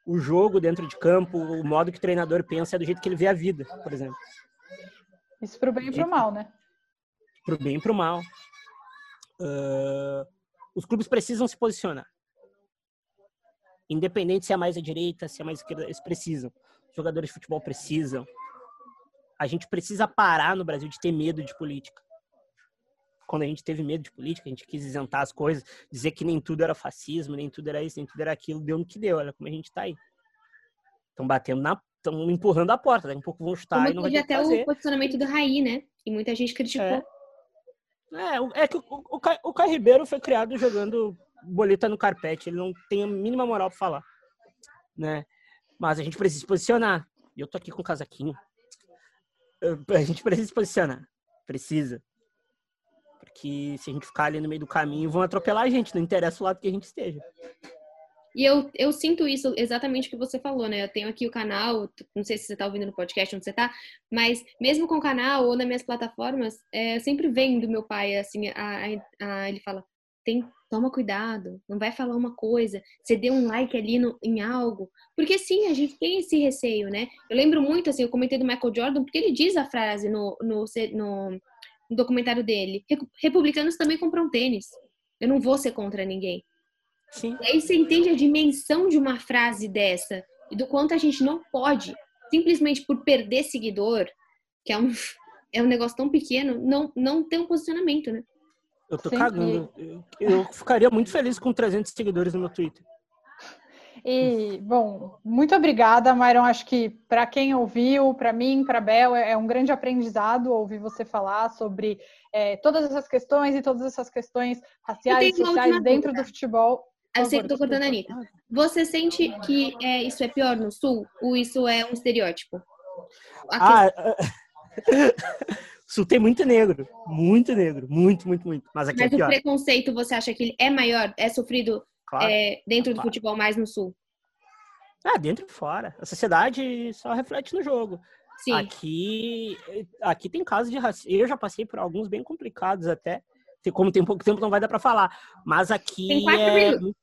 O 0.07 0.19
jogo 0.19 0.61
dentro 0.61 0.87
de 0.89 0.97
campo, 0.99 1.37
o 1.37 1.63
modo 1.63 1.93
que 1.93 1.99
o 1.99 2.01
treinador 2.01 2.43
pensa 2.43 2.77
é 2.77 2.79
do 2.79 2.87
jeito 2.87 3.03
que 3.03 3.09
ele 3.09 3.17
vê 3.17 3.27
a 3.27 3.35
vida, 3.35 3.67
por 3.83 3.93
exemplo. 3.93 4.17
Isso 5.41 5.59
pro 5.59 5.73
bem 5.73 5.89
e 5.89 5.93
pro 5.93 6.09
mal, 6.09 6.33
né? 6.33 6.53
Pro 7.45 7.59
bem 7.59 7.77
e 7.77 7.81
pro 7.81 7.95
mal. 7.95 8.21
Uh, 9.41 10.27
os 10.75 10.85
clubes 10.85 11.07
precisam 11.07 11.47
se 11.47 11.57
posicionar. 11.57 12.07
Independente 13.89 14.47
se 14.47 14.53
é 14.53 14.57
mais 14.57 14.77
à 14.77 14.81
direita, 14.81 15.29
se 15.29 15.41
é 15.41 15.45
mais 15.45 15.61
à 15.61 15.63
esquerda, 15.63 15.85
eles 15.85 16.01
precisam. 16.01 16.53
Os 16.89 16.97
jogadores 16.97 17.29
de 17.29 17.35
futebol 17.35 17.61
precisam. 17.61 18.27
A 19.39 19.47
gente 19.47 19.69
precisa 19.69 20.09
parar 20.09 20.57
no 20.57 20.65
Brasil 20.65 20.89
de 20.89 20.99
ter 20.99 21.13
medo 21.13 21.45
de 21.45 21.57
política. 21.57 22.03
Quando 23.27 23.43
a 23.43 23.47
gente 23.47 23.63
teve 23.63 23.83
medo 23.83 24.05
de 24.05 24.13
política, 24.13 24.49
a 24.49 24.51
gente 24.51 24.67
quis 24.67 24.85
isentar 24.85 25.21
as 25.21 25.33
coisas, 25.33 25.65
dizer 25.91 26.13
que 26.13 26.25
nem 26.25 26.41
tudo 26.41 26.63
era 26.63 26.75
fascismo, 26.75 27.37
nem 27.37 27.51
tudo 27.51 27.69
era 27.69 27.83
isso, 27.83 27.99
nem 27.99 28.07
tudo 28.07 28.21
era 28.21 28.33
aquilo, 28.33 28.61
deu 28.61 28.79
no 28.79 28.87
que 28.87 28.99
deu. 28.99 29.19
Olha 29.19 29.33
como 29.33 29.49
a 29.49 29.53
gente 29.53 29.71
tá 29.71 29.83
aí. 29.83 29.95
Estão 31.11 31.27
batendo 31.27 31.61
na 31.61 31.81
estão 32.09 32.31
empurrando 32.31 32.71
a 32.71 32.79
porta, 32.79 33.09
daqui 33.09 33.19
um 33.19 33.23
pouco 33.23 33.45
vão 33.45 33.57
chutar 33.57 33.79
Como 33.79 33.91
e 33.91 33.95
não 33.95 34.03
vai 34.03 34.17
até 34.17 34.37
fazer. 34.37 34.63
o 34.63 34.65
posicionamento 34.65 35.19
do 35.19 35.25
Raí, 35.25 35.63
né? 35.63 35.83
E 36.05 36.11
muita 36.11 36.35
gente 36.35 36.55
criticou. 36.55 36.87
É, 36.87 37.03
é, 38.15 38.63
é 38.63 38.69
que 38.69 38.77
o, 38.77 38.83
o, 38.89 39.21
o 39.45 39.53
Caio 39.53 39.71
Ribeiro 39.71 40.07
foi 40.07 40.21
criado 40.21 40.57
jogando 40.57 41.17
boleta 41.43 41.89
no 41.89 41.99
carpete, 41.99 42.49
ele 42.49 42.57
não 42.57 42.73
tem 42.89 43.03
a 43.03 43.07
mínima 43.07 43.47
moral 43.47 43.69
para 43.71 43.79
falar, 43.79 44.05
né? 44.97 45.25
Mas 45.79 45.99
a 45.99 46.03
gente 46.03 46.17
precisa 46.17 46.41
se 46.41 46.47
posicionar. 46.47 47.07
E 47.37 47.41
eu 47.41 47.47
tô 47.47 47.59
aqui 47.59 47.71
com 47.71 47.83
o 47.83 47.85
casaquinho. 47.85 48.35
A 49.89 50.03
gente 50.03 50.23
precisa 50.23 50.49
se 50.49 50.55
posicionar. 50.55 51.07
Precisa. 51.47 52.03
Porque 53.21 53.77
se 53.79 53.91
a 53.91 53.93
gente 53.93 54.07
ficar 54.07 54.25
ali 54.25 54.41
no 54.41 54.49
meio 54.49 54.61
do 54.61 54.67
caminho, 54.67 55.11
vão 55.11 55.21
atropelar 55.21 55.65
a 55.65 55.69
gente, 55.69 55.95
não 55.95 56.03
interessa 56.03 56.43
o 56.43 56.47
lado 56.47 56.59
que 56.59 56.69
a 56.69 56.71
gente 56.71 56.85
esteja. 56.85 57.21
E 58.37 58.45
eu, 58.45 58.71
eu 58.75 58.93
sinto 58.93 59.27
isso 59.27 59.55
exatamente 59.57 60.09
o 60.09 60.11
que 60.11 60.17
você 60.17 60.39
falou, 60.39 60.69
né? 60.69 60.85
Eu 60.85 60.89
tenho 60.91 61.09
aqui 61.09 61.27
o 61.27 61.31
canal, 61.31 61.89
não 62.15 62.23
sei 62.23 62.37
se 62.37 62.45
você 62.45 62.53
está 62.53 62.67
ouvindo 62.67 62.85
no 62.85 62.93
podcast, 62.93 63.35
onde 63.35 63.43
você 63.43 63.51
está, 63.51 63.73
mas 64.13 64.45
mesmo 64.61 64.87
com 64.87 64.97
o 64.97 65.01
canal 65.01 65.47
ou 65.47 65.57
nas 65.57 65.67
minhas 65.67 65.83
plataformas, 65.83 66.59
é, 66.71 66.97
eu 66.97 67.01
sempre 67.01 67.29
venho 67.29 67.63
do 67.63 67.69
meu 67.69 67.83
pai, 67.83 68.15
assim, 68.15 68.49
a, 68.49 68.99
a, 69.23 69.49
ele 69.49 69.59
fala, 69.61 69.83
tem, 70.23 70.47
toma 70.69 70.93
cuidado, 70.93 71.63
não 71.67 71.79
vai 71.79 71.91
falar 71.93 72.15
uma 72.15 72.37
coisa, 72.37 72.83
você 73.03 73.17
deu 73.17 73.33
um 73.33 73.47
like 73.47 73.75
ali 73.75 73.99
no, 73.99 74.19
em 74.23 74.43
algo. 74.43 74.91
Porque 75.17 75.39
sim, 75.39 75.69
a 75.69 75.73
gente 75.73 75.99
tem 75.99 76.19
esse 76.19 76.37
receio, 76.37 76.91
né? 76.91 77.09
Eu 77.31 77.39
lembro 77.39 77.63
muito, 77.63 77.89
assim, 77.89 78.03
eu 78.03 78.11
comentei 78.11 78.37
do 78.37 78.45
Michael 78.45 78.75
Jordan, 78.75 79.03
porque 79.03 79.17
ele 79.17 79.33
diz 79.33 79.57
a 79.57 79.65
frase 79.65 80.11
no, 80.11 80.37
no, 80.43 80.67
no, 80.93 81.31
no 81.31 81.97
documentário 81.97 82.45
dele, 82.45 82.85
republicanos 83.23 83.79
também 83.79 83.97
compram 83.97 84.29
tênis. 84.29 84.67
Eu 85.19 85.29
não 85.29 85.41
vou 85.41 85.57
ser 85.57 85.73
contra 85.73 86.05
ninguém. 86.05 86.45
Sim. 87.11 87.37
E 87.41 87.47
aí 87.47 87.61
você 87.61 87.75
entende 87.75 88.09
a 88.09 88.15
dimensão 88.15 88.89
de 88.89 88.99
uma 88.99 89.19
frase 89.19 89.69
dessa 89.69 90.25
e 90.51 90.57
do 90.57 90.67
quanto 90.67 90.95
a 90.95 90.99
gente 90.99 91.23
não 91.23 91.43
pode, 91.51 91.95
simplesmente 92.31 92.83
por 92.83 93.05
perder 93.05 93.45
seguidor, 93.45 94.07
que 94.65 94.73
é 94.73 94.79
um, 94.79 94.93
é 95.53 95.63
um 95.63 95.67
negócio 95.67 95.97
tão 95.97 96.09
pequeno, 96.09 96.61
não, 96.61 96.93
não 96.97 97.27
ter 97.27 97.39
um 97.39 97.47
posicionamento, 97.47 98.13
né? 98.13 98.23
Eu 98.89 98.99
tô 98.99 99.09
Sim. 99.09 99.19
cagando. 99.19 99.69
Eu, 99.77 100.05
eu 100.21 100.45
ficaria 100.53 100.89
muito 100.91 101.11
feliz 101.11 101.39
com 101.39 101.53
300 101.53 101.93
seguidores 101.93 102.35
no 102.35 102.41
meu 102.41 102.49
Twitter. 102.49 102.85
E, 104.05 104.59
bom, 104.63 105.19
muito 105.25 105.53
obrigada, 105.53 106.15
Myron. 106.15 106.45
Acho 106.45 106.65
que 106.65 106.91
para 107.09 107.27
quem 107.27 107.57
ouviu, 107.57 108.15
para 108.15 108.33
mim, 108.33 108.65
para 108.65 108.81
Bel, 108.81 109.17
é, 109.17 109.33
é 109.33 109.37
um 109.37 109.49
grande 109.49 109.73
aprendizado 109.73 110.53
ouvir 110.53 110.79
você 110.79 111.05
falar 111.05 111.49
sobre 111.51 111.99
é, 112.33 112.57
todas 112.59 112.85
essas 112.85 113.09
questões 113.09 113.57
e 113.57 113.63
todas 113.63 113.83
essas 113.83 114.09
questões 114.09 114.61
raciais 114.83 115.37
e 115.37 115.45
sociais 115.45 115.83
dentro 115.83 116.13
do 116.13 116.25
futebol. 116.25 116.85
Eu 117.19 117.25
sei 117.27 117.43
que 117.43 117.49
tô 117.49 117.59
cortando 117.59 117.83
a 117.83 117.87
Anitta. 117.87 118.15
Você 118.51 118.85
sente 118.85 119.29
que 119.41 119.75
é, 119.83 120.03
isso 120.03 120.23
é 120.23 120.29
pior 120.29 120.57
no 120.57 120.71
Sul? 120.71 121.07
Ou 121.21 121.37
isso 121.37 121.67
é 121.67 121.85
um 121.85 121.93
estereótipo? 121.93 122.63
A 123.51 123.87
ah, 123.87 124.17
Sul 125.87 126.05
tem 126.05 126.19
muito 126.19 126.45
negro. 126.45 126.89
Muito 127.07 127.55
negro. 127.55 127.87
Muito, 127.89 128.27
muito, 128.27 128.47
muito. 128.47 128.69
Mas 128.75 128.89
aqui 128.89 129.01
Mas 129.01 129.13
é 129.13 129.17
pior. 129.17 129.27
o 129.27 129.31
preconceito, 129.31 129.95
você 129.95 130.15
acha 130.15 130.35
que 130.35 130.43
ele 130.43 130.57
é 130.59 130.69
maior? 130.69 131.15
É 131.17 131.29
sofrido 131.29 131.83
claro, 132.07 132.27
é, 132.29 132.61
dentro 132.67 132.93
claro. 132.93 132.97
do 132.97 133.03
futebol 133.03 133.37
mais 133.37 133.57
no 133.57 133.67
Sul? 133.67 133.95
Ah, 135.05 135.19
dentro 135.19 135.47
e 135.49 135.53
fora. 135.53 135.95
A 136.01 136.07
sociedade 136.07 136.93
só 136.93 137.13
reflete 137.13 137.55
no 137.55 137.63
jogo. 137.63 138.01
Sim. 138.39 138.53
Aqui, 138.53 139.57
aqui 140.03 140.29
tem 140.29 140.45
casos 140.45 140.71
de 140.71 140.79
racismo. 140.79 141.11
Eu 141.11 141.27
já 141.27 141.37
passei 141.37 141.65
por 141.65 141.79
alguns 141.79 142.09
bem 142.09 142.23
complicados 142.23 142.87
até. 142.87 143.23
Como 143.73 143.91
tem 143.91 144.05
pouco 144.05 144.25
tempo, 144.25 144.41
não 144.41 144.51
vai 144.51 144.61
dar 144.61 144.69
para 144.69 144.79
falar. 144.79 145.17
Mas 145.45 145.71
aqui 145.71 146.25
é 146.29 146.79
muito 146.79 146.97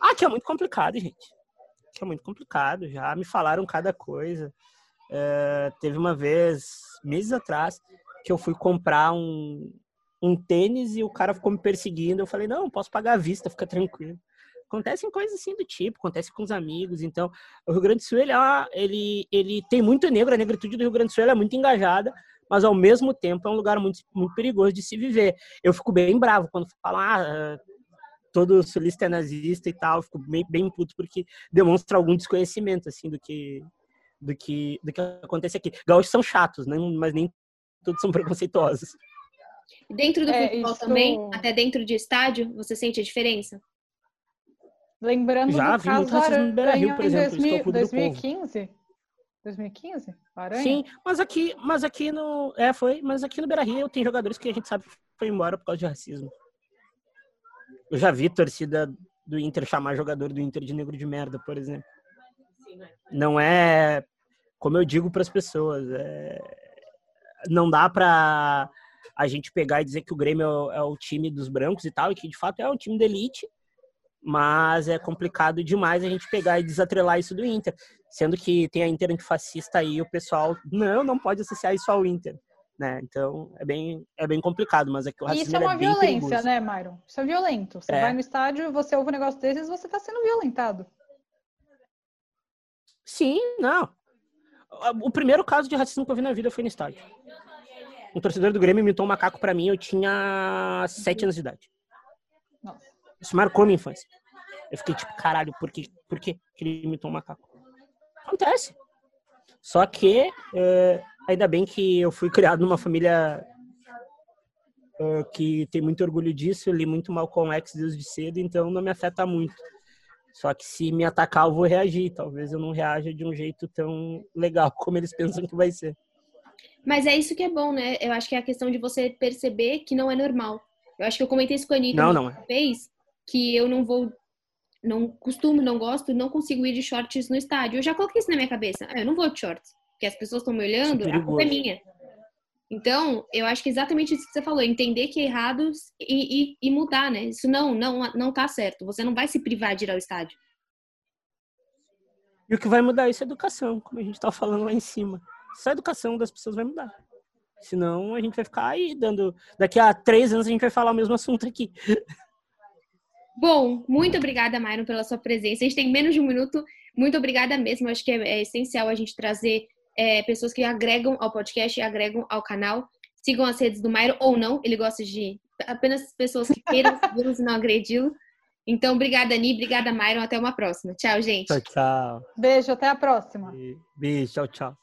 ah, 0.00 0.14
que 0.14 0.24
é 0.24 0.28
muito 0.28 0.44
complicado, 0.44 0.98
gente. 0.98 1.16
Que 1.94 2.02
é 2.02 2.06
muito 2.06 2.22
complicado. 2.22 2.88
Já 2.88 3.14
me 3.14 3.24
falaram 3.24 3.66
cada 3.66 3.92
coisa. 3.92 4.52
É, 5.10 5.70
teve 5.80 5.98
uma 5.98 6.14
vez, 6.14 6.70
meses 7.04 7.32
atrás, 7.32 7.80
que 8.24 8.32
eu 8.32 8.38
fui 8.38 8.54
comprar 8.54 9.12
um, 9.12 9.70
um 10.22 10.34
tênis 10.34 10.96
e 10.96 11.04
o 11.04 11.10
cara 11.10 11.34
ficou 11.34 11.52
me 11.52 11.58
perseguindo. 11.58 12.22
Eu 12.22 12.26
falei, 12.26 12.48
não, 12.48 12.70
posso 12.70 12.90
pagar 12.90 13.12
à 13.12 13.16
vista, 13.16 13.50
fica 13.50 13.66
tranquilo. 13.66 14.18
Acontecem 14.66 15.10
coisas 15.10 15.38
assim 15.38 15.54
do 15.54 15.64
tipo, 15.64 15.98
acontece 15.98 16.32
com 16.32 16.42
os 16.42 16.50
amigos. 16.50 17.02
Então, 17.02 17.30
o 17.66 17.72
Rio 17.72 17.80
Grande 17.80 17.98
do 17.98 18.02
Sul, 18.02 18.18
ele, 18.18 18.32
é 18.32 18.66
ele, 18.72 19.28
ele 19.30 19.62
tem 19.68 19.82
muito 19.82 20.10
negro, 20.10 20.34
a 20.34 20.38
negritude 20.38 20.76
do 20.76 20.82
Rio 20.82 20.90
Grande 20.90 21.12
do 21.12 21.14
Sul 21.14 21.24
é 21.24 21.34
muito 21.34 21.54
engajada, 21.54 22.12
mas 22.50 22.64
ao 22.64 22.74
mesmo 22.74 23.14
tempo 23.14 23.46
é 23.46 23.50
um 23.50 23.54
lugar 23.54 23.78
muito, 23.78 24.00
muito 24.12 24.34
perigoso 24.34 24.72
de 24.72 24.82
se 24.82 24.96
viver. 24.96 25.34
Eu 25.62 25.72
fico 25.72 25.92
bem 25.92 26.18
bravo 26.18 26.48
quando 26.50 26.66
falam, 26.82 27.00
ah, 27.00 27.58
todo 28.34 28.64
sulista 28.64 29.04
é 29.04 29.08
nazista 29.08 29.68
e 29.68 29.72
tal, 29.72 30.02
fico 30.02 30.18
bem, 30.18 30.44
bem 30.50 30.68
puto 30.68 30.92
porque 30.96 31.24
demonstra 31.52 31.96
algum 31.96 32.16
desconhecimento, 32.16 32.88
assim, 32.88 33.08
do 33.08 33.18
que, 33.18 33.62
do 34.20 34.36
que, 34.36 34.80
do 34.82 34.92
que 34.92 35.00
acontece 35.22 35.56
aqui. 35.56 35.70
Gaúchos 35.86 36.10
são 36.10 36.20
chatos, 36.20 36.66
né? 36.66 36.76
mas 36.76 37.14
nem 37.14 37.32
todos 37.84 38.00
são 38.00 38.10
preconceituosos. 38.10 38.90
Dentro 39.88 40.26
do 40.26 40.32
é, 40.32 40.48
futebol 40.48 40.72
isso... 40.72 40.80
também, 40.80 41.30
até 41.32 41.52
dentro 41.52 41.84
de 41.84 41.94
estádio, 41.94 42.52
você 42.54 42.74
sente 42.74 42.98
a 42.98 43.04
diferença? 43.04 43.60
Lembrando 45.00 45.52
Já 45.52 45.76
do 45.76 45.82
vi 45.82 45.88
caso 45.88 46.00
muito 46.00 46.12
racismo 46.12 46.44
no 46.44 46.52
Beira-Rio, 46.52 46.96
por 46.96 47.04
exemplo, 47.04 47.30
2000, 47.38 47.56
isso 47.56 47.92
2015? 47.92 48.70
2015? 49.44 50.14
Aranha? 50.34 50.62
Sim, 50.62 50.84
mas 51.04 51.20
aqui, 51.20 51.54
mas 51.58 51.84
aqui 51.84 52.10
no, 52.10 52.52
é, 52.56 52.72
foi, 52.72 53.00
mas 53.00 53.22
aqui 53.22 53.40
no 53.40 53.46
Beira-Rio 53.46 53.88
tem 53.88 54.02
jogadores 54.02 54.38
que 54.38 54.48
a 54.48 54.52
gente 54.52 54.66
sabe 54.66 54.84
que 54.84 54.90
foi 55.16 55.28
embora 55.28 55.56
por 55.56 55.66
causa 55.66 55.78
de 55.78 55.86
racismo. 55.86 56.30
Eu 57.94 57.98
já 57.98 58.10
vi 58.10 58.28
torcida 58.28 58.92
do 59.24 59.38
Inter 59.38 59.64
chamar 59.64 59.94
jogador 59.94 60.32
do 60.32 60.40
Inter 60.40 60.64
de 60.64 60.74
negro 60.74 60.96
de 60.96 61.06
merda, 61.06 61.38
por 61.38 61.56
exemplo. 61.56 61.84
Não 63.12 63.38
é 63.38 64.04
como 64.58 64.76
eu 64.76 64.84
digo 64.84 65.12
para 65.12 65.22
as 65.22 65.28
pessoas, 65.28 65.88
é... 65.92 66.40
não 67.48 67.70
dá 67.70 67.88
para 67.88 68.68
a 69.16 69.28
gente 69.28 69.52
pegar 69.52 69.80
e 69.80 69.84
dizer 69.84 70.02
que 70.02 70.12
o 70.12 70.16
Grêmio 70.16 70.42
é 70.42 70.48
o, 70.48 70.72
é 70.72 70.82
o, 70.82 70.96
time 70.96 71.30
dos 71.30 71.48
brancos 71.48 71.84
e 71.84 71.90
tal, 71.92 72.10
e 72.10 72.16
que 72.16 72.26
de 72.26 72.36
fato 72.36 72.58
é 72.58 72.68
um 72.68 72.76
time 72.76 72.98
de 72.98 73.04
elite, 73.04 73.46
mas 74.20 74.88
é 74.88 74.98
complicado 74.98 75.62
demais 75.62 76.02
a 76.02 76.08
gente 76.08 76.28
pegar 76.28 76.58
e 76.58 76.64
desatrelar 76.64 77.20
isso 77.20 77.32
do 77.32 77.44
Inter, 77.44 77.76
sendo 78.10 78.36
que 78.36 78.68
tem 78.70 78.82
a 78.82 78.88
Inter 78.88 79.12
antifascista 79.12 79.78
aí, 79.78 80.02
o 80.02 80.10
pessoal 80.10 80.56
não, 80.64 81.04
não 81.04 81.16
pode 81.16 81.42
associar 81.42 81.72
isso 81.72 81.92
ao 81.92 82.04
Inter. 82.04 82.36
Né? 82.78 83.00
Então 83.02 83.52
é 83.58 83.64
bem, 83.64 84.06
é 84.16 84.26
bem 84.26 84.40
complicado, 84.40 84.90
mas 84.92 85.06
é 85.06 85.12
que 85.12 85.22
o 85.22 85.26
racismo 85.26 85.46
Isso 85.46 85.56
é 85.56 85.58
uma 85.60 85.74
é 85.74 85.76
violência, 85.76 86.28
perigoso. 86.28 86.44
né, 86.44 86.60
Myron? 86.60 86.98
Isso 87.06 87.20
é 87.20 87.24
violento. 87.24 87.80
Você 87.80 87.92
É. 87.92 88.00
vai 88.00 88.12
no 88.12 88.20
estádio, 88.20 88.72
você 88.72 88.96
ouve 88.96 89.08
um 89.10 89.12
negócio 89.12 89.40
desses, 89.40 89.68
você 89.68 89.86
está 89.86 89.98
sendo 89.98 90.22
violentado. 90.22 90.86
Sim, 93.04 93.38
não. 93.58 93.88
O 95.02 95.10
primeiro 95.10 95.44
caso 95.44 95.68
de 95.68 95.76
racismo 95.76 96.04
que 96.04 96.10
eu 96.10 96.16
vi 96.16 96.22
na 96.22 96.32
vida 96.32 96.50
foi 96.50 96.62
no 96.64 96.68
estádio. 96.68 97.00
Um 98.14 98.20
torcedor 98.20 98.52
do 98.52 98.60
Grêmio 98.60 98.80
imitou 98.82 99.04
um 99.04 99.08
macaco 99.08 99.38
pra 99.38 99.54
mim, 99.54 99.68
eu 99.68 99.76
tinha 99.76 100.84
sete 100.88 101.24
anos 101.24 101.34
de 101.34 101.40
idade. 101.40 101.70
Nossa. 102.62 102.86
Isso 103.20 103.36
marcou 103.36 103.64
minha 103.64 103.74
infância. 103.76 104.08
Eu 104.70 104.78
fiquei 104.78 104.94
tipo, 104.94 105.14
caralho, 105.16 105.52
por 105.60 105.70
que, 105.70 105.90
por 106.08 106.18
que 106.18 106.34
que 106.56 106.64
ele 106.64 106.82
imitou 106.84 107.10
um 107.10 107.14
macaco? 107.14 107.48
Acontece. 108.24 108.74
Só 109.60 109.84
que, 109.86 110.30
é, 110.54 111.02
ainda 111.28 111.48
bem 111.48 111.64
que 111.64 112.00
eu 112.00 112.12
fui 112.12 112.30
criado 112.30 112.60
numa 112.60 112.78
família 112.78 113.44
é, 115.00 115.24
que 115.32 115.66
tem 115.70 115.80
muito 115.80 116.02
orgulho 116.02 116.32
disso. 116.32 116.68
Eu 116.68 116.74
li 116.74 116.86
muito 116.86 117.12
Malcolm 117.12 117.52
X 117.56 117.74
desde 117.74 118.04
cedo, 118.04 118.38
então 118.38 118.70
não 118.70 118.82
me 118.82 118.90
afeta 118.90 119.26
muito. 119.26 119.54
Só 120.32 120.52
que 120.52 120.64
se 120.64 120.90
me 120.90 121.04
atacar, 121.04 121.46
eu 121.46 121.54
vou 121.54 121.64
reagir. 121.64 122.10
Talvez 122.10 122.52
eu 122.52 122.58
não 122.58 122.72
reaja 122.72 123.12
de 123.14 123.24
um 123.24 123.32
jeito 123.32 123.68
tão 123.68 124.24
legal 124.34 124.70
como 124.76 124.98
eles 124.98 125.14
pensam 125.16 125.46
que 125.46 125.54
vai 125.54 125.70
ser. 125.70 125.96
Mas 126.84 127.06
é 127.06 127.16
isso 127.16 127.34
que 127.34 127.42
é 127.42 127.48
bom, 127.48 127.72
né? 127.72 127.96
Eu 128.00 128.12
acho 128.12 128.28
que 128.28 128.34
é 128.34 128.38
a 128.38 128.42
questão 128.42 128.70
de 128.70 128.78
você 128.78 129.10
perceber 129.10 129.80
que 129.80 129.94
não 129.94 130.10
é 130.10 130.16
normal. 130.16 130.60
Eu 130.98 131.06
acho 131.06 131.16
que 131.16 131.22
eu 131.22 131.28
comentei 131.28 131.56
isso 131.56 131.66
com 131.66 131.74
a 131.74 131.76
Anitta 131.76 132.02
Não, 132.02 132.10
uma 132.10 132.14
não 132.14 132.30
é. 132.30 132.44
vez, 132.46 132.90
que 133.26 133.56
eu 133.56 133.68
não 133.68 133.84
vou, 133.84 134.12
não 134.82 135.08
costumo, 135.08 135.62
não 135.62 135.78
gosto, 135.78 136.12
não 136.14 136.28
consigo 136.28 136.64
ir 136.66 136.72
de 136.72 136.82
shorts 136.82 137.28
no 137.28 137.36
estádio. 137.36 137.78
Eu 137.78 137.82
já 137.82 137.94
coloquei 137.94 138.20
isso 138.20 138.30
na 138.30 138.36
minha 138.36 138.48
cabeça. 138.48 138.86
Ah, 138.88 139.00
eu 139.00 139.06
não 139.06 139.14
vou 139.14 139.28
de 139.30 139.40
shorts, 139.40 139.74
porque 139.94 140.06
as 140.06 140.14
pessoas 140.16 140.42
estão 140.42 140.52
me 140.52 140.64
olhando, 140.64 141.08
a 141.08 141.24
culpa 141.24 141.42
é 141.42 141.46
minha. 141.46 141.80
Então, 142.70 143.24
eu 143.32 143.46
acho 143.46 143.62
que 143.62 143.68
exatamente 143.68 144.14
isso 144.14 144.26
que 144.26 144.32
você 144.32 144.42
falou, 144.42 144.60
entender 144.60 145.08
que 145.08 145.20
é 145.20 145.24
errado 145.24 145.70
e, 146.00 146.42
e, 146.42 146.56
e 146.60 146.70
mudar, 146.70 147.10
né? 147.10 147.24
Isso 147.24 147.48
não, 147.48 147.74
não, 147.74 148.12
não 148.14 148.32
tá 148.32 148.48
certo. 148.48 148.84
Você 148.84 149.04
não 149.04 149.14
vai 149.14 149.28
se 149.28 149.38
privar 149.38 149.76
de 149.76 149.84
ir 149.84 149.90
ao 149.90 149.98
estádio. 149.98 150.36
E 152.50 152.54
o 152.54 152.58
que 152.58 152.68
vai 152.68 152.82
mudar 152.82 153.08
isso 153.08 153.22
é 153.22 153.24
a 153.24 153.28
educação, 153.28 153.80
como 153.80 154.00
a 154.00 154.02
gente 154.02 154.14
estava 154.14 154.32
falando 154.32 154.64
lá 154.64 154.72
em 154.72 154.80
cima. 154.80 155.22
Só 155.56 155.70
a 155.70 155.72
educação 155.72 156.18
das 156.18 156.30
pessoas 156.30 156.56
vai 156.56 156.64
mudar. 156.64 156.92
Senão 157.60 158.14
a 158.14 158.20
gente 158.20 158.34
vai 158.34 158.44
ficar 158.44 158.68
aí 158.68 158.94
dando. 158.94 159.34
Daqui 159.58 159.78
a 159.78 159.94
três 159.94 160.32
anos 160.32 160.46
a 160.46 160.50
gente 160.50 160.60
vai 160.60 160.70
falar 160.70 160.90
o 160.90 160.94
mesmo 160.94 161.14
assunto 161.14 161.46
aqui. 161.46 161.72
Bom, 163.36 163.84
muito 163.88 164.16
obrigada, 164.16 164.60
Myron, 164.60 164.84
pela 164.84 165.04
sua 165.04 165.18
presença. 165.18 165.64
A 165.64 165.68
gente 165.68 165.76
tem 165.76 165.90
menos 165.90 166.14
de 166.14 166.20
um 166.20 166.26
minuto. 166.26 166.64
Muito 166.96 167.16
obrigada 167.16 167.56
mesmo. 167.56 167.88
Acho 167.88 168.04
que 168.04 168.10
é, 168.10 168.16
é 168.16 168.42
essencial 168.42 168.88
a 168.88 168.94
gente 168.94 169.16
trazer 169.16 169.66
é, 169.96 170.22
pessoas 170.22 170.52
que 170.52 170.62
agregam 170.62 171.16
ao 171.20 171.32
podcast 171.32 171.78
e 171.78 171.82
agregam 171.82 172.26
ao 172.28 172.42
canal. 172.42 172.88
Sigam 173.22 173.46
as 173.46 173.60
redes 173.60 173.80
do 173.80 173.88
Myron 173.88 174.16
ou 174.20 174.36
não. 174.36 174.60
Ele 174.64 174.76
gosta 174.76 175.04
de 175.04 175.40
apenas 175.66 176.12
pessoas 176.16 176.48
que 176.48 176.60
queiram 176.60 176.98
segui-los 177.00 177.38
e 177.38 177.42
não 177.42 177.54
agredi-lo. 177.54 178.12
Então, 178.66 178.94
obrigada, 178.94 179.34
Ani. 179.34 179.54
Obrigada, 179.54 179.92
Myron. 179.92 180.22
Até 180.22 180.38
uma 180.38 180.52
próxima. 180.52 180.94
Tchau, 180.94 181.20
gente. 181.20 181.46
Tchau, 181.46 181.60
tchau. 181.60 182.22
Beijo, 182.36 182.72
até 182.72 182.88
a 182.88 182.94
próxima. 182.94 183.52
Beijo, 183.96 184.32
tchau, 184.32 184.48
tchau. 184.48 184.76